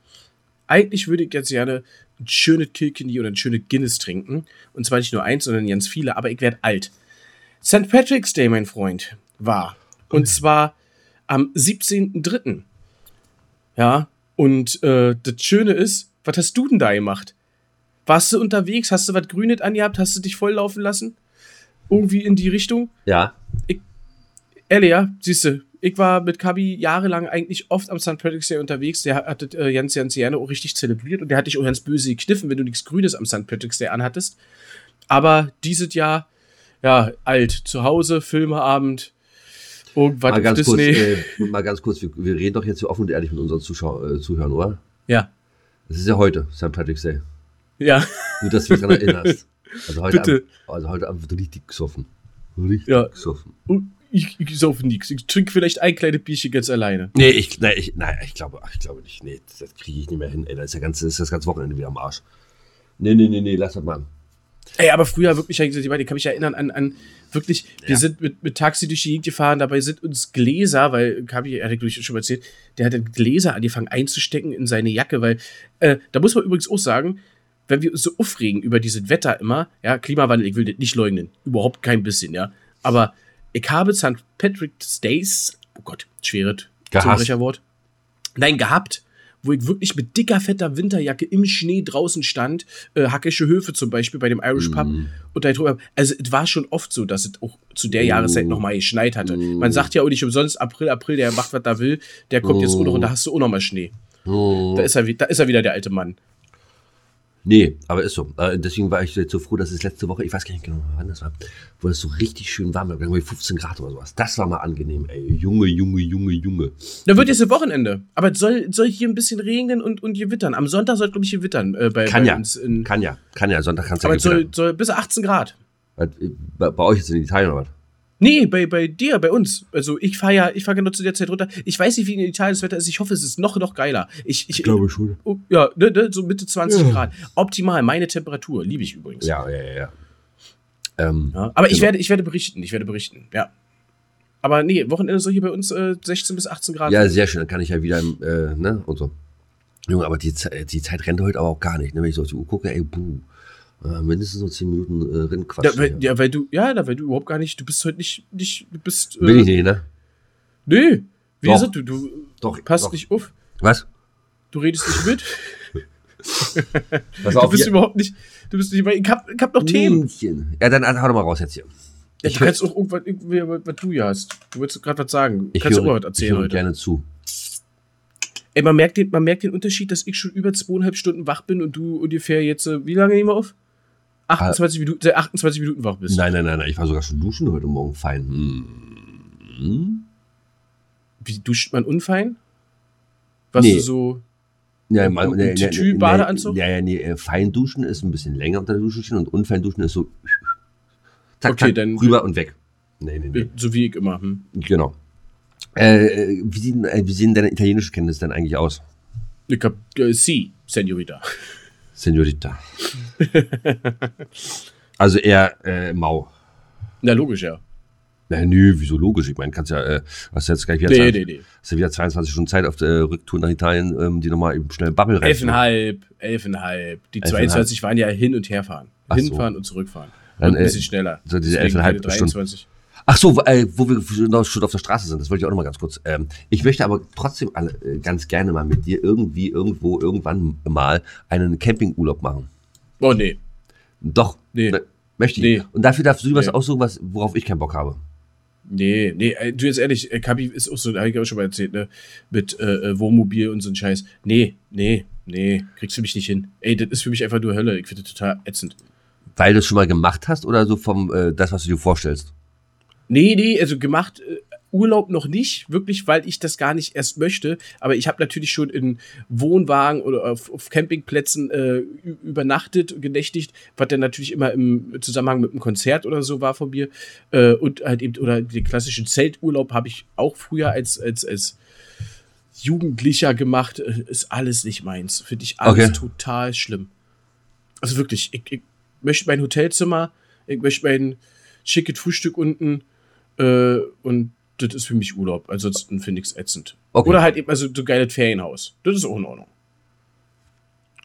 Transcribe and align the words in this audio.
Eigentlich 0.69 1.07
würde 1.07 1.25
ich 1.25 1.29
ganz 1.29 1.51
gerne 1.51 1.85
ein 2.19 2.27
schönes 2.27 2.73
Kilkenny 2.73 3.21
oder 3.21 3.29
ein 3.29 3.37
schönes 3.37 3.61
Guinness 3.69 3.99
trinken. 3.99 4.47
Und 4.73 4.87
zwar 4.87 5.01
nicht 5.01 5.13
nur 5.13 5.23
eins, 5.23 5.45
sondern 5.45 5.67
ganz 5.67 5.87
viele, 5.87 6.17
aber 6.17 6.31
ich 6.31 6.41
werde 6.41 6.57
alt. 6.63 6.93
St. 7.63 7.91
Patrick's 7.91 8.33
Day, 8.33 8.49
mein 8.49 8.65
Freund, 8.65 9.19
war. 9.39 9.77
Und 10.09 10.27
zwar 10.29 10.75
am 11.27 11.53
17.03. 11.55 12.63
Ja, 13.77 14.09
und 14.39 14.81
äh, 14.85 15.17
das 15.21 15.43
Schöne 15.43 15.73
ist, 15.73 16.13
was 16.23 16.37
hast 16.37 16.57
du 16.57 16.69
denn 16.69 16.79
da 16.79 16.95
gemacht? 16.95 17.35
Warst 18.07 18.33
du 18.33 18.41
unterwegs? 18.41 18.93
Hast 18.93 19.09
du 19.09 19.15
was 19.15 19.27
Grünes 19.27 19.61
angehabt? 19.61 19.99
Hast 19.99 20.15
du 20.15 20.21
dich 20.21 20.37
volllaufen 20.37 20.81
lassen? 20.81 21.17
Irgendwie 21.91 22.23
in 22.23 22.37
die 22.37 22.49
Richtung? 22.49 22.89
Ja. 23.05 23.35
Ehrlich, 24.69 24.91
ja, 24.91 25.13
siehst 25.21 25.45
du, 25.45 25.63
ich 25.81 25.99
war 25.99 26.21
mit 26.21 26.39
Kabi 26.39 26.77
jahrelang 26.77 27.27
eigentlich 27.27 27.69
oft 27.69 27.91
am 27.91 27.99
St. 27.99 28.19
Patrick's 28.19 28.47
Day 28.47 28.59
unterwegs. 28.59 29.03
Der 29.03 29.17
hat 29.17 29.43
das, 29.43 29.55
äh, 29.55 29.73
ganz, 29.73 29.95
ganz 29.95 30.15
gerne 30.15 30.37
auch 30.37 30.51
richtig 30.51 30.77
zelebriert 30.77 31.21
und 31.21 31.33
der 31.33 31.39
hat 31.39 31.49
dich 31.49 31.59
auch 31.59 31.65
ganz 31.65 31.81
böse 31.81 32.11
gekniffen, 32.11 32.49
wenn 32.49 32.59
du 32.59 32.65
nichts 32.65 32.85
Grünes 32.85 33.17
am 33.17 33.27
St. 33.27 33.49
Patrick's 33.49 33.79
Day 33.79 33.89
anhattest. 33.89 34.39
Aber 35.09 35.51
dieses 35.65 35.95
Jahr, 35.95 36.29
ja, 36.81 37.11
alt, 37.25 37.51
zu 37.51 37.83
Hause, 37.83 38.21
Filmeabend, 38.21 39.13
irgendwas 39.99 40.31
Mal 40.33 40.43
ganz, 40.43 40.65
kurz, 40.65 40.77
Disney. 40.79 41.45
äh, 41.45 41.49
mal 41.51 41.63
ganz 41.63 41.83
kurz, 41.83 42.01
wir, 42.03 42.11
wir 42.17 42.35
reden 42.37 42.55
doch 42.55 42.65
jetzt 42.65 42.81
hier 42.81 42.91
offen 42.91 43.03
und 43.03 43.11
ehrlich 43.11 43.31
mit 43.31 43.41
unseren 43.41 43.61
Zuschau 43.61 44.05
äh, 44.07 44.21
Zuhörern, 44.21 44.53
oder? 44.53 44.79
Ja, 45.07 45.31
Es 45.89 45.99
ist 45.99 46.07
ja 46.07 46.17
heute, 46.17 46.47
St. 46.55 46.73
Patrick's 46.73 47.03
Day. 47.03 47.21
ja, 47.79 48.05
Nur, 48.43 48.51
dass 48.51 48.67
du 48.67 48.75
dich 48.75 48.81
daran 48.83 48.97
erinnerst. 49.01 49.47
Also 49.89 50.03
heute, 50.03 50.17
Bitte. 50.19 50.33
Abend, 50.33 50.47
also 50.69 50.89
heute 50.89 51.09
Abend 51.09 51.23
wird 51.31 51.41
richtig 51.41 51.67
gesoffen. 51.69 52.07
Richtig 52.57 52.89
Ja. 52.89 53.05
gesoffen. 53.09 53.53
Und 53.67 53.93
ich, 54.11 54.37
ich 54.41 54.59
saufe 54.59 54.87
nichts. 54.87 55.11
Ich 55.11 55.27
trinke 55.27 55.53
vielleicht 55.53 55.83
ein 55.83 55.95
kleines 55.95 56.23
Bierchen 56.23 56.51
ganz 56.51 56.71
alleine. 56.71 57.11
Nee, 57.15 57.29
ich, 57.31 57.61
nee, 57.61 57.75
ich, 57.75 57.95
nein, 57.95 58.17
ich 58.25 58.33
glaube, 58.35 58.61
ich 58.73 58.79
glaube 58.81 59.03
nicht. 59.03 59.23
Nee, 59.23 59.41
das, 59.59 59.75
kriege 59.75 60.01
ich 60.01 60.09
nicht 60.09 60.19
mehr 60.19 60.31
hin. 60.31 60.47
Ey, 60.47 60.55
da 60.57 60.63
ist, 60.63 60.73
der 60.75 60.81
ganze, 60.81 61.07
ist 61.07 61.21
das 61.21 61.31
ganze 61.31 61.47
Wochenende 61.47 61.77
wieder 61.77 61.89
am 61.89 61.99
Arsch. 61.99 62.23
Nee, 62.99 63.15
nee, 63.15 63.29
nee, 63.29 63.43
nee, 63.43 63.57
lass 63.57 63.75
das 63.75 63.85
mal. 63.85 64.03
Ey, 64.79 64.91
aber 64.91 65.05
früher 65.07 65.37
wirklich, 65.37 65.61
ich 65.61 66.07
kann 66.07 66.15
mich 66.15 66.27
erinnern 66.27 66.55
an, 66.55 66.71
an 66.71 66.95
wirklich, 67.33 67.65
wir 67.83 67.91
Ja. 67.91 67.97
sind 67.97 68.21
mit, 68.21 68.43
mit 68.43 68.57
Taxi 68.57 68.89
durch 68.89 69.03
die 69.03 69.11
Gegend 69.11 69.25
gefahren, 69.27 69.59
dabei 69.59 69.81
sind 69.81 70.03
uns 70.03 70.33
Gläser, 70.33 70.93
weil, 70.93 71.25
Kabi, 71.25 71.57
er 71.59 71.71
hat 71.71 71.83
ich 71.83 72.05
schon 72.05 72.15
mal 72.15 72.21
erzählt, 72.21 72.43
der 72.77 72.87
hat 72.87 72.93
dann 72.95 73.05
Gläser 73.13 73.55
angefangen 73.55 73.89
einzustecken 73.89 74.53
in 74.53 74.67
seine 74.67 74.91
Jacke, 74.91 75.21
weil, 75.21 75.39
äh, 75.81 75.99
da 76.13 76.21
muss 76.21 76.35
man 76.35 76.45
übrigens 76.45 76.71
auch 76.71 76.79
sagen, 76.79 77.21
wenn 77.69 77.83
wir 77.83 77.93
uns 77.93 78.03
so 78.03 78.13
aufregen 78.19 78.63
über 78.63 78.81
dieses 78.81 79.09
Wetter 79.09 79.41
immer, 79.41 79.69
ja, 79.83 79.99
Klimawandel, 79.99 80.47
ich 80.49 80.55
will 80.55 80.65
das 80.65 80.79
nicht 80.79 80.95
leugnen, 80.95 81.31
überhaupt 81.45 81.83
kein 81.83 82.03
bisschen, 82.03 82.33
ja, 82.35 82.53
aber 82.83 83.15
ich 83.53 83.69
habe 83.71 83.93
St. 83.95 84.17
Patrick's 84.39 85.01
Days, 85.01 85.59
oh 85.79 85.83
Gott, 85.83 86.07
schweres. 86.23 86.67
Zungenbrecherwort, 86.91 87.61
nein, 88.37 88.57
gehabt, 88.57 89.03
wo 89.43 89.53
ich 89.53 89.67
wirklich 89.67 89.95
mit 89.97 90.17
dicker, 90.17 90.41
fetter 90.41 90.77
Winterjacke 90.77 91.25
im 91.25 91.45
Schnee 91.45 91.83
draußen 91.83 92.23
stand, 92.23 92.67
äh, 92.95 93.09
Hackische 93.09 93.47
Höfe 93.47 93.73
zum 93.73 93.91
Beispiel 93.91 94.19
bei 94.21 94.29
dem 94.29 94.41
Irish 94.45 94.69
Pub 94.71 94.87
Mhm. 94.87 95.07
und 95.35 95.45
da 95.45 95.53
drüber, 95.53 95.79
also 95.97 96.15
es 96.23 96.33
war 96.33 96.47
schon 96.47 96.67
oft 96.71 96.93
so, 96.93 97.05
dass 97.05 97.25
es 97.25 97.33
auch 97.41 97.59
zu 97.75 97.89
der 97.89 98.03
Mm. 98.05 98.07
Jahreszeit 98.07 98.47
noch 98.47 98.59
mal 98.59 98.75
geschneit 98.75 99.17
hatte. 99.17 99.37
Mm. 99.37 99.59
Man 99.59 99.73
sagt 99.73 99.95
ja 99.95 100.03
auch 100.03 100.09
nicht 100.09 100.25
umsonst, 100.25 100.61
April, 100.61 100.89
April, 100.89 101.17
der 101.17 101.33
macht, 101.33 101.53
was 101.53 101.63
er 101.65 101.79
will, 101.79 102.01
der 102.31 102.41
kommt 102.41 102.61
jetzt 102.63 102.75
auch 102.75 102.85
noch 102.85 102.95
und 102.95 103.01
da 103.01 103.11
hast 103.11 103.27
du 103.27 103.33
auch 103.35 103.39
noch 103.39 103.49
mal 103.49 103.61
Schnee. 103.61 103.93
Oh. 104.27 104.75
Da 104.77 104.83
ist 104.83 104.97
er, 104.97 105.05
da 105.15 105.25
ist 105.27 105.39
er 105.39 105.49
wieder, 105.49 105.63
der 105.63 105.73
alte 105.73 105.91
Mann. 105.91 106.17
Nee, 107.45 107.79
aber 107.87 108.03
ist 108.03 108.15
so. 108.15 108.33
Äh, 108.37 108.59
deswegen 108.59 108.91
war 108.91 109.03
ich 109.03 109.15
jetzt 109.15 109.33
so 109.33 109.39
froh, 109.39 109.57
dass 109.57 109.71
es 109.71 109.83
letzte 109.83 110.09
Woche, 110.09 110.25
ich 110.25 110.33
weiß 110.33 110.45
gar 110.45 110.53
nicht 110.53 110.65
genau, 110.65 110.83
wann 110.97 111.09
das 111.09 111.23
war, 111.23 111.33
wo 111.81 111.89
es 111.89 112.01
so 112.01 112.09
richtig 112.09 112.53
schön 112.53 112.75
warm 112.75 112.89
war, 112.89 113.01
irgendwie 113.01 113.21
15 113.21 113.57
Grad 113.57 113.81
oder 113.81 113.91
sowas. 113.91 114.15
Das 114.15 114.37
war 114.39 114.47
mal 114.47 114.59
angenehm, 114.59 115.07
ey. 115.09 115.35
Junge, 115.35 115.67
Junge, 115.67 116.01
Junge, 116.01 116.33
Junge. 116.33 116.73
Da 117.07 117.17
wird 117.17 117.29
jetzt 117.29 117.41
ein 117.41 117.51
Wochenende, 117.51 118.03
aber 118.15 118.33
es 118.33 118.39
soll, 118.39 118.67
soll 118.71 118.89
hier 118.91 119.09
ein 119.09 119.15
bisschen 119.15 119.41
regnen 119.41 119.81
und, 119.81 120.03
und 120.03 120.19
gewittern. 120.19 120.55
Am 120.55 120.67
Sonntag 120.67 120.97
soll, 120.97 121.11
glaube 121.11 121.25
ich, 121.25 121.31
gewittern. 121.31 121.75
Äh, 121.75 121.91
bei, 121.91 122.05
Kann 122.07 122.25
bei 122.25 122.29
ja. 122.29 122.37
uns 122.37 122.57
in, 122.57 122.85
Kann 122.85 123.03
ja, 123.03 123.17
kann 123.35 123.51
ja. 123.51 123.63
Sonntag 123.63 123.87
kannst 123.87 124.05
du 124.05 124.09
aber 124.09 124.15
ja 124.15 124.19
es 124.19 124.23
soll, 124.23 124.49
soll 124.53 124.75
bis 124.75 124.91
18 124.91 125.23
Grad. 125.23 125.57
Was, 125.97 126.09
äh, 126.21 126.31
Bei, 126.59 126.71
bei 126.71 126.85
euch 126.85 126.99
jetzt 126.99 127.11
in 127.11 127.23
Italien 127.23 127.51
oder 127.51 127.63
was? 127.63 127.69
Nee, 128.21 128.47
bei, 128.47 128.67
bei 128.67 128.89
dir, 128.89 129.19
bei 129.19 129.31
uns. 129.31 129.65
Also 129.73 129.97
ich 130.01 130.19
fahre 130.19 130.35
ja, 130.35 130.51
ich 130.53 130.65
fahre 130.65 130.75
genau 130.77 130.91
zu 130.91 131.03
der 131.03 131.15
Zeit 131.15 131.31
runter. 131.31 131.47
Ich 131.65 131.79
weiß 131.79 131.97
nicht, 131.97 132.07
wie 132.09 132.15
in 132.15 132.21
Italien 132.21 132.55
das 132.55 132.63
Wetter 132.63 132.77
ist. 132.77 132.89
Ich 132.89 132.99
hoffe, 133.01 133.15
es 133.15 133.23
ist 133.23 133.39
noch, 133.39 133.57
noch 133.59 133.75
geiler. 133.75 134.09
Ich, 134.25 134.49
ich, 134.49 134.65
schon. 134.65 135.17
Oh, 135.25 135.37
ja, 135.49 135.71
ne, 135.77 135.91
ne, 135.91 136.09
so 136.11 136.25
Mitte 136.25 136.45
20 136.47 136.83
Ja. 136.83 136.91
Grad. 136.91 137.13
Optimal, 137.37 137.83
meine 137.83 138.09
Temperatur. 138.09 138.65
Liebe 138.65 138.83
ich 138.83 138.95
übrigens. 138.95 139.27
Ja, 139.27 139.49
ja, 139.49 139.63
ja, 139.63 139.73
ja. 139.75 139.93
Ähm, 140.99 141.31
Ja, 141.35 141.53
aber 141.55 141.67
ich, 141.69 141.75
Genau. 141.75 141.83
werde, 141.85 141.99
ich 141.99 142.11
werde 142.11 142.23
berichten, 142.25 142.63
ich 142.63 142.73
werde 142.73 142.85
berichten, 142.85 143.29
ja. 143.33 143.51
Aber 144.41 144.63
nee, 144.63 144.89
Wochenende 144.91 145.21
soll 145.21 145.33
hier 145.33 145.43
bei 145.43 145.51
uns 145.51 145.71
äh, 145.71 145.95
16 146.03 146.35
bis 146.37 146.47
18 146.47 146.75
Grad. 146.75 146.93
ja, 146.93 147.09
sehr 147.09 147.27
schön. 147.27 147.41
Dann 147.41 147.49
kann 147.49 147.61
ich 147.61 147.69
ja 147.71 147.83
wieder, 147.83 147.99
äh, 147.99 148.55
ne, 148.57 148.83
und 148.87 148.97
so. 148.99 149.11
Junge, 149.89 150.05
aber 150.05 150.19
die, 150.19 150.35
die 150.67 150.83
Zeit 150.83 151.07
rennt 151.07 151.21
heute 151.21 151.39
aber 151.39 151.49
auch 151.49 151.61
gar 151.61 151.79
nicht. 151.79 151.95
Ne? 151.95 152.03
Wenn 152.03 152.11
ich 152.11 152.17
so 152.17 152.23
auf 152.23 152.29
die 152.29 152.35
Uhr 152.35 152.47
gucke, 152.47 152.73
ey, 152.73 152.83
buh. 152.83 153.21
Äh, 153.85 154.03
mindestens 154.03 154.41
so 154.41 154.49
10 154.49 154.71
Minuten 154.71 155.15
äh, 155.15 155.19
Rennquatsch. 155.29 155.65
ja, 155.65 155.79
weil, 155.79 155.97
ja, 156.03 156.19
weil 156.19 156.29
du, 156.31 156.49
ja, 156.51 156.75
da, 156.75 156.87
weil 156.87 156.97
du 156.97 157.05
überhaupt 157.05 157.27
gar 157.27 157.39
nicht, 157.39 157.61
du 157.61 157.65
bist 157.65 157.85
heute 157.85 157.99
nicht, 157.99 158.27
nicht 158.33 158.67
du 158.73 158.79
bist. 158.79 159.17
Äh, 159.21 159.27
Bin 159.27 159.39
ich 159.39 159.47
nicht, 159.47 159.63
ne? 159.65 159.83
Nee, 160.67 161.05
wie 161.41 161.47
Doch. 161.47 161.55
gesagt, 161.55 161.77
du, 161.77 161.83
du 161.83 162.11
Doch, 162.41 162.63
passt 162.65 162.87
doch. 162.87 162.93
nicht 162.93 163.11
auf, 163.11 163.33
Was? 163.61 163.87
du 164.51 164.59
redest 164.59 164.87
nicht 164.89 165.07
mit, 165.07 165.25
Pass 167.23 167.35
du 167.35 167.49
bist 167.49 167.67
überhaupt 167.69 167.97
nicht, 167.97 168.15
du 168.51 168.57
bist 168.57 168.73
nicht, 168.73 168.85
ich 168.87 169.09
hab, 169.11 169.31
ich 169.31 169.41
hab 169.41 169.55
noch 169.55 169.63
Themen. 169.63 170.11
Ja, 170.61 170.69
dann 170.69 171.01
hau 171.01 171.07
doch 171.09 171.15
mal 171.15 171.21
raus 171.21 171.39
jetzt 171.41 171.55
hier. 171.55 171.65
Ja, 172.23 172.29
Ich 172.31 172.35
du 172.35 172.41
hör- 172.41 172.47
kannst 172.49 172.65
auch 172.65 172.75
irgendwas, 172.77 173.03
was 173.65 173.77
du 173.77 173.93
hier 173.93 174.05
hast. 174.07 174.37
Du 174.51 174.61
willst 174.61 174.83
gerade 174.83 175.05
was 175.05 175.11
sagen. 175.13 175.51
Ich 175.53 175.63
kannst 175.63 175.79
du 175.79 175.85
höre, 175.85 175.91
auch 175.93 175.95
was 175.95 176.01
ich 176.01 176.07
erzählen 176.07 176.33
höre 176.35 176.43
heute. 176.45 176.57
gerne 176.57 176.73
zu. 176.75 177.05
Ey, 178.55 178.63
man 178.63 178.75
merkt, 178.75 178.97
den, 178.97 179.11
man 179.11 179.23
merkt 179.23 179.45
den 179.45 179.53
Unterschied, 179.53 179.93
dass 179.93 180.05
ich 180.05 180.17
schon 180.19 180.33
über 180.33 180.53
zweieinhalb 180.53 180.97
Stunden 180.97 181.29
wach 181.29 181.43
bin 181.43 181.63
und 181.63 181.77
du 181.77 181.99
ungefähr 181.99 182.43
jetzt, 182.43 182.67
äh, 182.67 182.85
wie 182.85 182.95
lange 182.95 183.15
nehmen 183.15 183.29
wir 183.29 183.35
auf? 183.35 183.55
28 184.29 184.81
Minuten, 184.81 185.01
seit 185.03 185.17
28 185.17 185.61
Minuten 185.61 185.85
wach 185.85 185.97
bist. 185.97 186.17
Nein, 186.17 186.33
nein, 186.33 186.45
nein, 186.45 186.59
nein, 186.59 186.69
ich 186.71 186.77
war 186.79 186.87
sogar 186.87 187.03
schon 187.03 187.19
duschen 187.21 187.51
heute 187.51 187.67
Morgen 187.67 187.95
fein. 187.95 188.27
Hm. 189.59 190.03
Wie 191.25 191.39
duscht 191.41 191.73
man 191.73 191.85
unfein? 191.85 192.37
Was 193.53 193.65
Nee. 193.65 193.75
du 193.75 193.81
so. 193.81 194.23
Ja, 194.91 195.11
man, 195.11 195.31
nee, 195.33 195.55
Tütü, 195.55 195.93
nee, 195.93 195.99
Badeanzug? 195.99 196.57
Ja, 196.57 196.67
ja, 196.69 196.81
nee, 196.81 196.97
äh, 196.99 197.17
fein 197.17 197.53
duschen 197.53 197.85
ist 197.85 198.03
ein 198.03 198.11
bisschen 198.11 198.35
länger 198.35 198.61
unter 198.61 198.73
der 198.75 198.81
Dusche 198.81 199.03
stehen 199.03 199.19
und 199.19 199.29
unfein 199.29 199.63
duschen 199.63 199.83
ist 199.83 199.93
so 199.93 200.09
zack, 201.41 201.53
Okay, 201.53 201.67
zack, 201.67 201.75
dann- 201.75 201.99
rüber 201.99 202.25
und 202.25 202.37
weg. 202.37 202.55
Nee, 203.01 203.19
nee, 203.19 203.29
nee. 203.29 203.49
So 203.57 203.73
wie 203.73 203.87
ich 203.87 203.97
immer. 203.97 204.21
Hm. 204.21 204.43
Genau. 204.55 204.95
Äh, 205.77 206.07
äh, 206.07 206.43
wie, 206.45 206.59
sehen, 206.59 206.85
äh, 206.85 207.03
wie 207.07 207.13
sehen 207.13 207.35
deine 207.35 207.53
italienische 207.53 207.93
Kenntnisse 207.93 208.21
denn 208.21 208.33
eigentlich 208.33 208.57
aus, 208.57 208.83
Ich 209.47 209.63
hab 209.63 209.75
äh, 209.99 210.13
Sie, 210.13 210.53
Senorita. 210.67 211.21
Senorita? 211.99 212.57
also 214.99 215.19
eher 215.19 215.57
äh, 215.65 215.93
mau. 215.93 216.29
Na, 217.03 217.13
logisch, 217.13 217.43
ja. 217.43 217.59
Na, 218.29 218.45
nö, 218.45 218.73
wieso 218.77 218.97
logisch? 218.97 219.29
Ich 219.29 219.37
meine, 219.37 219.51
kannst 219.51 219.73
ja, 219.73 219.83
äh, 219.83 220.01
hast 220.33 220.49
jetzt 220.49 220.65
gleich 220.65 220.79
wieder, 220.79 220.91
Nee, 220.91 221.11
20, 221.11 221.27
nee, 221.27 221.33
nee. 221.33 221.41
hast 221.61 221.73
ja 221.73 221.77
wieder 221.77 221.91
22 221.91 222.33
Stunden 222.33 222.47
Zeit 222.47 222.67
auf 222.67 222.77
der 222.77 223.03
Rücktour 223.11 223.41
nach 223.41 223.49
Italien, 223.49 223.97
ähm, 224.01 224.21
die 224.21 224.29
nochmal 224.29 224.55
eben 224.55 224.71
schnell 224.71 224.93
Bubble 224.93 225.21
rein. 225.21 225.29
Elfenhalb, 225.29 226.05
elfenhalb. 226.19 227.11
Die 227.11 227.21
Elfenhalb. 227.21 227.51
22 227.51 227.83
waren 227.83 227.97
ja 227.97 228.07
hin 228.07 228.37
und 228.37 228.49
her 228.49 228.63
fahren. 228.63 228.89
Ach 229.09 229.17
so. 229.17 229.25
Hinfahren 229.25 229.57
und 229.57 229.65
zurückfahren. 229.65 230.11
Dann, 230.39 230.51
und 230.51 230.57
ein 230.57 230.61
äh, 230.61 230.65
bisschen 230.67 230.83
schneller. 230.83 231.21
so 231.25 231.41
diese 231.41 231.59
keine 231.59 231.99
Stunden. 232.13 232.49
23. 233.09 233.11
Ach 233.11 233.17
so, 233.17 233.41
äh, 233.45 233.67
wo 233.77 233.89
wir 233.89 234.29
noch 234.29 234.45
schon 234.45 234.63
auf 234.63 234.71
der 234.71 234.79
Straße 234.79 235.09
sind, 235.09 235.19
das 235.21 235.31
wollte 235.31 235.41
ich 235.41 235.47
auch 235.47 235.51
noch 235.51 235.57
mal 235.57 235.63
ganz 235.65 235.79
kurz. 235.79 236.01
Ähm, 236.05 236.29
ich 236.51 236.63
möchte 236.65 236.85
aber 236.85 237.01
trotzdem 237.17 237.51
alle, 237.55 237.71
äh, 237.83 237.99
ganz 237.99 238.29
gerne 238.29 238.53
mal 238.53 238.65
mit 238.65 238.85
dir 238.87 239.03
irgendwie, 239.03 239.49
irgendwo, 239.49 239.99
irgendwann 240.01 240.59
mal 240.69 241.03
einen 241.29 241.59
Campingurlaub 241.59 242.23
machen. 242.23 242.49
Oh, 243.01 243.13
nee. 243.15 243.39
Doch, 244.01 244.37
Nee. 244.53 244.71
ne, 244.71 244.83
möchte 245.17 245.41
ich. 245.41 245.59
Nee. 245.59 245.63
Und 245.73 245.83
dafür 245.83 246.05
darfst 246.05 246.25
du 246.25 246.35
was 246.35 246.47
Nee. 246.47 246.53
aussuchen, 246.53 246.81
was, 246.81 247.01
worauf 247.03 247.35
ich 247.35 247.45
keinen 247.45 247.59
Bock 247.59 247.75
habe. 247.75 247.97
Nee, 248.71 249.15
nee, 249.17 249.33
äh, 249.39 249.53
du 249.55 249.65
jetzt 249.67 249.79
ehrlich, 249.79 250.13
äh, 250.13 250.21
Kabi 250.21 250.45
ist 250.45 250.69
auch 250.71 250.77
so, 250.77 250.93
da 250.93 251.01
habe 251.01 251.09
ich 251.09 251.19
auch 251.19 251.25
schon 251.25 251.37
mal 251.37 251.45
erzählt, 251.45 251.73
ne, 251.73 251.89
mit 252.31 252.61
äh, 252.61 252.91
äh, 252.91 252.99
Wohnmobil 252.99 253.49
und 253.49 253.63
so 253.63 253.71
ein 253.71 253.75
Scheiß. 253.75 254.05
Nee, 254.25 254.57
nee, 254.71 255.07
nee, 255.25 255.65
kriegst 255.77 255.97
du 255.97 256.03
mich 256.03 256.15
nicht 256.15 256.27
hin. 256.27 256.49
Ey, 256.61 256.77
das 256.77 256.89
ist 256.91 257.03
für 257.03 257.11
mich 257.11 257.25
einfach 257.25 257.41
nur 257.41 257.55
Hölle. 257.55 257.79
Ich 257.79 257.87
finde 257.87 258.03
das 258.03 258.13
total 258.13 258.41
ätzend. 258.45 258.77
Weil 259.37 259.55
du 259.55 259.61
es 259.61 259.67
schon 259.67 259.77
mal 259.77 259.87
gemacht 259.87 260.29
hast 260.29 260.45
oder 260.45 260.67
so 260.67 260.77
vom, 260.77 261.11
äh, 261.15 261.33
das, 261.33 261.51
was 261.53 261.63
du 261.65 261.71
dir 261.71 261.79
vorstellst? 261.79 262.35
Nee, 263.09 263.35
nee, 263.37 263.61
also 263.61 263.79
gemacht 263.79 264.21
äh, 264.21 264.37
Urlaub 264.71 265.09
noch 265.09 265.27
nicht, 265.27 265.71
wirklich, 265.71 266.07
weil 266.07 266.29
ich 266.29 266.39
das 266.39 266.59
gar 266.59 266.75
nicht 266.75 266.95
erst 266.95 267.17
möchte. 267.17 267.57
Aber 267.81 267.97
ich 267.97 268.07
habe 268.07 268.23
natürlich 268.23 268.53
schon 268.53 268.69
in 268.69 268.99
Wohnwagen 269.29 270.03
oder 270.03 270.31
auf, 270.31 270.53
auf 270.53 270.69
Campingplätzen 270.69 271.51
äh, 271.51 271.83
übernachtet 272.23 272.93
und 272.93 273.01
genächtigt, 273.01 273.53
was 273.77 273.89
dann 273.89 274.01
natürlich 274.01 274.33
immer 274.33 274.53
im 274.53 274.99
Zusammenhang 275.01 275.41
mit 275.41 275.53
einem 275.53 275.61
Konzert 275.61 276.05
oder 276.05 276.23
so 276.23 276.41
war 276.41 276.55
von 276.55 276.71
mir. 276.71 276.89
Äh, 277.31 277.55
und 277.55 277.81
halt 277.81 278.03
eben, 278.03 278.17
oder 278.19 278.43
den 278.43 278.65
klassischen 278.65 279.07
Zelturlaub 279.07 279.73
habe 279.73 279.89
ich 279.89 280.05
auch 280.17 280.37
früher 280.37 280.71
als, 280.71 281.01
als, 281.01 281.25
als 281.25 281.57
Jugendlicher 282.61 283.33
gemacht. 283.35 283.81
Äh, 283.81 284.03
Ist 284.07 284.31
alles 284.31 284.65
nicht 284.65 284.85
meins. 284.85 285.23
Finde 285.23 285.45
ich 285.45 285.59
alles 285.61 285.89
Okay. 285.89 285.99
total 285.99 286.53
schlimm. 286.53 286.89
Also 287.81 287.97
wirklich, 287.97 288.29
ich, 288.33 288.43
ich 288.51 288.61
möchte 289.01 289.27
mein 289.29 289.41
Hotelzimmer, 289.41 290.13
ich 290.47 290.61
möchte 290.61 290.87
mein 290.87 291.17
schickes 291.65 291.99
Frühstück 291.99 292.37
unten 292.37 292.83
äh, 293.39 293.79
und 294.03 294.33
das 294.59 294.75
ist 294.75 294.87
für 294.87 294.95
mich 294.95 295.17
Urlaub. 295.17 295.49
Ansonsten 295.49 296.01
finde 296.01 296.21
ich 296.21 296.29
es 296.29 296.37
ätzend. 296.37 296.77
Okay. 296.93 297.09
Oder 297.09 297.23
halt 297.23 297.37
eben 297.37 297.49
also 297.49 297.69
so 297.73 297.85
geiles 297.85 298.13
Ferienhaus. 298.13 298.75
Das 298.83 298.97
ist 298.97 299.05
auch 299.05 299.17
in 299.17 299.25
Ordnung. 299.25 299.47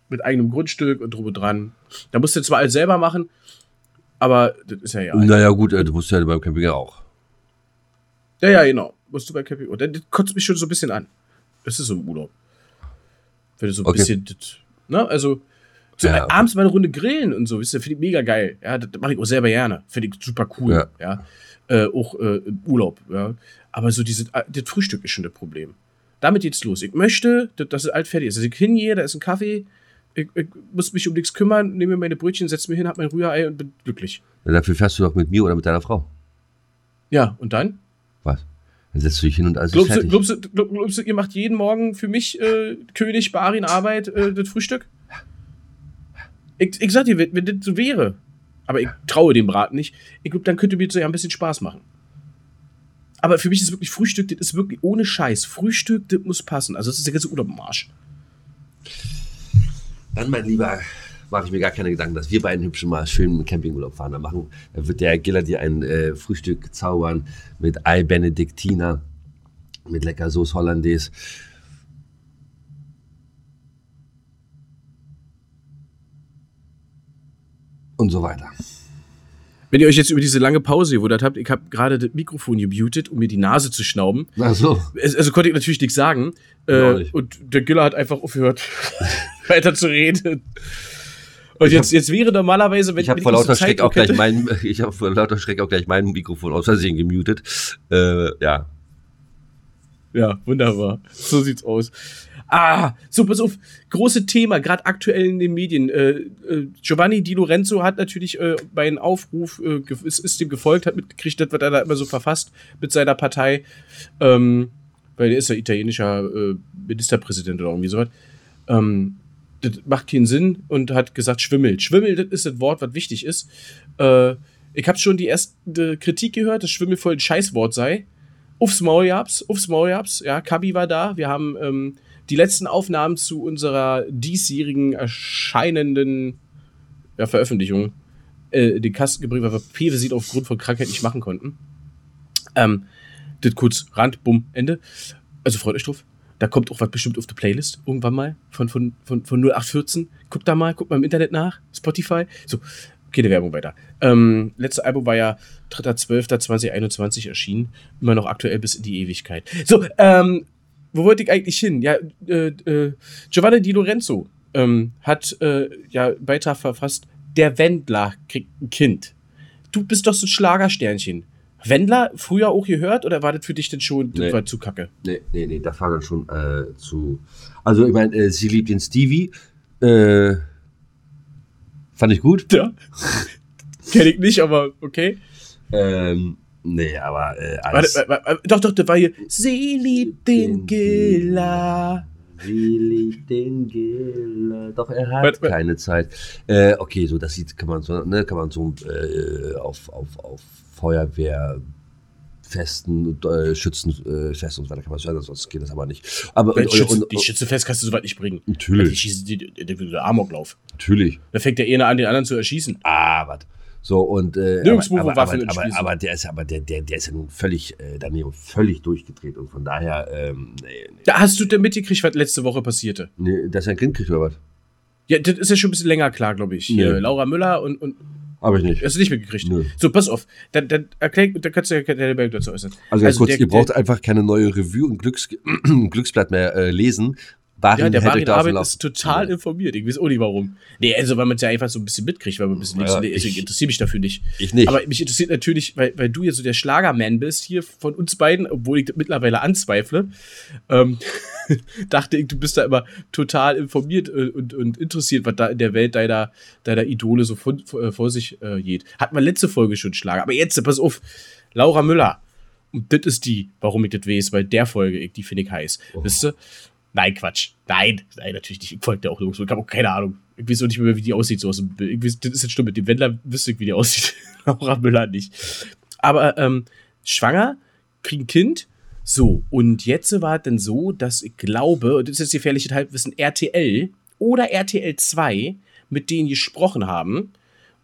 Mit 0.10 0.24
eigenem 0.26 0.50
Grundstück 0.50 1.02
und 1.02 1.16
und 1.16 1.34
dran. 1.34 1.74
Da 2.12 2.20
musst 2.20 2.36
du 2.36 2.42
zwar 2.42 2.60
alles 2.60 2.74
selber 2.74 2.98
machen, 2.98 3.30
aber 4.20 4.56
das 4.68 4.82
ist 4.82 4.94
ja 4.94 5.02
ja. 5.02 5.16
Naja, 5.16 5.50
gut, 5.50 5.74
äh, 5.74 5.84
du 5.84 5.94
musst 5.94 6.12
ja 6.12 6.24
beim 6.24 6.42
Camping 6.42 6.64
ja 6.64 6.74
auch. 6.74 7.02
Ja, 8.42 8.50
ja, 8.50 8.64
genau. 8.64 8.94
Musst 9.10 9.30
du 9.30 9.34
bei 9.34 9.44
Camping. 9.44 9.68
Und 9.68 9.82
das 9.82 9.90
kotzt 10.10 10.36
mich 10.36 10.44
schon 10.44 10.56
so 10.56 10.66
ein 10.66 10.70
bisschen 10.70 10.92
an. 10.92 11.08
Das 11.64 11.80
ist 11.80 11.88
so 11.88 11.94
ein 11.94 12.08
Urlaub. 12.08 12.30
Wenn 13.60 13.68
du 13.70 13.74
so 13.74 13.84
ein 13.84 13.86
Okay. 13.88 14.00
bisschen. 14.00 14.26
Das, 14.26 14.58
ne? 14.88 15.08
Also. 15.08 15.42
So 15.98 16.08
Ja, 16.08 16.30
abends 16.30 16.56
mal 16.56 16.62
eine 16.64 16.72
Runde 16.72 16.90
grillen 16.90 17.34
und 17.34 17.46
so, 17.48 17.60
wisst 17.60 17.74
ihr, 17.74 17.82
finde 17.82 17.96
ich 17.96 18.00
mega 18.00 18.22
geil. 18.22 18.58
Ja, 18.62 18.78
das, 18.78 18.90
mache 19.00 19.14
ich 19.14 19.20
auch 19.20 19.26
selber 19.26 19.48
gerne. 19.48 19.84
Finde 19.88 20.10
ich 20.10 20.24
super 20.24 20.48
cool. 20.60 20.74
Ja. 20.74 20.88
Ja. 21.00 21.26
Äh, 21.68 21.88
auch 21.88 22.20
äh, 22.20 22.42
Urlaub, 22.66 23.00
ja. 23.10 23.36
Aber 23.72 23.92
so 23.92 24.04
diese, 24.04 24.26
äh, 24.34 24.44
das 24.50 24.64
Frühstück 24.68 25.04
ist 25.04 25.12
schon 25.12 25.24
das 25.24 25.34
Problem. 25.34 25.76
Damit 26.20 26.42
geht's 26.42 26.64
los. 26.64 26.82
Ich 26.82 26.94
möchte, 26.94 27.50
dass 27.56 27.84
es 27.86 27.90
alt 27.90 28.08
fertig 28.08 28.30
ist. 28.30 28.38
Also 28.38 28.48
ich 28.48 28.56
hingehe, 28.56 28.96
da 28.96 29.02
ist 29.02 29.14
ein 29.14 29.20
Kaffee, 29.20 29.66
ich, 30.16 30.28
ich 30.36 30.48
muss 30.72 30.94
mich 30.94 31.08
um 31.08 31.14
nichts 31.14 31.34
kümmern, 31.34 31.74
nehme 31.76 31.94
mir 31.94 31.98
meine 31.98 32.16
Brötchen, 32.16 32.48
setze 32.48 32.70
mir 32.72 32.78
hin, 32.78 32.88
hab 32.88 32.98
mein 32.98 33.08
Rührei 33.08 33.48
und 33.48 33.58
bin 33.58 33.74
glücklich. 33.84 34.22
Ja, 34.46 34.52
dafür 34.54 34.76
fährst 34.76 35.00
du 35.00 35.04
doch 35.04 35.16
mit 35.16 35.32
mir 35.32 35.44
oder 35.44 35.56
mit 35.56 35.66
deiner 35.66 35.82
Frau. 35.82 36.06
Ja, 37.10 37.36
und 37.40 37.54
dann? 37.54 37.80
Was? 38.24 38.46
Dann 38.94 39.02
setzt 39.02 39.22
du 39.22 39.26
dich 39.26 39.36
hin 39.36 39.48
und 39.48 39.58
alles 39.58 39.72
ist 39.72 39.74
Glaubst 39.74 39.90
du, 39.90 39.94
fertig. 39.94 40.10
glaubst, 40.12 40.30
du, 40.30 40.40
glaub- 40.50 40.70
glaubst 40.72 40.98
du, 40.98 41.02
ihr 41.02 41.14
macht 41.14 41.34
jeden 41.34 41.56
Morgen 41.58 41.96
für 41.96 42.08
mich, 42.08 42.40
äh, 42.40 42.78
König 42.94 43.32
Barin 43.32 43.66
Arbeit, 43.66 44.08
äh, 44.10 44.34
das 44.34 44.48
Frühstück? 44.50 44.88
Ich, 46.58 46.82
ich 46.82 46.92
sag 46.92 47.06
dir, 47.06 47.18
wenn, 47.18 47.34
wenn 47.34 47.46
das 47.46 47.56
so 47.62 47.78
wäre, 47.78 48.16
aber 48.66 48.82
ich 48.82 48.90
traue 49.08 49.34
dem 49.34 49.48
Braten 49.48 49.76
nicht, 49.76 49.96
ich 50.24 50.32
glaube, 50.32 50.46
dann 50.46 50.56
könnte 50.56 50.78
mir 50.78 50.88
das 50.88 50.96
ja 50.96 51.06
ein 51.06 51.12
bisschen 51.12 51.32
Spaß 51.32 51.62
machen. 51.62 51.82
Aber 53.22 53.40
für 53.40 53.50
mich 53.50 53.62
ist 53.62 53.72
wirklich 53.72 53.90
Frühstück, 53.90 54.28
das 54.28 54.40
ist 54.40 54.54
wirklich 54.54 54.80
ohne 54.82 55.06
Scheiß. 55.06 55.46
Frühstück, 55.46 56.10
das 56.10 56.20
muss 56.24 56.44
passen. 56.44 56.76
Also, 56.76 56.90
das 56.90 56.98
ist 56.98 57.08
der 57.08 57.14
ganze 57.14 57.30
Urlaub 57.30 57.48
im 57.48 57.60
Arsch. 57.60 57.90
Dann, 60.14 60.30
mein 60.30 60.46
Lieber, 60.46 60.80
mache 61.30 61.46
ich 61.46 61.52
mir 61.52 61.60
gar 61.60 61.72
keine 61.72 61.90
Gedanken, 61.90 62.16
dass 62.16 62.30
wir 62.30 62.42
beiden 62.42 62.66
hübschen 62.66 62.90
mal 62.90 63.08
schön 63.08 63.32
einen 63.32 63.46
Campingurlaub 63.46 63.96
fahren. 63.96 64.12
Da, 64.12 64.20
machen, 64.20 64.48
da 64.74 64.86
wird 64.88 65.00
der 65.00 65.18
Giller 65.18 65.42
dir 65.42 65.62
ein 65.62 65.84
äh, 65.84 66.16
Frühstück 66.16 66.76
zaubern 66.76 67.26
mit 67.60 67.88
Ei 67.88 68.04
Benediktiner, 68.04 69.02
mit 69.90 70.04
lecker 70.04 70.30
Sauce 70.30 70.54
Hollandaise. 70.54 71.10
Und 78.04 78.10
so 78.10 78.22
weiter. 78.22 78.50
Wenn 79.72 79.80
ihr 79.80 79.88
euch 79.88 79.96
jetzt 79.96 80.10
über 80.12 80.20
diese 80.20 80.38
lange 80.38 80.60
Pause 80.60 80.96
gewundert 80.96 81.24
habt, 81.24 81.38
ich 81.38 81.50
habe 81.50 81.62
gerade 81.70 81.98
das 81.98 82.10
Mikrofon 82.14 82.58
gemutet, 82.58 83.08
um 83.08 83.18
mir 83.20 83.30
die 83.30 83.38
Nase 83.38 83.72
zu 83.72 83.82
schnauben. 83.84 84.28
Ach 84.38 84.54
so. 84.54 84.78
Also 85.02 85.32
konnte 85.32 85.48
ich 85.48 85.56
natürlich 85.56 85.80
nichts 85.80 85.96
sagen. 85.96 86.34
Äh, 86.68 87.06
und 87.14 87.40
der 87.42 87.62
Giller 87.62 87.84
hat 87.86 87.96
einfach 87.96 88.22
aufgehört, 88.22 88.62
weiter 89.48 89.74
zu 89.74 89.88
reden. 89.88 90.42
Und 91.60 91.72
jetzt, 91.72 91.94
jetzt 91.94 92.10
wäre 92.12 92.34
normalerweise, 92.34 92.94
wenn 92.94 93.04
Ich 93.04 93.10
habe 93.10 93.22
vor 93.22 93.32
lauter 93.32 93.56
so 93.56 93.64
Schreck 93.64 93.80
auch 93.80 93.94
Zeitdruck 93.94 93.94
gleich 93.94 94.10
hätte- 94.10 94.18
mein, 94.18 94.50
ich 94.64 94.82
habe 94.82 94.92
vor 94.92 95.10
lauter 95.14 95.38
Schreck 95.38 95.62
auch 95.62 95.70
gleich 95.70 95.88
mein 95.88 96.08
Mikrofon 96.08 96.52
aus 96.52 96.66
Versehen 96.66 96.98
gemutet. 96.98 97.42
Äh, 97.90 98.38
ja. 98.44 98.66
Ja, 100.12 100.40
wunderbar. 100.46 101.00
So 101.14 101.42
sieht's 101.42 101.64
aus. 101.64 101.90
Ah, 102.48 102.94
so, 103.10 103.26
pass. 103.26 103.42
Große 103.90 104.26
Thema, 104.26 104.60
gerade 104.60 104.86
aktuell 104.86 105.26
in 105.26 105.40
den 105.40 105.54
Medien. 105.54 105.90
Äh, 105.90 106.10
äh, 106.12 106.68
Giovanni 106.82 107.22
Di 107.22 107.34
Lorenzo 107.34 107.84
hat 107.84 107.98
natürlich 107.98 108.40
äh, 108.40 108.56
bei 108.74 108.88
einem 108.88 108.98
Aufruf, 108.98 109.62
äh, 109.64 109.82
ist, 110.04 110.20
ist 110.20 110.40
dem 110.40 110.50
gefolgt, 110.50 110.86
hat 110.86 110.96
mitgekriegt, 110.96 111.40
das, 111.40 111.52
was 111.52 111.62
er 111.62 111.72
da 111.72 111.82
immer 111.82 111.96
so 111.96 112.06
verfasst 112.06 112.52
mit 112.80 112.92
seiner 112.92 113.16
Partei. 113.16 113.64
Ähm, 114.20 114.70
weil 115.18 115.30
der 115.30 115.38
ist 115.38 115.50
ja 115.50 115.56
italienischer 115.56 116.24
äh, 116.24 116.56
Ministerpräsident 116.88 117.62
oder 117.62 117.70
irgendwie 117.72 117.90
sowas. 117.90 118.10
Ähm, 118.68 119.16
das 119.62 119.82
macht 119.86 120.10
keinen 120.10 120.26
Sinn 120.26 120.64
und 120.68 120.92
hat 120.92 121.16
gesagt, 121.16 121.42
Schwimmel. 121.42 121.80
Schwimmel, 121.80 122.16
das 122.16 122.28
ist 122.28 122.46
das 122.46 122.60
Wort, 122.60 122.82
was 122.82 122.94
wichtig 122.94 123.26
ist. 123.26 123.50
Äh, 123.98 124.36
ich 124.74 124.88
habe 124.88 124.98
schon 124.98 125.18
die 125.18 125.28
erste 125.28 125.98
Kritik 125.98 126.34
gehört, 126.34 126.64
dass 126.64 126.70
Schwimmel 126.70 126.98
voll 126.98 127.14
ein 127.14 127.20
Scheißwort 127.20 127.74
sei. 127.74 128.06
Aufs 128.60 128.82
Maul 128.82 129.08
gab's, 129.08 129.48
aufs 129.48 129.68
Maul. 129.68 129.90
Ja, 130.24 130.42
Kabi 130.42 130.74
war 130.74 130.88
da. 130.88 131.16
Wir 131.16 131.28
haben 131.28 131.56
ähm, 131.62 131.96
die 132.30 132.36
letzten 132.36 132.68
Aufnahmen 132.68 133.18
zu 133.18 133.44
unserer 133.44 134.06
diesjährigen 134.10 134.94
erscheinenden 134.94 136.40
ja, 137.18 137.26
Veröffentlichung 137.26 137.94
äh, 138.54 138.80
den 138.80 138.94
Kasten 138.94 139.30
wir 139.30 139.62
Pewe 139.74 139.98
sieht 139.98 140.14
aufgrund 140.14 140.48
von 140.48 140.58
Krankheit 140.58 140.88
nicht 140.88 141.04
machen 141.04 141.22
konnten. 141.22 141.58
Ähm, 142.56 142.86
das 143.42 143.56
kurz 143.56 143.88
Rand, 143.94 144.24
bumm, 144.24 144.46
Ende. 144.54 144.80
Also 145.44 145.58
freut 145.58 145.76
euch 145.76 145.84
drauf. 145.84 146.06
Da 146.40 146.48
kommt 146.48 146.72
auch 146.72 146.80
was 146.80 146.90
bestimmt 146.90 147.18
auf 147.18 147.26
die 147.26 147.34
Playlist 147.34 147.82
irgendwann 147.86 148.14
mal 148.14 148.36
von, 148.50 148.70
von, 148.70 148.94
von, 149.04 149.26
von 149.26 149.40
0814. 149.40 150.10
Guckt 150.30 150.48
da 150.48 150.56
mal, 150.56 150.74
guckt 150.74 150.90
mal 150.90 150.98
im 150.98 151.04
Internet 151.04 151.32
nach, 151.32 151.60
Spotify. 151.74 152.26
So, 152.46 152.60
keine 153.12 153.30
Werbung 153.30 153.54
weiter. 153.54 153.76
Ähm, 154.02 154.54
letzte 154.58 154.86
Album 154.86 155.06
war 155.06 155.16
ja 155.16 155.38
3.12.2021 155.72 157.28
erschienen. 157.28 157.70
Immer 158.02 158.16
noch 158.16 158.26
aktuell 158.26 158.60
bis 158.60 158.76
in 158.76 158.84
die 158.84 159.00
Ewigkeit. 159.02 159.50
So, 159.66 159.86
ähm, 159.98 160.46
wo 160.94 161.04
wollte 161.04 161.24
ich 161.24 161.32
eigentlich 161.32 161.58
hin? 161.60 161.82
Ja, 161.82 161.96
äh, 162.28 162.48
äh, 162.48 162.94
Giovanni 163.30 163.62
Di 163.62 163.72
Lorenzo 163.72 164.28
ähm, 164.54 164.92
hat 165.02 165.36
äh, 165.42 165.70
ja 165.90 166.08
einen 166.08 166.26
Beitrag 166.26 166.58
verfasst. 166.58 167.06
Der 167.36 167.58
Wendler 167.58 168.14
kriegt 168.30 168.50
ein 168.62 168.70
Kind. 168.70 169.14
Du 169.72 169.84
bist 169.84 170.06
doch 170.06 170.14
so 170.14 170.26
ein 170.26 170.30
Schlagersternchen. 170.30 171.26
Wendler 171.66 172.12
früher 172.16 172.50
auch 172.50 172.68
gehört 172.68 173.06
oder 173.06 173.24
war 173.24 173.32
das 173.34 173.46
für 173.46 173.54
dich 173.54 173.70
denn 173.70 173.80
schon 173.80 174.12
das 174.12 174.20
Nee. 174.20 174.34
war 174.34 174.46
zu 174.46 174.58
kacke? 174.58 174.90
Nee, 175.06 175.22
nee, 175.32 175.48
nee, 175.48 175.60
das 175.60 175.80
war 175.80 175.90
dann 175.90 176.02
schon 176.02 176.28
äh, 176.30 176.76
zu. 176.78 177.20
Also, 177.64 177.88
ich 177.88 177.94
meine, 177.94 178.16
äh, 178.16 178.30
sie 178.30 178.50
liebt 178.50 178.70
den 178.70 178.80
Stevie. 178.80 179.32
Äh, 179.80 180.36
fand 180.36 180.44
Fand 181.96 182.14
ich 182.14 182.22
gut. 182.22 182.52
Ja. 182.52 182.74
Kenn 183.92 184.08
ich 184.08 184.20
nicht, 184.20 184.40
aber 184.40 184.72
okay. 184.82 185.18
Ähm, 185.72 186.38
nee, 186.64 186.98
aber 186.98 187.38
äh, 187.40 187.58
Warte, 187.58 187.66
alles. 187.76 187.96
warte, 187.96 188.10
warte, 188.26 188.42
doch, 188.48 188.60
doch, 188.60 188.72
da 188.72 188.88
war 188.88 188.98
hier. 188.98 189.12
Sie 189.28 189.80
liebt 189.82 190.28
den 190.28 190.66
Giller. 190.66 192.08
Wie 192.46 192.78
liegt 192.78 193.30
den 193.30 193.68
Giller? 193.68 194.72
Doch, 194.74 194.90
er 194.90 195.08
hat 195.08 195.24
Warte, 195.24 195.42
warte. 195.42 195.54
keine 195.54 195.76
Zeit. 195.78 196.10
Äh, 196.48 196.76
okay, 196.78 197.06
so, 197.06 197.18
das 197.18 197.34
sieht, 197.34 197.56
kann 197.58 197.70
man 197.70 197.82
so, 197.84 198.04
ne, 198.04 198.26
kann 198.26 198.38
man 198.38 198.52
so 198.52 198.74
äh, 198.86 199.56
auf, 199.56 199.88
auf, 199.90 200.20
auf 200.20 200.42
Feuerwehrfesten, 200.76 201.64
äh, 203.24 203.56
Schützenfesten 203.56 204.64
und 204.64 204.68
so 204.68 204.70
weiter 204.70 204.82
kann 204.82 204.90
man 204.92 205.00
so 205.00 205.10
hören, 205.10 205.22
sonst 205.22 205.50
geht 205.50 205.62
das 205.62 205.72
aber 205.72 205.86
nicht. 205.86 206.32
Aber 206.34 206.54
Die 206.54 206.62
und, 206.62 206.74
Schütze, 206.74 206.94
und, 206.94 207.12
die 207.12 207.16
und, 207.16 207.22
Schütze 207.24 207.46
fest 207.46 207.66
kannst 207.66 207.82
du 207.82 207.88
soweit 207.88 208.04
nicht 208.04 208.18
bringen. 208.18 208.42
Die 208.46 208.52
natürlich, 208.52 209.00
schießen, 209.00 209.26
die, 209.26 209.38
die, 209.38 209.66
die, 209.66 209.90
der 209.90 210.04
Amoklauf. 210.06 210.58
natürlich. 210.72 211.20
Da 211.32 211.40
fängt 211.40 211.60
der 211.60 211.66
eine 211.68 211.86
an, 211.86 211.98
den 211.98 212.08
anderen 212.08 212.26
zu 212.26 212.36
erschießen. 212.36 212.80
Ah, 212.84 213.26
was. 213.28 213.40
So, 213.86 214.00
und 214.00 214.38
äh, 214.38 214.64
Nirgendwo, 214.64 214.98
aber, 214.98 215.12
aber, 215.12 215.34
aber, 215.34 215.44
aber, 215.50 215.78
aber 215.78 215.96
der 215.98 216.14
ist 216.14 216.26
aber 216.26 216.46
der, 216.46 216.62
der, 216.62 216.82
der 216.82 216.98
ist 216.98 217.08
ja 217.08 217.12
nun 217.14 217.28
völlig 217.30 217.78
äh, 217.80 218.00
daneben 218.00 218.32
völlig 218.32 218.82
durchgedreht 218.82 219.38
und 219.38 219.50
von 219.50 219.66
daher 219.66 220.08
ähm, 220.12 220.56
nee, 220.64 220.70
nee, 220.90 220.98
Da 221.04 221.20
hast 221.20 221.38
du 221.40 221.46
denn 221.46 221.60
mitgekriegt, 221.62 222.02
was 222.02 222.14
letzte 222.14 222.44
Woche 222.46 222.62
passierte? 222.62 223.10
nee, 223.18 223.50
dass 223.50 223.68
er 223.68 223.72
ein 223.72 223.78
Kind 223.78 223.96
kriegt 223.98 224.10
oder 224.10 224.22
was? 224.22 224.34
Ja, 225.08 225.20
das 225.20 225.38
ist 225.38 225.50
ja 225.50 225.58
schon 225.58 225.68
ein 225.68 225.72
bisschen 225.72 225.88
länger 225.90 226.12
klar, 226.12 226.34
glaube 226.34 226.56
ich. 226.56 226.66
Hier, 226.68 226.94
Nee. 226.94 227.00
Laura 227.00 227.26
Müller 227.26 227.62
und, 227.62 227.76
und 227.82 227.96
Habe 228.42 228.58
ich 228.60 228.64
nicht. 228.64 228.82
hast 228.86 228.96
du 228.96 229.00
nicht 229.02 229.10
mitgekriegt. 229.12 229.50
Nö. 229.50 229.66
So, 229.76 229.90
pass 229.92 230.08
auf. 230.08 230.28
Dann, 230.54 230.70
dann 230.70 230.88
erklär, 231.02 231.28
dann 231.34 231.52
kannst 231.52 231.70
du 231.72 231.76
ja 231.76 231.82
deine 231.82 232.16
Meinung 232.16 232.32
dazu 232.32 232.54
äußern. 232.54 232.72
Also 232.90 233.04
ganz 233.04 233.18
kurz, 233.18 233.32
der- 233.32 233.40
ihr 233.42 233.48
braucht 233.50 233.76
einfach 233.76 234.02
keine 234.02 234.24
neue 234.24 234.56
Review 234.56 234.86
und 234.86 234.98
Glücks 235.00 235.28
Glücksblatt 235.90 236.32
mehr 236.32 236.56
äh, 236.56 236.72
lesen. 236.72 237.18
Barin 237.64 237.86
Ja, 237.86 237.90
der 237.90 238.02
Barin 238.02 238.28
Arbeit 238.28 238.62
ist 238.62 238.78
total 238.82 239.30
informiert. 239.30 239.74
Ich 239.76 239.88
weiß 239.88 239.98
auch 239.98 240.10
nicht 240.10 240.20
warum. 240.20 240.58
Nee, 240.80 240.94
also 240.96 241.16
weil 241.18 241.26
man 241.26 241.36
es 241.36 241.42
ja 241.42 241.48
einfach 241.50 241.70
so 241.70 241.80
ein 241.80 241.86
bisschen 241.86 242.04
mitkriegt, 242.06 242.38
weil 242.40 242.48
man 242.48 242.58
ein 242.58 242.60
bisschen 242.60 242.82
Ja, 242.82 243.00
links- 243.00 243.18
ich- 243.24 243.32
ich 243.32 243.38
interessiere 243.40 243.68
mich 243.68 243.78
dafür 243.78 244.00
nicht. 244.02 244.22
Ich 244.38 244.54
nicht. 244.54 244.68
Aber 244.68 244.86
mich 244.86 245.00
interessiert 245.00 245.30
natürlich, 245.30 245.78
weil, 245.78 245.94
weil 245.96 246.10
du 246.10 246.24
ja 246.24 246.32
so 246.34 246.44
der 246.44 246.52
Schlagerman 246.54 247.20
bist 247.20 247.46
hier 247.46 247.64
von 247.64 247.96
uns 247.96 248.16
beiden, 248.18 248.48
obwohl 248.48 248.80
ich 248.80 248.86
das 248.86 248.98
mittlerweile 248.98 249.42
anzweifle, 249.42 250.10
ähm, 250.70 250.98
dachte 251.90 252.18
ich, 252.18 252.28
du 252.28 252.38
bist 252.38 252.58
da 252.58 252.66
immer 252.66 252.86
total 253.12 253.56
informiert 253.58 254.10
äh, 254.10 254.30
und, 254.30 254.54
und 254.54 254.78
interessiert, 254.78 255.26
was 255.26 255.36
da 255.36 255.48
in 255.48 255.58
der 255.58 255.74
Welt 255.74 255.96
deiner, 255.96 256.32
deiner 256.64 256.84
Idole 256.84 257.24
so 257.24 257.36
von, 257.36 257.60
vor, 257.66 257.92
vor 257.94 258.10
sich 258.10 258.42
äh, 258.42 258.62
geht. 258.62 258.84
Hatten 259.00 259.16
wir 259.16 259.22
letzte 259.22 259.48
Folge 259.50 259.76
schon 259.78 259.94
Schlager. 259.94 260.24
Aber 260.24 260.34
jetzt, 260.34 260.62
pass 260.64 260.80
auf, 260.80 261.02
Laura 261.54 261.82
Müller. 261.82 262.22
Und 262.72 262.92
das 262.92 263.02
ist 263.06 263.26
die, 263.26 263.50
warum 263.62 263.86
ich 263.86 263.92
das 263.92 264.08
weiß, 264.08 264.32
bei 264.32 264.42
der 264.44 264.66
Folge, 264.66 264.98
ich, 264.98 265.12
die 265.14 265.22
finde 265.24 265.44
ich 265.44 265.52
heiß. 265.52 265.80
Oh. 265.94 266.04
Wisst 266.04 266.26
ihr? 266.26 266.34
Nein, 266.94 267.16
Quatsch. 267.16 267.52
Nein, 267.68 268.02
nein, 268.16 268.34
natürlich 268.34 268.62
nicht. 268.62 268.72
Ich 268.74 268.80
folge 268.82 269.02
der 269.02 269.12
auch 269.12 269.20
los. 269.20 269.40
Ich 269.40 269.50
habe 269.50 269.62
auch 269.62 269.68
keine 269.68 269.90
Ahnung. 269.90 270.18
Ich 270.38 270.48
weiß 270.48 270.64
auch 270.64 270.68
nicht 270.68 270.80
mehr, 270.80 270.96
wie 270.96 271.02
die 271.02 271.14
aussieht, 271.14 271.40
so 271.40 271.50
aus 271.50 271.58
dem. 271.58 271.76
Ich 271.80 272.00
das 272.20 272.32
ist 272.32 272.44
jetzt 272.44 272.52
stimmt. 272.52 272.68
Mit 272.68 272.78
dem 272.78 272.88
Wendler 272.88 273.18
wüsste 273.24 273.52
ich, 273.52 273.60
wie 273.60 273.66
die 273.66 273.74
aussieht. 273.74 274.14
Laura 274.46 274.78
Müller 274.78 275.08
nicht. 275.08 275.34
Aber 275.98 276.38
ähm, 276.38 276.66
schwanger, 277.04 277.58
kriegen 278.04 278.28
Kind. 278.28 278.68
So, 279.04 279.44
und 279.50 279.86
jetzt 279.86 280.22
war 280.22 280.38
es 280.38 280.44
dann 280.44 280.60
so, 280.60 280.92
dass 280.92 281.24
ich 281.24 281.36
glaube, 281.36 281.98
und 281.98 282.08
das 282.08 282.14
ist 282.14 282.20
jetzt 282.20 282.32
gefährliche 282.32 282.74
Halbwissen, 282.74 283.18
RTL 283.18 283.90
oder 284.18 284.52
RTL 284.52 284.96
2 284.96 285.56
mit 285.90 286.10
denen 286.10 286.30
gesprochen 286.30 286.88
haben 286.88 287.34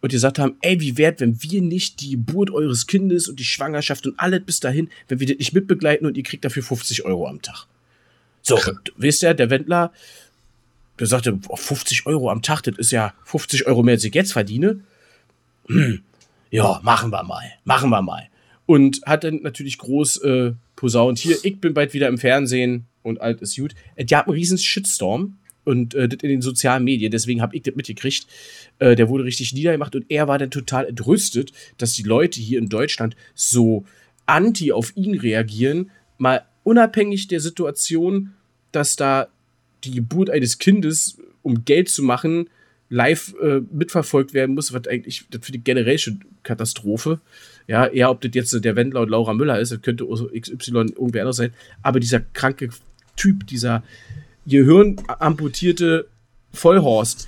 und 0.01 0.11
gesagt 0.11 0.39
haben, 0.39 0.55
ey, 0.61 0.79
wie 0.79 0.97
wert, 0.97 1.19
wenn 1.19 1.43
wir 1.43 1.61
nicht 1.61 1.99
die 2.01 2.11
Geburt 2.11 2.51
eures 2.51 2.87
Kindes 2.87 3.27
und 3.27 3.39
die 3.39 3.43
Schwangerschaft 3.43 4.07
und 4.07 4.19
alles 4.19 4.43
bis 4.45 4.59
dahin, 4.59 4.89
wenn 5.07 5.19
wir 5.19 5.27
das 5.27 5.37
nicht 5.37 5.53
mitbegleiten 5.53 6.07
und 6.07 6.17
ihr 6.17 6.23
kriegt 6.23 6.45
dafür 6.45 6.63
50 6.63 7.03
Euro 7.05 7.27
am 7.27 7.41
Tag. 7.41 7.67
So, 8.49 8.55
und 8.55 8.91
wisst 8.97 9.23
ihr, 9.23 9.33
der 9.33 9.49
Wendler, 9.49 9.91
der 10.99 11.07
sagte, 11.07 11.39
oh, 11.47 11.55
50 11.55 12.05
Euro 12.07 12.29
am 12.29 12.41
Tag, 12.41 12.63
das 12.63 12.77
ist 12.77 12.91
ja 12.91 13.13
50 13.25 13.67
Euro 13.67 13.83
mehr, 13.83 13.93
als 13.93 14.03
ich 14.03 14.13
jetzt 14.13 14.33
verdiene. 14.33 14.81
Hm, 15.67 16.01
ja, 16.49 16.81
machen 16.83 17.11
wir 17.11 17.23
mal, 17.23 17.43
machen 17.63 17.89
wir 17.89 18.01
mal. 18.01 18.27
Und 18.65 19.01
hat 19.05 19.23
dann 19.23 19.41
natürlich 19.41 19.77
groß 19.77 20.17
äh, 20.17 20.53
posaunt, 20.75 21.19
hier, 21.19 21.37
ich 21.43 21.59
bin 21.61 21.73
bald 21.73 21.93
wieder 21.93 22.07
im 22.07 22.17
Fernsehen 22.17 22.85
und 23.03 23.21
alt 23.21 23.41
ist 23.41 23.55
gut. 23.55 23.75
Äh, 23.95 24.05
Die 24.05 24.15
haben 24.15 24.29
einen 24.29 24.37
riesen 24.37 24.57
Shitstorm 24.57 25.37
und 25.63 25.93
äh, 25.93 26.09
das 26.09 26.21
in 26.23 26.29
den 26.29 26.41
sozialen 26.41 26.83
Medien, 26.83 27.11
deswegen 27.11 27.41
habe 27.41 27.55
ich 27.55 27.63
das 27.63 27.75
mitgekriegt. 27.75 28.25
Äh, 28.79 28.95
der 28.95 29.09
wurde 29.09 29.25
richtig 29.25 29.53
niedergemacht 29.53 29.95
und 29.95 30.05
er 30.09 30.27
war 30.27 30.39
dann 30.39 30.51
total 30.51 30.87
entrüstet, 30.87 31.51
dass 31.77 31.93
die 31.93 32.03
Leute 32.03 32.39
hier 32.39 32.57
in 32.57 32.69
Deutschland 32.69 33.15
so 33.35 33.85
anti 34.25 34.71
auf 34.71 34.95
ihn 34.95 35.15
reagieren, 35.15 35.91
mal 36.17 36.45
unabhängig 36.63 37.27
der 37.27 37.39
Situation, 37.39 38.33
dass 38.71 38.95
da 38.95 39.27
die 39.83 39.91
Geburt 39.91 40.29
eines 40.29 40.57
Kindes, 40.57 41.17
um 41.41 41.65
Geld 41.65 41.89
zu 41.89 42.03
machen, 42.03 42.49
live 42.89 43.35
äh, 43.41 43.61
mitverfolgt 43.71 44.33
werden 44.33 44.55
muss, 44.55 44.73
was 44.73 44.87
eigentlich, 44.87 45.25
das 45.29 45.47
ich 45.47 45.63
generell 45.63 45.97
schon 45.97 46.21
Katastrophe. 46.43 47.19
Ja, 47.67 47.85
eher 47.85 48.09
ob 48.09 48.21
das 48.21 48.31
jetzt 48.33 48.65
der 48.65 48.75
Wendler 48.75 49.01
und 49.01 49.09
Laura 49.09 49.33
Müller 49.33 49.59
ist, 49.59 49.71
das 49.71 49.81
könnte 49.81 50.05
XY 50.05 50.71
irgendwer 50.95 51.21
anders 51.21 51.37
sein, 51.37 51.53
aber 51.83 51.99
dieser 51.99 52.19
kranke 52.19 52.69
Typ, 53.15 53.45
dieser 53.45 53.83
gehirnamputierte 54.47 56.07
Vollhorst. 56.51 57.27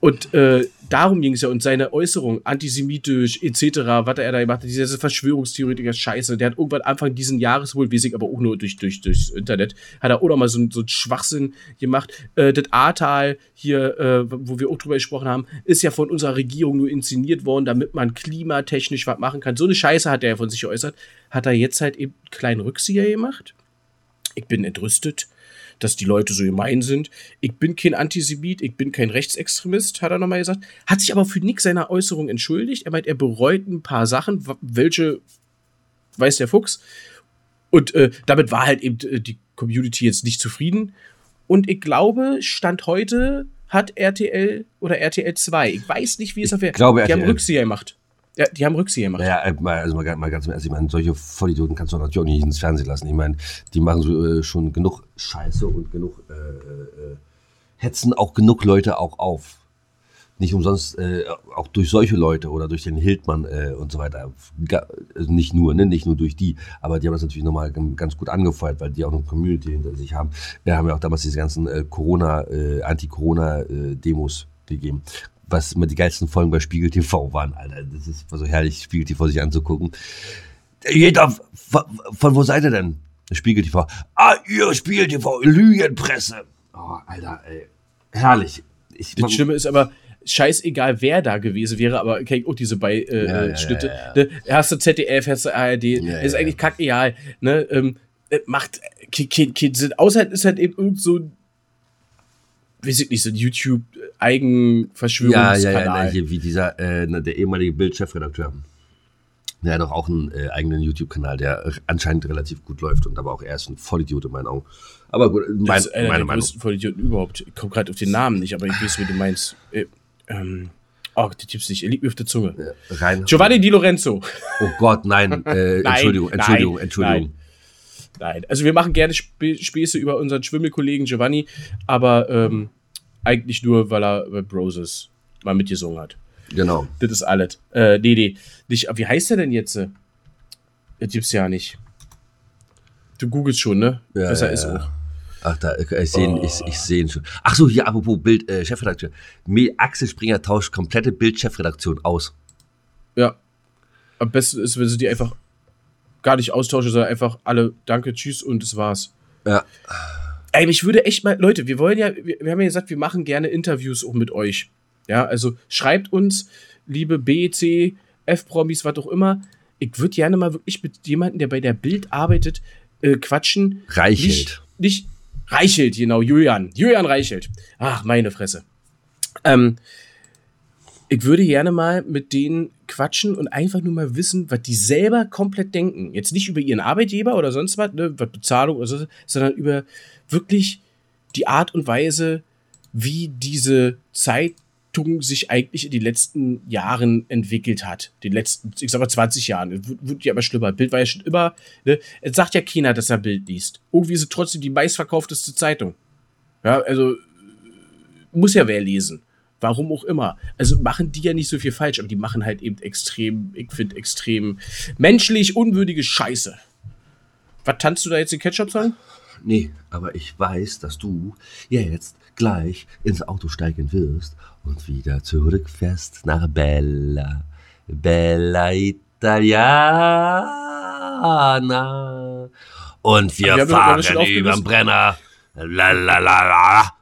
Und 0.00 0.32
äh, 0.32 0.64
darum 0.88 1.20
ging 1.20 1.32
es 1.32 1.40
ja 1.40 1.48
und 1.48 1.60
seine 1.60 1.92
Äußerung, 1.92 2.40
antisemitisch 2.44 3.42
etc., 3.42 3.78
was 4.04 4.18
er 4.18 4.30
da 4.30 4.38
gemacht 4.38 4.58
hat, 4.58 4.68
diese 4.68 4.96
Verschwörungstheoretiker 4.96 5.92
Scheiße, 5.92 6.36
der 6.36 6.50
hat 6.50 6.58
irgendwann 6.58 6.82
Anfang 6.82 7.16
diesen 7.16 7.40
Jahres 7.40 7.74
wohl, 7.74 7.92
ich 7.92 8.14
aber 8.14 8.26
auch 8.26 8.38
nur 8.38 8.56
durch, 8.56 8.76
durch, 8.76 9.00
durchs 9.00 9.30
Internet, 9.30 9.74
hat 10.00 10.10
er 10.10 10.22
auch 10.22 10.28
noch 10.28 10.36
mal 10.36 10.48
so, 10.48 10.64
so 10.70 10.80
einen 10.80 10.88
Schwachsinn 10.88 11.54
gemacht. 11.80 12.12
Äh, 12.36 12.52
das 12.52 12.64
Ahrtal 12.70 13.38
hier, 13.54 13.98
äh, 13.98 14.30
wo 14.30 14.60
wir 14.60 14.70
auch 14.70 14.78
drüber 14.78 14.94
gesprochen 14.94 15.26
haben, 15.26 15.46
ist 15.64 15.82
ja 15.82 15.90
von 15.90 16.10
unserer 16.10 16.36
Regierung 16.36 16.76
nur 16.76 16.88
inszeniert 16.88 17.44
worden, 17.44 17.64
damit 17.64 17.94
man 17.94 18.14
klimatechnisch 18.14 19.06
was 19.08 19.18
machen 19.18 19.40
kann. 19.40 19.56
So 19.56 19.64
eine 19.64 19.74
Scheiße 19.74 20.08
hat 20.08 20.22
er 20.22 20.30
ja 20.30 20.36
von 20.36 20.48
sich 20.48 20.60
geäußert. 20.60 20.94
Hat 21.30 21.46
er 21.46 21.52
jetzt 21.52 21.80
halt 21.80 21.96
eben 21.96 22.14
einen 22.14 22.30
kleinen 22.30 22.60
Rückzieher 22.60 23.10
gemacht. 23.10 23.54
Ich 24.36 24.46
bin 24.46 24.64
entrüstet 24.64 25.26
dass 25.78 25.96
die 25.96 26.04
Leute 26.04 26.32
so 26.32 26.44
gemein 26.44 26.82
sind. 26.82 27.10
Ich 27.40 27.54
bin 27.54 27.76
kein 27.76 27.94
Antisemit, 27.94 28.62
ich 28.62 28.76
bin 28.76 28.92
kein 28.92 29.10
Rechtsextremist, 29.10 30.02
hat 30.02 30.10
er 30.10 30.18
nochmal 30.18 30.38
gesagt. 30.38 30.64
Hat 30.86 31.00
sich 31.00 31.12
aber 31.12 31.24
für 31.24 31.40
nichts 31.40 31.62
seiner 31.62 31.90
Äußerung 31.90 32.28
entschuldigt. 32.28 32.86
Er 32.86 32.92
meint, 32.92 33.06
er 33.06 33.14
bereut 33.14 33.66
ein 33.66 33.82
paar 33.82 34.06
Sachen, 34.06 34.44
welche 34.60 35.20
weiß 36.16 36.36
der 36.36 36.48
Fuchs. 36.48 36.80
Und 37.70 37.94
äh, 37.94 38.10
damit 38.26 38.50
war 38.50 38.66
halt 38.66 38.80
eben 38.80 38.98
äh, 39.08 39.20
die 39.20 39.38
Community 39.54 40.06
jetzt 40.06 40.24
nicht 40.24 40.40
zufrieden. 40.40 40.94
Und 41.46 41.68
ich 41.68 41.80
glaube, 41.80 42.38
Stand 42.40 42.86
heute 42.86 43.46
hat 43.68 43.92
RTL 43.96 44.64
oder 44.80 44.98
RTL 44.98 45.34
2, 45.34 45.72
ich 45.72 45.88
weiß 45.88 46.18
nicht, 46.18 46.36
wie 46.36 46.42
es 46.42 46.52
auf 46.52 46.60
der. 46.60 46.72
glaube, 46.72 47.04
Die 47.06 47.12
haben 47.12 47.20
RTL. 47.20 47.30
Rückzieher 47.30 47.60
gemacht. 47.62 47.96
Ja, 48.38 48.46
die 48.52 48.64
haben 48.64 48.76
Rückzieher 48.76 49.08
gemacht. 49.08 49.20
Naja, 49.20 49.44
äh, 49.44 49.80
also 49.80 49.96
mal, 49.96 50.04
ganz- 50.04 50.18
mal 50.20 50.30
ganz 50.30 50.46
Ernst, 50.46 50.64
ich 50.64 50.70
meine, 50.70 50.88
solche 50.88 51.12
Vollidioten 51.12 51.74
kannst 51.74 51.92
du 51.92 51.98
natürlich 51.98 52.20
auch 52.20 52.24
nicht 52.24 52.44
ins 52.44 52.60
Fernsehen 52.60 52.86
lassen. 52.86 53.08
Ich 53.08 53.12
meine, 53.12 53.36
die 53.74 53.80
machen 53.80 54.02
so, 54.02 54.24
äh, 54.24 54.42
schon 54.44 54.72
genug 54.72 55.02
Scheiße 55.16 55.66
und 55.66 55.90
genug 55.90 56.22
äh, 56.30 56.32
äh, 56.34 57.16
hetzen 57.76 58.12
auch 58.14 58.34
genug 58.34 58.64
Leute 58.64 59.00
auch 59.00 59.18
auf. 59.18 59.56
Nicht 60.40 60.54
umsonst, 60.54 60.96
äh, 61.00 61.24
auch 61.56 61.66
durch 61.66 61.90
solche 61.90 62.14
Leute 62.14 62.52
oder 62.52 62.68
durch 62.68 62.84
den 62.84 62.96
Hildmann 62.96 63.44
äh, 63.44 63.72
und 63.76 63.90
so 63.90 63.98
weiter. 63.98 64.32
Ga, 64.68 64.86
also 65.16 65.32
nicht 65.32 65.52
nur, 65.52 65.74
ne, 65.74 65.84
nicht 65.84 66.06
nur 66.06 66.14
durch 66.14 66.36
die, 66.36 66.54
aber 66.80 67.00
die 67.00 67.08
haben 67.08 67.14
das 67.14 67.22
natürlich 67.22 67.42
nochmal 67.42 67.72
ganz 67.72 68.16
gut 68.16 68.28
angefeuert, 68.28 68.78
weil 68.80 68.92
die 68.92 69.04
auch 69.04 69.12
eine 69.12 69.22
Community 69.22 69.72
hinter 69.72 69.96
sich 69.96 70.14
haben. 70.14 70.30
Wir 70.62 70.76
haben 70.76 70.86
ja 70.86 70.94
auch 70.94 71.00
damals 71.00 71.22
diese 71.22 71.38
ganzen 71.38 71.90
Corona, 71.90 72.44
Anti-Corona-Demos 72.84 74.46
gegeben. 74.66 75.02
Was 75.48 75.72
immer 75.72 75.86
die 75.86 75.94
geilsten 75.94 76.28
Folgen 76.28 76.50
bei 76.50 76.60
Spiegel 76.60 76.90
TV 76.90 77.32
waren, 77.32 77.54
Alter. 77.54 77.82
Das 77.82 78.06
ist 78.06 78.26
so 78.30 78.44
herrlich, 78.44 78.82
Spiegel 78.82 79.06
TV 79.06 79.26
sich 79.28 79.40
anzugucken. 79.40 79.92
Jeder, 80.90 81.34
von, 81.54 81.82
von 82.12 82.34
wo 82.34 82.42
seid 82.42 82.64
ihr 82.64 82.70
denn? 82.70 82.96
Spiegel 83.32 83.62
TV. 83.64 83.86
Ah, 84.14 84.36
ihr 84.48 84.74
Spiegel 84.74 85.08
TV, 85.08 85.40
Lügenpresse. 85.42 86.44
Oh, 86.74 86.98
Alter, 87.06 87.40
ey. 87.48 87.66
Herrlich. 88.12 88.62
Ich, 88.94 89.14
Das 89.14 89.32
Schlimme 89.32 89.54
ist 89.54 89.66
aber, 89.66 89.90
scheißegal, 90.24 91.00
wer 91.00 91.22
da 91.22 91.38
gewesen 91.38 91.78
wäre, 91.78 92.00
aber 92.00 92.20
ich 92.20 92.46
auch 92.46 92.54
diese 92.54 92.76
Bei-Schnitte. 92.76 93.16
Äh, 93.16 93.26
Ja, 93.26 93.46
ja, 93.46 93.56
Schnitte. 93.56 93.86
ja, 93.86 94.22
Ne? 94.24 94.28
Hast 94.48 94.72
du 94.72 94.76
ZDF, 94.76 95.26
hast 95.26 95.44
du 95.44 95.54
ARD, 95.54 95.84
ist 96.24 96.34
eigentlich 96.34 96.56
kackegal. 96.56 97.14
Ne? 97.40 97.62
Ähm, 97.70 97.96
äh, 98.30 98.40
macht, 98.46 98.80
kind, 99.10 99.54
kind 99.54 99.76
sind, 99.76 99.98
außer 99.98 100.30
ist 100.30 100.44
halt 100.44 100.58
eben 100.58 100.74
irgend 100.76 101.00
so 101.00 101.16
ein, 101.18 101.32
weiß 102.82 103.00
ich 103.00 103.10
nicht, 103.10 103.22
so 103.22 103.30
ein 103.30 103.34
ja, 103.34 103.40
ja, 103.40 103.42
ja, 103.42 103.46
YouTube-Eigen-Verschwörungskanal. 103.46 106.06
ja, 106.06 106.12
hier 106.12 106.30
wie 106.30 106.38
dieser, 106.38 106.78
äh, 106.78 107.06
na, 107.06 107.20
der 107.20 107.36
ehemalige 107.36 107.72
Bild-Chefredakteur. 107.72 108.52
Der 109.62 109.74
hat 109.74 109.80
doch 109.80 109.90
auch 109.90 110.08
einen 110.08 110.30
äh, 110.30 110.50
eigenen 110.50 110.80
YouTube-Kanal, 110.80 111.36
der 111.36 111.72
anscheinend 111.86 112.28
relativ 112.28 112.64
gut 112.64 112.80
läuft 112.80 113.06
und 113.06 113.18
aber 113.18 113.32
auch 113.32 113.42
er 113.42 113.56
ist 113.56 113.68
ein 113.68 113.76
Vollidiot 113.76 114.24
in 114.24 114.30
meinen 114.30 114.46
Augen. 114.46 114.64
Aber 115.10 115.32
gut, 115.32 115.42
mein, 115.48 115.66
das 115.66 115.86
ist 115.86 115.94
einer 115.94 116.08
meine 116.08 116.18
der 116.18 116.26
Meinung. 116.26 116.40
größten 116.40 116.60
Vollidioten 116.60 117.02
überhaupt. 117.02 117.40
Ich 117.40 117.54
komme 117.54 117.72
gerade 117.72 117.90
auf 117.90 117.98
den 117.98 118.12
Namen 118.12 118.38
nicht, 118.38 118.54
aber 118.54 118.66
ich 118.66 118.80
weiß, 118.80 119.00
wie 119.00 119.04
du 119.04 119.14
meinst. 119.14 119.56
Äh, 119.72 119.86
ähm, 120.28 120.70
oh, 121.16 121.28
die 121.40 121.46
Tipps 121.46 121.68
nicht. 121.70 121.82
Er 121.82 121.90
liegt 121.90 122.04
mir 122.04 122.08
auf 122.08 122.14
der 122.14 122.26
Zunge. 122.26 122.54
Äh, 122.56 122.72
Rein. 122.94 123.24
Giovanni 123.24 123.58
Di 123.58 123.70
Lorenzo. 123.70 124.22
Oh 124.60 124.68
Gott, 124.78 125.04
nein. 125.04 125.32
Äh, 125.32 125.34
Nein, 125.82 125.86
Entschuldigung, 125.86 126.30
Entschuldigung, 126.30 126.74
nein, 126.74 126.82
Entschuldigung. 126.84 127.22
Nein, 127.22 127.32
also 128.20 128.64
wir 128.64 128.72
machen 128.72 128.92
gerne 128.92 129.14
Spä 129.14 129.56
Späße 129.56 129.98
über 129.98 130.16
unseren 130.18 130.42
Schwimmelkollegen 130.42 131.06
Giovanni, 131.06 131.46
aber 131.86 132.28
ähm, 132.30 132.70
eigentlich 133.24 133.62
nur, 133.62 133.90
weil 133.90 134.02
er 134.02 134.28
bei 134.30 134.42
Bros 134.42 134.76
ist. 134.76 135.10
mal 135.44 135.54
mitgesungen 135.54 135.98
hat. 135.98 136.16
Genau. 136.50 136.86
Das 137.00 137.10
ist 137.10 137.22
alles. 137.22 137.60
Äh, 137.72 137.98
nee, 137.98 138.14
nee. 138.14 138.36
Nicht, 138.68 138.88
wie 138.94 139.06
heißt 139.06 139.30
der 139.30 139.36
denn 139.38 139.52
jetzt? 139.52 139.76
Das 139.76 141.10
gibt's 141.10 141.32
ja 141.32 141.48
nicht. 141.48 141.78
Du 143.18 143.28
googelst 143.28 143.60
schon, 143.60 143.78
ne? 143.78 144.00
Ja, 144.14 144.28
Besser 144.28 144.46
ja, 144.46 144.52
ist 144.52 144.64
auch. 144.64 144.88
Ach, 145.42 145.56
da, 145.58 145.76
ich 145.76 146.10
sehe 146.10 146.26
ihn, 146.26 146.36
ich, 146.38 146.60
ich 146.66 146.78
seh 146.78 147.00
ihn 147.00 147.08
schon. 147.08 147.22
Ach 147.42 147.54
so, 147.54 147.68
hier, 147.68 147.86
apropos 147.86 148.20
Bild, 148.20 148.48
äh, 148.50 148.64
Chefredakteur. 148.64 149.10
Axel 149.76 150.08
Springer 150.08 150.42
tauscht 150.42 150.72
komplette 150.72 151.12
Bild-Chefredaktion 151.12 152.04
aus. 152.04 152.34
Ja. 153.14 153.36
Am 154.18 154.30
besten 154.30 154.62
ist, 154.62 154.78
wenn 154.78 154.88
sie 154.88 154.98
die 154.98 155.08
einfach 155.08 155.34
gar 156.28 156.36
nicht 156.36 156.52
austauschen, 156.52 156.90
sondern 156.90 157.08
einfach 157.08 157.38
alle 157.44 157.72
Danke, 157.86 158.12
Tschüss 158.12 158.42
und 158.42 158.62
das 158.62 158.76
war's. 158.76 159.14
Ja. 159.46 159.64
Ey, 160.52 160.66
mich 160.66 160.84
würde 160.84 161.06
echt 161.06 161.24
mal, 161.24 161.38
Leute, 161.40 161.66
wir 161.66 161.78
wollen 161.78 161.96
ja, 161.96 162.14
wir, 162.14 162.36
wir 162.38 162.52
haben 162.52 162.60
ja 162.60 162.66
gesagt, 162.66 162.90
wir 162.90 162.98
machen 162.98 163.24
gerne 163.24 163.48
Interviews 163.48 164.04
auch 164.04 164.12
mit 164.12 164.30
euch. 164.30 164.68
Ja, 165.06 165.24
also 165.24 165.56
schreibt 165.70 166.12
uns, 166.12 166.50
liebe 166.86 167.18
B, 167.18 167.50
C, 167.50 167.94
F-Promis, 168.26 168.84
was 168.84 168.98
auch 168.98 169.06
immer. 169.06 169.40
Ich 169.78 169.98
würde 169.98 170.16
gerne 170.16 170.36
mal 170.36 170.52
wirklich 170.52 170.82
mit 170.82 171.06
jemandem, 171.06 171.38
der 171.38 171.46
bei 171.46 171.60
der 171.60 171.72
Bild 171.72 172.12
arbeitet, 172.12 172.60
äh, 173.00 173.16
quatschen. 173.16 173.84
Reichelt. 173.88 174.28
Nicht, 174.28 174.62
nicht 174.76 175.06
Reichelt, 175.46 175.96
genau, 175.96 176.20
Julian. 176.20 176.72
Julian 176.74 177.06
Reichelt. 177.06 177.48
Ach, 177.78 178.04
meine 178.04 178.30
Fresse. 178.30 178.64
Ähm, 179.44 179.76
ich 181.08 181.22
würde 181.24 181.44
gerne 181.44 181.72
mal 181.72 182.02
mit 182.02 182.32
denen 182.32 182.70
quatschen 182.86 183.34
und 183.34 183.48
einfach 183.48 183.80
nur 183.80 183.92
mal 183.92 184.16
wissen, 184.16 184.50
was 184.50 184.62
die 184.62 184.74
selber 184.74 185.24
komplett 185.24 185.74
denken. 185.74 186.12
Jetzt 186.14 186.32
nicht 186.32 186.48
über 186.48 186.60
ihren 186.60 186.80
Arbeitgeber 186.80 187.36
oder 187.36 187.52
sonst 187.52 187.78
was, 187.78 187.92
ne, 187.92 188.12
was 188.18 188.30
Bezahlung 188.30 188.76
oder 188.76 188.86
so, 188.86 189.06
sondern 189.26 189.54
über 189.54 189.84
wirklich 190.28 190.80
die 191.36 191.46
Art 191.46 191.74
und 191.74 191.86
Weise, 191.86 192.42
wie 192.92 193.28
diese 193.28 193.98
Zeitung 194.12 195.22
sich 195.22 195.50
eigentlich 195.50 195.84
in 195.86 195.90
den 195.90 196.02
letzten 196.02 196.60
Jahren 196.68 197.24
entwickelt 197.28 197.84
hat. 197.84 198.12
Den 198.22 198.32
letzten, 198.32 198.72
ich 198.80 198.90
sag 198.90 199.00
mal 199.00 199.08
20 199.08 199.48
Jahren. 199.48 199.82
Wird 200.00 200.24
ja 200.24 200.32
immer 200.32 200.42
schlimmer. 200.42 200.72
Bild 200.72 200.92
war 200.92 200.98
ja 200.98 201.06
schon 201.06 201.22
immer, 201.22 201.54
ne, 201.84 201.98
es 202.20 202.36
sagt 202.36 202.54
ja 202.54 202.60
keiner, 202.60 202.92
dass 202.92 203.10
er 203.10 203.18
Bild 203.18 203.48
liest. 203.48 203.80
Irgendwie 203.92 204.14
ist 204.14 204.22
es 204.22 204.28
trotzdem 204.28 204.60
die 204.60 204.70
meistverkaufteste 204.70 205.54
Zeitung. 205.54 205.94
Ja, 206.64 206.80
also 206.80 207.14
muss 208.32 208.54
ja 208.54 208.66
wer 208.66 208.80
lesen. 208.80 209.22
Warum 209.60 209.90
auch 209.92 210.04
immer. 210.04 210.36
Also 210.56 210.80
machen 210.80 211.10
die 211.10 211.20
ja 211.20 211.34
nicht 211.34 211.48
so 211.48 211.58
viel 211.58 211.72
falsch, 211.72 211.98
aber 211.98 212.08
die 212.08 212.16
machen 212.16 212.44
halt 212.44 212.62
eben 212.62 212.78
extrem, 212.78 213.50
ich 213.54 213.72
finde, 213.72 213.96
extrem 213.96 214.58
menschlich 214.98 215.56
unwürdige 215.56 216.04
Scheiße. 216.04 216.56
Was 217.64 217.78
tanzt 217.78 218.06
du 218.06 218.10
da 218.10 218.18
jetzt 218.18 218.32
den 218.32 218.38
Ketchup-Song? 218.38 218.94
Nee, 219.42 219.70
aber 219.90 220.14
ich 220.14 220.38
weiß, 220.38 220.78
dass 220.80 220.98
du 220.98 221.34
jetzt 221.68 222.16
gleich 222.36 222.86
ins 223.02 223.22
Auto 223.22 223.48
steigen 223.48 223.92
wirst 223.92 224.36
und 224.64 224.86
wieder 224.88 225.22
zurückfährst 225.22 226.24
nach 226.24 226.48
Bella. 226.48 227.44
Bella 227.86 228.72
Italiana. 228.72 229.68
Und 233.02 233.38
wir, 233.38 233.56
wir 233.56 233.66
fahren 233.68 234.26
überm 234.26 234.62
Brenner. 234.62 235.18
La 235.54 235.90
la 235.90 236.18
la 236.18 236.18
la. 236.18 236.92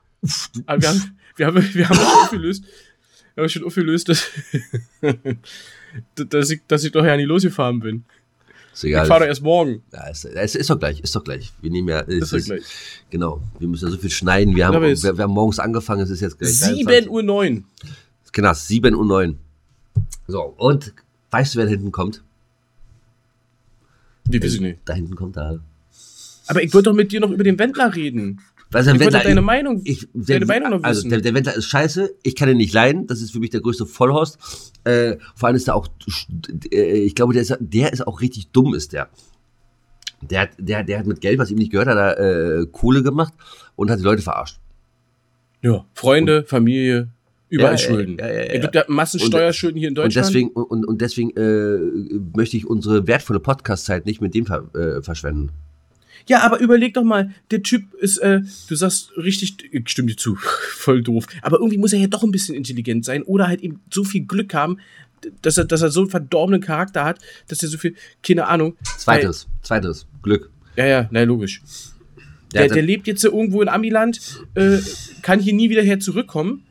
Aber 0.67 0.83
wir 0.83 0.89
haben, 0.89 1.16
wir 1.37 1.47
haben, 1.47 1.75
wir 1.75 1.89
haben 1.89 1.97
schon 1.97 2.07
aufgelöst, 2.07 2.65
wir 3.35 3.43
haben 3.43 3.49
schon 3.49 3.65
aufgelöst, 3.65 4.09
dass, 4.09 4.31
dass, 6.15 6.51
ich, 6.51 6.61
dass 6.67 6.85
ich 6.85 6.93
doch 6.93 7.05
ja 7.05 7.17
nie 7.17 7.25
losgefahren 7.25 7.81
bin. 7.81 8.05
Ist 8.73 8.85
Ich 8.85 8.95
fahre 8.95 9.07
doch 9.09 9.17
egal. 9.17 9.29
erst 9.29 9.43
morgen. 9.43 9.83
Ja, 9.93 10.09
ist, 10.09 10.25
ist, 10.27 10.57
ist 10.57 10.69
doch 10.69 10.79
gleich, 10.79 11.01
ist 11.01 11.17
doch 11.17 11.25
gleich. 11.25 11.53
Wir 11.63 11.71
nehmen 11.71 11.89
ja. 11.89 12.03
Das 12.03 12.33
ist 12.33 12.47
gleich. 12.47 12.63
Genau. 13.09 13.43
Wir 13.59 13.69
müssen 13.69 13.87
ja 13.87 13.91
so 13.91 13.97
viel 13.97 14.11
schneiden. 14.11 14.55
Wir 14.55 14.67
haben, 14.67 14.83
wir, 14.83 15.17
wir 15.17 15.23
haben 15.23 15.33
morgens 15.33 15.59
angefangen, 15.59 16.03
es 16.03 16.11
ist 16.11 16.21
jetzt 16.21 16.39
gleich. 16.39 16.59
7 16.59 17.09
Uhr 17.09 17.23
9. 17.23 17.65
Genau, 18.33 18.53
7 18.53 18.95
Uhr 18.95 19.05
9. 19.07 19.39
So, 20.27 20.43
und 20.43 20.93
weißt 21.31 21.55
du, 21.55 21.59
wer 21.59 21.65
da 21.65 21.71
hinten 21.71 21.91
kommt? 21.91 22.23
Die 24.27 24.43
weiß 24.43 24.55
ich 24.55 24.61
nicht. 24.61 24.81
Da 24.85 24.93
hinten 24.93 25.15
kommt 25.15 25.37
da. 25.37 25.59
Aber 26.49 26.63
ich 26.63 26.75
wollte 26.75 26.91
doch 26.91 26.97
mit 26.97 27.13
dir 27.13 27.21
noch 27.21 27.31
über 27.31 27.45
den 27.45 27.59
Wendler 27.59 27.95
reden. 27.95 28.41
Ein 28.75 28.97
Ich 28.97 29.01
Wendler? 29.01 29.21
deine 29.23 29.43
Meinung, 29.43 29.81
Ich, 29.85 30.07
deine 30.13 30.45
Meinung 30.45 30.71
noch 30.71 30.83
also 30.83 30.99
wissen. 31.01 31.11
der, 31.11 31.21
der 31.21 31.35
Wendler 31.35 31.55
ist 31.55 31.67
scheiße, 31.67 32.15
ich 32.23 32.35
kann 32.35 32.49
ihn 32.49 32.57
nicht 32.57 32.75
leiden, 32.75 33.07
das 33.07 33.21
ist 33.23 33.31
für 33.31 33.39
mich 33.39 33.51
der 33.51 33.61
größte 33.61 33.87
Vollhorst. 33.87 34.39
Äh, 34.85 35.17
vor 35.35 35.47
allem 35.49 35.57
ist 35.57 35.69
er 35.69 35.77
auch, 35.77 35.89
äh, 36.73 36.99
ich 36.99 37.15
glaube, 37.15 37.33
der 37.33 37.43
ist, 37.43 37.57
der 37.61 37.93
ist 37.93 38.07
auch 38.07 38.21
richtig 38.21 38.49
dumm, 38.49 38.75
ist 38.75 38.93
der. 38.93 39.09
Der 40.21 40.41
hat, 40.43 40.51
der, 40.59 40.83
der 40.83 40.99
hat 40.99 41.07
mit 41.07 41.21
Geld, 41.21 41.39
was 41.39 41.51
ihm 41.51 41.59
nicht 41.59 41.71
gehört, 41.71 41.89
hat 41.89 41.97
er 41.97 42.19
äh, 42.61 42.67
Kohle 42.67 43.03
gemacht 43.03 43.33
und 43.77 43.91
hat 43.91 43.99
die 44.01 44.05
Leute 44.05 44.23
verarscht. 44.23 44.59
ja, 45.63 45.85
Freunde, 45.95 46.43
Familie, 46.45 47.09
überall 47.49 47.73
Ja, 47.75 47.79
Schulden. 47.79 48.19
ja, 48.19 48.27
ja, 48.27 48.33
ja. 48.35 48.41
Es 48.45 48.61
gibt 48.63 48.75
ja 48.75 48.85
Massensteuerschulden 48.89 49.79
hier 49.79 49.89
in 49.89 49.93
Und 49.93 50.05
Deutschland. 50.07 50.27
deswegen, 50.29 50.51
und, 50.51 50.85
und 50.85 51.01
deswegen 51.01 51.31
äh, 51.37 51.79
möchte 52.37 52.57
ich 52.57 52.67
unsere 52.67 53.07
wertvolle 53.07 53.39
Podcast-Zeit 53.41 54.07
nicht 54.07 54.21
mit 54.21 54.35
dem 54.35 54.47
ver, 54.47 54.65
äh, 54.75 55.03
verschwenden. 55.03 55.51
Ja, 56.29 56.41
aber 56.43 56.59
überleg 56.61 56.95
doch 56.95 57.05
mal, 57.05 57.31
der 57.51 57.63
Typ 57.63 57.95
ist, 57.95 58.19
äh, 58.19 58.41
du 58.69 58.75
sagst 58.75 59.13
richtig, 59.17 59.57
ich 59.73 59.89
stimme 59.89 60.09
dir 60.09 60.17
zu, 60.17 60.37
voll 60.77 61.03
doof. 61.03 61.27
Aber 61.43 61.59
irgendwie 61.59 61.79
muss 61.79 61.93
er 61.93 62.01
ja 62.01 62.07
doch 62.07 62.23
ein 62.23 62.33
bisschen 62.33 62.55
intelligent 62.55 63.05
sein 63.05 63.23
oder 63.23 63.49
halt 63.49 63.61
eben 63.61 63.81
so 63.93 64.05
viel 64.05 64.25
Glück 64.25 64.55
haben, 64.55 64.79
dass 65.43 65.59
er, 65.59 65.65
dass 65.65 65.83
er 65.83 65.91
so 65.91 66.01
einen 66.01 66.11
verdorbenen 66.11 66.61
Charakter 66.61 67.05
hat, 67.05 67.19
dass 67.49 67.63
er 67.63 67.69
so 67.69 67.79
viel, 67.79 67.95
keine 68.23 68.47
Ahnung. 68.47 68.77
Zweites, 68.99 69.49
zweites, 69.63 70.07
Glück. 70.23 70.51
Weil, 70.75 70.85
ja, 70.85 70.91
ja, 71.03 71.09
na 71.11 71.23
logisch. 71.23 71.63
Der 72.53 72.67
Der, 72.67 72.75
der 72.75 72.83
lebt 72.83 73.07
jetzt 73.07 73.25
irgendwo 73.25 73.63
in 73.63 73.69
Amiland, 73.69 74.21
äh, 74.55 74.79
kann 75.23 75.41
hier 75.41 75.53
nie 75.53 75.71
wieder 75.71 75.83
her 75.83 76.01
zurückkommen. 76.01 76.65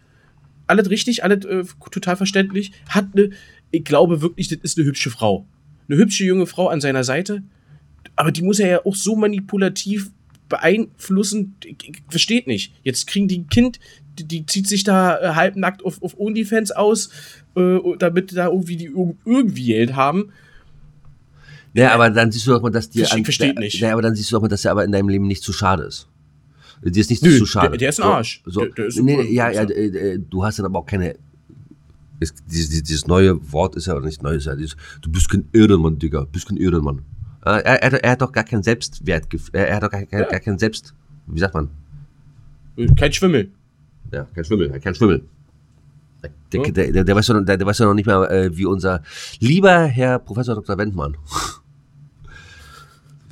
Alles 0.67 0.89
richtig, 0.89 1.23
alles 1.23 1.45
äh, 1.45 1.63
total 1.91 2.15
verständlich. 2.15 2.71
Hat 2.89 3.07
eine, 3.13 3.31
ich 3.71 3.83
glaube 3.83 4.21
wirklich, 4.21 4.47
das 4.47 4.59
ist 4.61 4.77
eine 4.77 4.87
hübsche 4.87 5.09
Frau. 5.09 5.45
Eine 5.87 5.97
hübsche 5.97 6.23
junge 6.23 6.47
Frau 6.47 6.69
an 6.69 6.81
seiner 6.81 7.03
Seite. 7.03 7.43
Aber 8.16 8.32
die 8.32 8.41
muss 8.41 8.59
er 8.59 8.68
ja 8.70 8.86
auch 8.86 8.95
so 8.95 9.16
manipulativ 9.16 10.09
beeinflussen. 10.49 11.55
Versteht 12.09 12.47
nicht. 12.47 12.74
Jetzt 12.84 13.07
kriegen 13.07 13.28
die 13.28 13.39
ein 13.39 13.47
Kind, 13.49 13.80
die, 14.18 14.24
die 14.26 14.45
zieht 14.45 14.68
sich 14.68 14.84
da 14.84 15.18
äh, 15.20 15.36
halbnackt 15.36 15.84
auf, 15.84 16.01
auf 16.01 16.18
OnlyFans 16.20 16.72
aus, 16.72 17.09
äh, 17.55 17.78
damit 17.99 18.36
da 18.36 18.47
irgendwie 18.47 18.78
die 18.78 18.89
irg- 18.89 19.16
irgendwie 19.26 19.66
Geld 19.66 19.95
haben. 19.95 20.32
Ja, 21.74 21.93
aber 21.93 22.09
dann 22.09 22.32
siehst 22.32 22.47
du 22.47 22.51
doch 22.51 22.61
mal, 22.61 22.70
dass 22.70 22.89
dir. 22.89 23.05
Verste- 23.05 23.24
versteht 23.26 23.59
nicht. 23.59 23.80
Ja, 23.80 23.91
aber 23.91 24.01
dann 24.01 24.16
siehst 24.16 24.32
du 24.32 24.36
doch 24.38 24.41
mal, 24.41 24.47
dass 24.47 24.63
er 24.63 24.72
aber 24.72 24.86
in 24.86 24.91
deinem 24.93 25.09
Leben 25.09 25.28
nicht 25.28 25.43
zu 25.43 25.51
schade 25.51 25.84
ist. 25.84 26.07
Dir 26.84 27.01
ist 27.01 27.09
nicht 27.09 27.24
Nö, 27.24 27.38
zu 27.38 27.45
schade. 27.45 27.70
der- 27.72 27.78
der 27.80 27.89
ist 27.89 27.99
ein 27.99 28.07
Arsch. 28.07 28.41
So, 28.45 28.61
Der- 28.61 28.70
der 28.70 28.86
ist 28.86 29.01
nee, 29.01 29.22
ja, 29.34 29.49
ja, 29.49 29.63
äh, 29.63 29.88
äh, 30.13 30.20
du 30.30 30.43
hast 30.45 30.59
dann 30.59 30.66
aber 30.68 30.80
auch 30.80 30.86
keine. 30.86 31.16
Es, 32.22 32.34
dieses, 32.49 32.82
dieses 32.84 33.07
neue 33.07 33.51
Wort 33.51 33.76
ist 33.76 33.88
ja 33.88 33.99
nicht 33.99 34.24
neu, 34.24 34.36
ist 34.36 34.45
ja 34.45 34.55
dieses, 34.55 34.78
du 35.01 35.11
bist 35.11 35.28
kein 35.30 35.49
Ehrenmann, 35.51 35.99
Digga, 35.99 36.22
du 36.22 36.28
bist 36.28 36.47
kein 36.47 36.55
Ehrenmann. 36.57 37.01
Äh, 37.45 37.49
Er, 37.61 37.83
er, 37.83 38.03
er 38.03 38.11
hat 38.11 38.21
doch 38.21 38.31
gar 38.31 38.43
kein 38.43 38.63
Selbstwert, 38.63 39.27
er, 39.53 39.67
er 39.69 39.75
hat 39.77 39.83
doch 39.83 39.89
gar, 39.91 40.05
gar, 40.05 40.23
gar 40.25 40.39
kein 40.39 40.57
Selbst, 40.57 40.93
wie 41.27 41.39
sagt 41.39 41.53
man? 41.53 41.69
Kein 42.97 43.13
Schwimmel. 43.13 43.51
Ja, 44.11 44.25
kein 44.33 44.43
Schwimmel, 44.45 44.79
kein 44.79 44.95
Schwimmel. 44.95 45.23
Der, 46.51 46.61
Ja. 46.65 46.71
der, 46.71 46.91
der, 46.91 47.03
der, 47.03 47.15
weiß 47.15 47.27
doch, 47.27 47.39
der, 47.45 47.57
der 47.57 47.67
weiß 47.67 47.77
doch 47.77 47.85
noch 47.85 47.93
nicht 47.93 48.07
mal, 48.07 48.25
äh, 48.31 48.57
wie 48.57 48.65
unser 48.65 49.03
lieber 49.39 49.85
Herr 49.85 50.17
Professor 50.19 50.55
Dr. 50.55 50.77
Wendmann. 50.77 51.17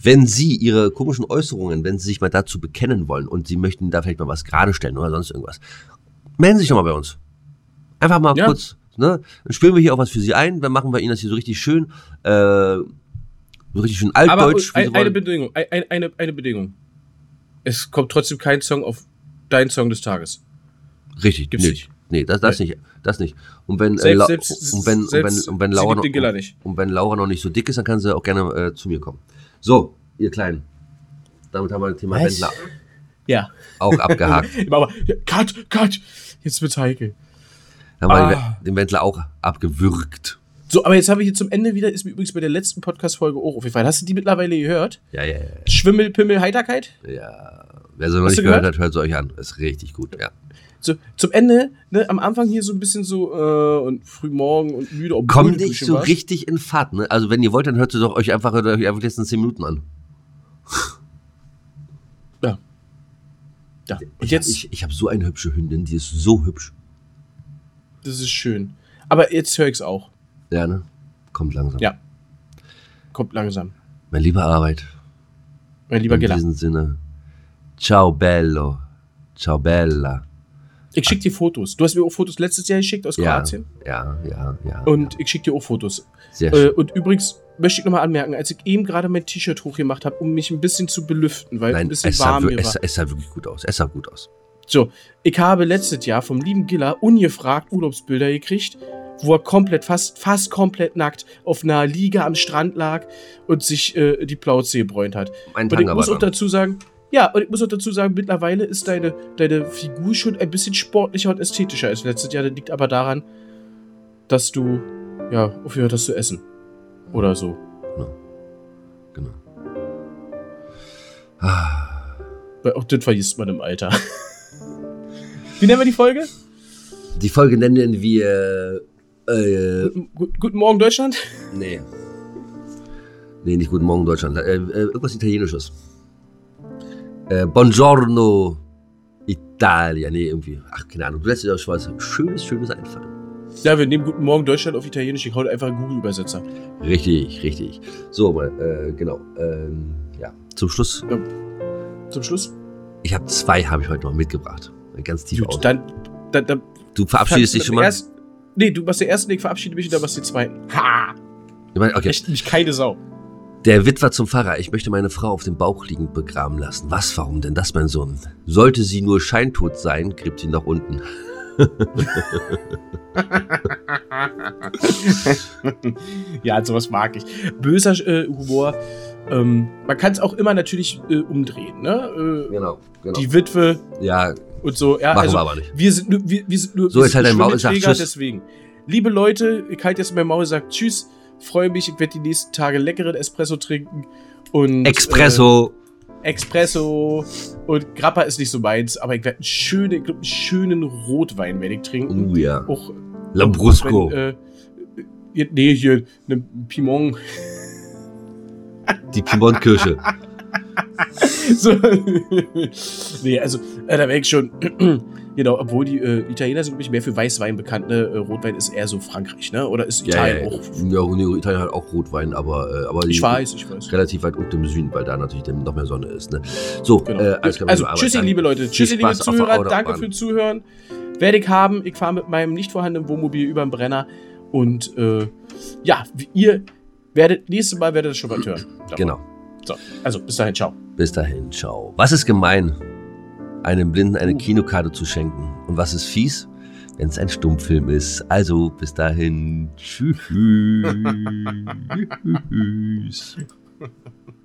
Wenn 0.01 0.27
Sie 0.27 0.55
Ihre 0.57 0.91
komischen 0.91 1.25
Äußerungen, 1.25 1.83
wenn 1.83 1.97
Sie 1.97 2.05
sich 2.07 2.19
mal 2.19 2.29
dazu 2.29 2.59
bekennen 2.59 3.07
wollen 3.07 3.27
und 3.27 3.47
Sie 3.47 3.55
möchten 3.55 3.89
da 3.89 4.01
vielleicht 4.01 4.19
mal 4.19 4.27
was 4.27 4.43
gerade 4.43 4.73
stellen 4.73 4.97
oder 4.97 5.09
sonst 5.09 5.31
irgendwas, 5.31 5.59
melden 6.37 6.57
Sie 6.57 6.63
sich 6.63 6.69
doch 6.69 6.75
mal 6.75 6.81
bei 6.83 6.91
uns. 6.91 7.17
Einfach 7.99 8.19
mal 8.19 8.35
Ja. 8.37 8.45
kurz, 8.47 8.75
ne? 8.97 9.21
Dann 9.45 9.53
spielen 9.53 9.75
wir 9.75 9.81
hier 9.81 9.93
auch 9.93 9.97
was 9.97 10.09
für 10.09 10.19
Sie 10.19 10.33
ein, 10.33 10.59
dann 10.59 10.73
machen 10.73 10.91
wir 10.91 10.99
Ihnen 10.99 11.11
das 11.11 11.21
hier 11.21 11.29
so 11.29 11.35
richtig 11.35 11.57
schön, 11.59 11.91
äh, 12.23 12.77
richtig 13.81 13.97
schön 13.99 14.11
Aber 14.15 14.43
altdeutsch. 14.43 14.71
Sie 14.73 14.75
eine 14.75 14.93
wollen. 14.93 15.13
Bedingung, 15.13 15.51
ein, 15.55 15.65
ein- 15.71 15.83
eine, 15.91 16.11
eine 16.17 16.33
Bedingung. 16.33 16.73
Es 17.63 17.89
kommt 17.89 18.11
trotzdem 18.11 18.37
kein 18.37 18.61
Song 18.61 18.83
auf 18.83 19.05
deinen 19.49 19.69
Song 19.69 19.89
des 19.89 20.01
Tages. 20.01 20.43
Richtig, 21.23 21.49
Gibt's 21.49 21.65
nee, 21.65 21.71
nicht. 21.71 21.89
Nee, 22.09 22.23
das, 22.25 22.41
das 22.41 22.59
nicht. 22.59 22.77
Das 23.01 23.19
nicht. 23.19 23.35
Und 23.65 23.79
wenn, 23.79 23.95
äh, 23.95 23.97
Selbst- 24.01 24.19
La- 24.19 24.25
selbst- 24.27 24.73
und 24.73 24.85
wenn, 24.85 24.99
und 25.01 25.09
selbst 25.09 25.47
wenn, 25.47 25.53
und 25.53 25.59
wenn 25.59 25.71
Laura 25.71 25.95
noch, 25.95 26.03
nicht. 26.33 26.55
und 26.63 26.77
wenn 26.77 26.89
Laura 26.89 27.15
noch 27.15 27.27
nicht 27.27 27.41
so 27.41 27.49
dick 27.49 27.69
ist, 27.69 27.77
dann 27.77 27.85
kann 27.85 27.99
sie 27.99 28.15
auch 28.15 28.23
gerne 28.23 28.41
äh, 28.53 28.73
zu 28.73 28.87
mir 28.89 28.99
kommen. 28.99 29.19
So, 29.61 29.95
ihr 30.17 30.29
Kleinen. 30.31 30.63
Damit 31.51 31.71
haben 31.71 31.81
wir 31.81 31.91
das 31.91 31.99
Thema 32.01 32.15
Was? 32.17 32.23
Wendler 32.41 32.51
Ja. 33.27 33.49
auch 33.79 33.97
abgehakt. 33.99 34.49
Aber, 34.71 34.91
cut, 35.25 35.69
cut. 35.69 35.99
Jetzt 36.43 36.61
wird's 36.61 36.77
heikel. 36.77 37.15
Haben 38.01 38.09
wir 38.09 38.15
Ah. 38.37 38.57
den- 38.59 38.65
den 38.65 38.75
Wendler 38.75 39.01
auch 39.03 39.19
abgewürgt. 39.41 40.39
So, 40.73 40.83
aber 40.85 40.95
jetzt 40.95 41.07
habe 41.07 41.21
ich 41.21 41.27
hier 41.27 41.33
zum 41.35 41.51
Ende 41.51 41.75
wieder, 41.75 41.91
ist 41.93 42.03
mir 42.03 42.09
übrigens 42.13 42.31
bei 42.31 42.39
der 42.39 42.49
letzten 42.49 42.81
Podcast-Folge 42.81 43.37
auch 43.37 43.57
aufgefallen. 43.57 43.85
Hast 43.85 44.01
du 44.01 44.07
die 44.07 44.15
mittlerweile 44.15 44.57
gehört? 44.59 45.01
Ja, 45.11 45.23
ja, 45.23 45.37
Schwimmel, 45.69 46.09
Pimmel, 46.09 46.39
Heiterkeit? 46.41 46.89
ja. 47.05 47.11
ja. 47.11 47.65
Wer 47.95 48.09
sie 48.09 48.17
noch 48.17 48.23
Hast 48.25 48.31
nicht 48.31 48.41
gehört, 48.43 48.61
gehört? 48.61 48.75
hat, 48.77 48.81
hört 48.81 48.93
sie 48.93 48.99
euch 49.01 49.15
an. 49.15 49.31
Ist 49.37 49.59
richtig 49.59 49.93
gut, 49.93 50.17
ja. 50.19 50.31
So, 50.79 50.95
zum 51.15 51.31
Ende, 51.31 51.69
ne, 51.91 52.09
am 52.09 52.17
Anfang 52.17 52.47
hier 52.49 52.63
so 52.63 52.73
ein 52.73 52.79
bisschen 52.79 53.03
so, 53.03 53.31
äh, 53.35 53.85
und 53.85 54.03
frühmorgen 54.03 54.73
und 54.73 54.91
müde. 54.93 55.15
obwohl 55.15 55.27
Kommt 55.27 55.57
nicht 55.59 55.85
so 55.85 55.93
warst. 55.93 56.07
richtig 56.07 56.47
in 56.47 56.57
Fahrt, 56.57 56.93
ne? 56.93 57.05
Also 57.11 57.29
wenn 57.29 57.43
ihr 57.43 57.51
wollt, 57.51 57.67
dann 57.67 57.75
hört 57.75 57.91
sie 57.91 57.99
doch 57.99 58.15
euch 58.15 58.33
einfach, 58.33 58.51
hört 58.53 58.65
euch 58.65 58.87
einfach 58.87 59.03
jetzt 59.03 59.19
in 59.19 59.25
10 59.25 59.39
Minuten 59.41 59.63
an. 59.63 59.83
Ja. 62.43 62.57
Ja. 63.89 63.97
Und 63.97 64.09
Ich, 64.21 64.31
jetzt, 64.31 64.49
ich, 64.49 64.73
ich 64.73 64.81
habe 64.81 64.91
so 64.91 65.07
eine 65.07 65.23
hübsche 65.27 65.55
Hündin, 65.55 65.85
die 65.85 65.97
ist 65.97 66.09
so 66.09 66.43
hübsch. 66.43 66.73
Das 68.03 68.19
ist 68.19 68.31
schön. 68.31 68.73
Aber 69.07 69.31
jetzt 69.31 69.55
höre 69.59 69.67
ich 69.67 69.75
es 69.75 69.81
auch. 69.83 70.09
Ja, 70.53 70.67
ne? 70.67 70.83
Kommt 71.31 71.53
langsam. 71.55 71.79
Ja. 71.79 71.97
Kommt 73.11 73.33
langsam. 73.33 73.71
Mein 74.11 74.21
lieber 74.21 74.43
Arbeit. 74.43 74.85
Mein 75.89 76.01
lieber 76.01 76.15
In 76.15 76.21
Giller. 76.21 76.35
diesem 76.35 76.53
Sinne. 76.53 76.97
Ciao 77.77 78.11
bello. 78.11 78.77
Ciao 79.35 79.57
bella. 79.57 80.23
Ich 80.93 81.07
schicke 81.07 81.21
dir 81.21 81.31
Fotos. 81.31 81.75
Du 81.75 81.83
hast 81.83 81.95
mir 81.95 82.03
auch 82.03 82.11
Fotos 82.11 82.37
letztes 82.37 82.67
Jahr 82.67 82.77
geschickt 82.79 83.07
aus 83.07 83.17
Ja, 83.17 83.23
Kroatien. 83.37 83.65
ja, 83.85 84.15
ja, 84.29 84.57
ja. 84.63 84.81
Und 84.83 85.13
ja. 85.13 85.19
ich 85.19 85.27
schicke 85.29 85.45
dir 85.45 85.53
auch 85.57 85.63
Fotos. 85.63 86.07
Sehr 86.31 86.53
Äh, 86.53 86.55
schön. 86.55 86.71
und 86.75 86.91
übrigens 86.91 87.41
möchte 87.57 87.81
ich 87.81 87.85
nochmal 87.85 88.01
anmerken, 88.01 88.35
als 88.35 88.51
ich 88.51 88.57
eben 88.65 88.83
gerade 88.83 89.09
mein 89.09 89.25
T-Shirt 89.25 89.63
hochgemacht 89.63 90.05
habe, 90.05 90.15
um 90.17 90.33
mich 90.33 90.51
ein 90.51 90.61
bisschen 90.61 90.87
zu 90.87 91.07
belüften, 91.07 91.59
weil 91.61 91.69
ein 91.73 91.81
Nein, 91.81 91.87
bisschen 91.89 92.11
es 92.11 92.17
sah, 92.17 92.25
warm 92.33 92.47
es, 92.49 92.57
war. 92.65 92.71
sah- 92.73 92.79
es 92.83 92.93
sah 92.93 93.09
wirklich 93.09 93.29
gut 93.31 93.47
aus. 93.47 93.63
Es 93.63 93.77
sah 93.77 93.85
gut 93.85 94.07
aus. 94.11 94.29
So, 94.67 94.91
ich 95.23 95.37
habe 95.39 95.65
letztes 95.65 96.05
Jahr 96.05 96.21
vom 96.21 96.39
lieben 96.39 96.67
Giller 96.67 97.01
ungefragt 97.01 97.71
Urlaubsbilder 97.71 98.29
gekriegt, 98.31 98.77
wo 99.23 99.33
er 99.33 99.39
komplett, 99.39 99.85
fast, 99.85 100.19
fast 100.19 100.51
komplett 100.51 100.95
nackt 100.95 101.25
auf 101.43 101.63
einer 101.63 101.85
Liege 101.85 102.23
am 102.23 102.35
Strand 102.35 102.75
lag 102.75 103.05
und 103.47 103.63
sich 103.63 103.95
äh, 103.95 104.25
die 104.25 104.35
Plauze 104.35 104.79
gebräunt 104.79 105.15
hat. 105.15 105.31
Mein 105.53 105.69
Und 105.71 105.79
ich 105.79 105.87
muss 105.87 106.09
auch 106.09 106.19
dazu 106.19 106.47
sagen, 106.47 106.79
ja, 107.11 107.31
und 107.31 107.43
ich 107.43 107.49
muss 107.49 107.61
auch 107.61 107.67
dazu 107.67 107.91
sagen, 107.91 108.13
mittlerweile 108.15 108.63
ist 108.63 108.87
deine, 108.87 109.13
deine 109.37 109.65
Figur 109.65 110.15
schon 110.15 110.35
ein 110.37 110.49
bisschen 110.49 110.73
sportlicher 110.73 111.29
und 111.29 111.39
ästhetischer 111.39 111.89
als 111.89 112.03
letztes 112.03 112.33
Jahr. 112.33 112.43
Das 112.43 112.53
liegt 112.53 112.71
aber 112.71 112.87
daran, 112.87 113.23
dass 114.27 114.51
du, 114.51 114.79
ja, 115.31 115.53
aufgehört 115.63 115.93
hast 115.93 116.05
zu 116.05 116.15
essen. 116.15 116.41
Oder 117.11 117.35
so. 117.35 117.55
Genau. 119.13 119.29
Ah, 121.39 122.15
Weil 122.63 122.73
auch 122.73 122.83
das 122.85 123.03
vergisst 123.03 123.37
man 123.37 123.49
im 123.49 123.61
Alter. 123.61 123.89
Wie 125.59 125.67
nennen 125.67 125.79
wir 125.79 125.85
die 125.85 125.91
Folge? 125.91 126.25
Die 127.21 127.29
Folge 127.29 127.57
nennen 127.57 128.01
wir. 128.01 128.81
Äh, 129.27 129.83
Guten, 129.89 130.09
gut- 130.15 130.39
guten 130.39 130.57
Morgen, 130.57 130.79
Deutschland. 130.79 131.15
nee. 131.53 131.79
Nee, 133.45 133.57
nicht 133.57 133.69
Guten 133.69 133.85
Morgen 133.85 134.05
Deutschland. 134.05 134.37
Äh, 134.37 134.55
äh, 134.55 134.57
irgendwas 134.57 135.15
Italienisches. 135.15 135.71
Äh, 137.29 137.45
Buongiorno 137.45 138.57
Italia. 139.27 140.09
Nee, 140.09 140.27
irgendwie. 140.29 140.61
Ach, 140.71 140.87
keine 140.87 141.07
Ahnung. 141.07 141.21
Du 141.21 141.27
lässt 141.27 141.43
dir 141.43 141.51
doch 141.51 141.57
schon 141.59 141.73
was 141.75 141.89
Schönes, 141.97 142.43
Schönes 142.45 142.69
einfallen. 142.71 143.07
Ja, 143.63 143.77
wir 143.77 143.85
nehmen 143.85 144.03
Guten 144.05 144.23
Morgen 144.23 144.45
Deutschland 144.45 144.77
auf 144.77 144.85
Italienisch. 144.85 145.25
Ich 145.25 145.35
hau 145.35 145.41
einfach 145.41 145.67
einen 145.67 145.77
Google-Übersetzer. 145.77 146.41
Richtig, 146.81 147.43
richtig. 147.43 147.81
So, 148.11 148.41
äh, 148.41 148.91
genau. 148.95 149.19
Ähm, 149.37 149.93
ja, 150.19 150.33
zum 150.55 150.69
Schluss. 150.69 151.05
Zum 152.09 152.23
Schluss. 152.23 152.53
Ich 153.03 153.13
habe 153.13 153.25
zwei, 153.25 153.63
habe 153.63 153.83
ich 153.83 153.89
heute 153.89 154.07
noch 154.07 154.13
mitgebracht. 154.13 154.71
Ganz 155.03 155.25
tief 155.25 155.45
aus. 155.45 155.55
Gut, 155.55 155.65
dann, 155.65 155.81
dann, 156.31 156.45
dann 156.45 156.61
Du 156.93 157.05
verabschiedest 157.05 157.55
dich 157.55 157.65
schon 157.65 157.75
mal? 157.75 157.83
Erst, 157.83 158.11
nee, 158.55 158.71
du 158.71 158.83
machst 158.83 159.01
den 159.01 159.09
ersten, 159.09 159.31
ich 159.31 159.41
verabschiede 159.41 159.75
mich 159.75 159.85
und 159.87 159.93
dann 159.93 160.01
machst 160.01 160.17
du 160.17 160.21
den 160.21 160.25
zweiten. 160.25 160.61
Ha! 160.73 161.15
Ich 161.73 161.79
meine, 161.79 161.95
okay. 161.95 162.09
Echt 162.09 162.29
mich 162.29 162.45
keine 162.45 162.71
Sau. 162.73 162.97
Der 163.65 163.85
Witwer 163.85 164.11
zum 164.11 164.27
Pfarrer. 164.27 164.59
Ich 164.59 164.71
möchte 164.71 164.89
meine 164.89 165.09
Frau 165.09 165.29
auf 165.29 165.43
dem 165.43 165.55
Bauch 165.57 165.85
liegend 165.87 166.13
begraben 166.13 166.57
lassen. 166.57 166.91
Was, 166.91 167.17
warum 167.17 167.39
denn 167.39 167.53
das, 167.53 167.73
mein 167.73 167.87
Sohn? 167.87 168.19
Sollte 168.45 168.83
sie 168.83 169.01
nur 169.01 169.21
scheintot 169.21 169.77
sein, 169.77 170.15
gräbt 170.15 170.41
sie 170.41 170.47
nach 170.47 170.65
unten. 170.65 171.01
ja, 176.43 176.65
sowas 176.65 176.89
mag 176.89 177.15
ich. 177.15 177.23
Böser 177.61 177.93
äh, 178.05 178.27
Humor. 178.27 178.75
Ähm, 179.29 179.69
man 179.87 179.97
kann 179.97 180.11
es 180.11 180.19
auch 180.19 180.33
immer 180.33 180.53
natürlich 180.53 180.99
äh, 181.09 181.19
umdrehen, 181.19 181.81
ne? 181.81 182.09
Äh, 182.17 182.49
Genau, 182.51 182.79
genau. 183.01 183.19
Die 183.19 183.31
Witwe 183.31 183.79
ja, 184.01 184.33
und 184.63 184.77
so. 184.77 184.99
Ja, 184.99 185.09
machen 185.13 185.19
also, 185.19 185.35
wir 185.35 185.41
aber 185.41 185.55
nicht. 185.55 185.71
Wir 185.75 185.91
sind 185.91 186.09
nur, 186.09 186.21
wir, 186.23 186.43
wir 186.47 186.59
sind 186.59 186.75
nur, 186.75 186.89
So, 186.89 187.01
wir 187.01 187.05
sind 187.05 187.15
halt 187.15 187.25
dein 187.27 187.37
nur 187.37 187.47
Maul, 187.47 187.59
sag 187.59 187.71
Schwimmelträger, 187.71 187.93
Tschüss. 187.93 188.13
deswegen. 188.13 188.41
Liebe 188.87 189.09
Leute, 189.09 189.65
ich 189.69 189.83
halte 189.83 190.01
jetzt 190.01 190.15
mein 190.15 190.27
Maul, 190.27 190.45
sagt 190.45 190.71
Tschüss, 190.71 191.09
freue 191.39 191.69
mich, 191.69 191.87
ich 191.87 191.99
werde 191.99 192.13
die 192.13 192.19
nächsten 192.19 192.51
Tage 192.51 192.77
leckeren 192.77 193.15
Espresso 193.15 193.57
trinken 193.57 194.07
und 194.51 194.85
Expresso. 194.85 195.73
Äh, 196.23 196.31
Espresso 196.31 197.25
und 197.67 197.95
Grappa 197.95 198.21
ist 198.21 198.39
nicht 198.39 198.49
so 198.49 198.59
meins, 198.59 198.97
aber 198.97 199.15
ich 199.15 199.23
werde 199.25 199.37
einen 199.37 199.43
schönen, 199.43 199.91
ich 199.91 200.03
glaub, 200.03 200.17
einen 200.17 200.23
schönen 200.23 200.83
Rotwein 200.83 201.59
werde 201.59 201.75
ich 201.75 201.81
trinken. 201.81 202.29
Uh, 202.29 202.35
ja. 202.35 202.65
Auch 202.67 202.93
Lambrusco. 203.33 204.09
wenn, 204.11 204.35
äh, 205.35 205.47
nee, 205.51 205.75
hier 205.75 206.03
eine 206.27 206.43
Pimon. 206.67 207.17
Die 209.13 209.21
Piemontkirche. 209.21 209.97
so. 211.55 211.71
nee, 213.23 213.39
also 213.39 213.59
äh, 213.87 213.97
da 213.97 214.07
wäre 214.07 214.19
ich 214.19 214.27
schon. 214.27 214.51
genau, 215.35 215.59
obwohl 215.59 215.85
die 215.85 215.99
äh, 215.99 216.29
Italiener 216.29 216.63
sind, 216.63 216.73
glaube 216.73 216.83
ich, 216.83 216.89
mehr 216.91 217.01
für 217.01 217.15
Weißwein 217.15 217.55
bekannt. 217.55 217.87
Ne? 217.87 218.11
Äh, 218.13 218.17
Rotwein 218.17 218.55
ist 218.55 218.69
eher 218.69 218.87
so 218.87 218.99
Frankreich, 218.99 219.51
ne? 219.51 219.67
Oder 219.67 219.85
ist 219.85 220.05
ja, 220.05 220.15
ja, 220.15 220.35
Italien 220.35 220.51
ja. 220.51 220.57
auch? 220.57 221.09
ja, 221.09 221.15
nee, 221.15 221.37
Italien 221.37 221.61
hat 221.61 221.73
auch 221.73 221.93
Rotwein, 221.93 222.33
aber, 222.33 222.69
äh, 222.69 222.87
aber 222.87 223.07
Ich 223.07 223.21
weiß, 223.21 223.53
ich 223.55 223.69
weiß. 223.69 223.91
relativ 223.91 224.23
weit 224.23 224.35
unten 224.35 224.57
im 224.57 224.67
Süden, 224.67 224.89
weil 224.93 225.03
da 225.03 225.17
natürlich 225.17 225.43
dann 225.43 225.63
noch 225.63 225.75
mehr 225.75 225.85
Sonne 225.85 226.07
ist. 226.07 226.31
Ne? 226.31 226.41
So, 226.83 226.97
Genau. 226.99 227.21
äh, 227.21 227.37
also, 227.41 227.85
tschüssi, 227.95 228.19
liebe 228.19 228.41
Leute. 228.41 228.69
Tschüssi, 228.69 228.95
liebe 228.95 229.13
Zuhörer. 229.13 229.63
Danke 229.65 229.95
fürs 229.95 230.15
Zuhören. 230.15 230.63
Werde 231.19 231.37
ich 231.37 231.47
haben. 231.47 231.85
Ich 231.85 231.95
fahre 231.95 232.13
mit 232.13 232.27
meinem 232.29 232.53
nicht 232.53 232.71
vorhandenen 232.71 233.07
Wohnmobil 233.07 233.47
über 233.47 233.63
den 233.63 233.71
Brenner. 233.71 234.07
Und 234.51 234.95
äh, 234.97 235.27
ja, 235.83 236.03
ihr 236.33 236.63
werdet, 237.13 237.49
nächstes 237.49 237.79
Mal 237.79 237.93
werdet 237.93 238.11
ihr 238.11 238.15
schon 238.15 238.29
was 238.29 238.45
hören. 238.45 238.65
dann. 238.87 238.95
Genau. 238.95 239.32
So, 239.65 239.75
also 240.03 240.19
bis 240.19 240.37
dahin, 240.37 240.53
ciao. 240.53 240.73
Bis 240.95 241.11
dahin, 241.11 241.51
ciao. 241.51 241.93
Was 241.97 242.11
ist 242.11 242.25
gemein, 242.25 242.75
einem 243.63 243.91
Blinden 243.91 244.17
eine 244.17 244.33
Uh. 244.33 244.37
Kinokarte 244.37 244.91
zu 244.91 245.05
schenken? 245.05 245.53
Und 245.67 245.77
was 245.77 245.93
ist 245.93 246.05
fies, 246.05 246.47
wenn 246.97 247.09
es 247.09 247.17
ein 247.17 247.29
Stummfilm 247.29 247.89
ist? 247.89 248.21
Also, 248.29 248.69
bis 248.69 248.93
dahin, 248.93 249.69
tschüss. 249.75 250.17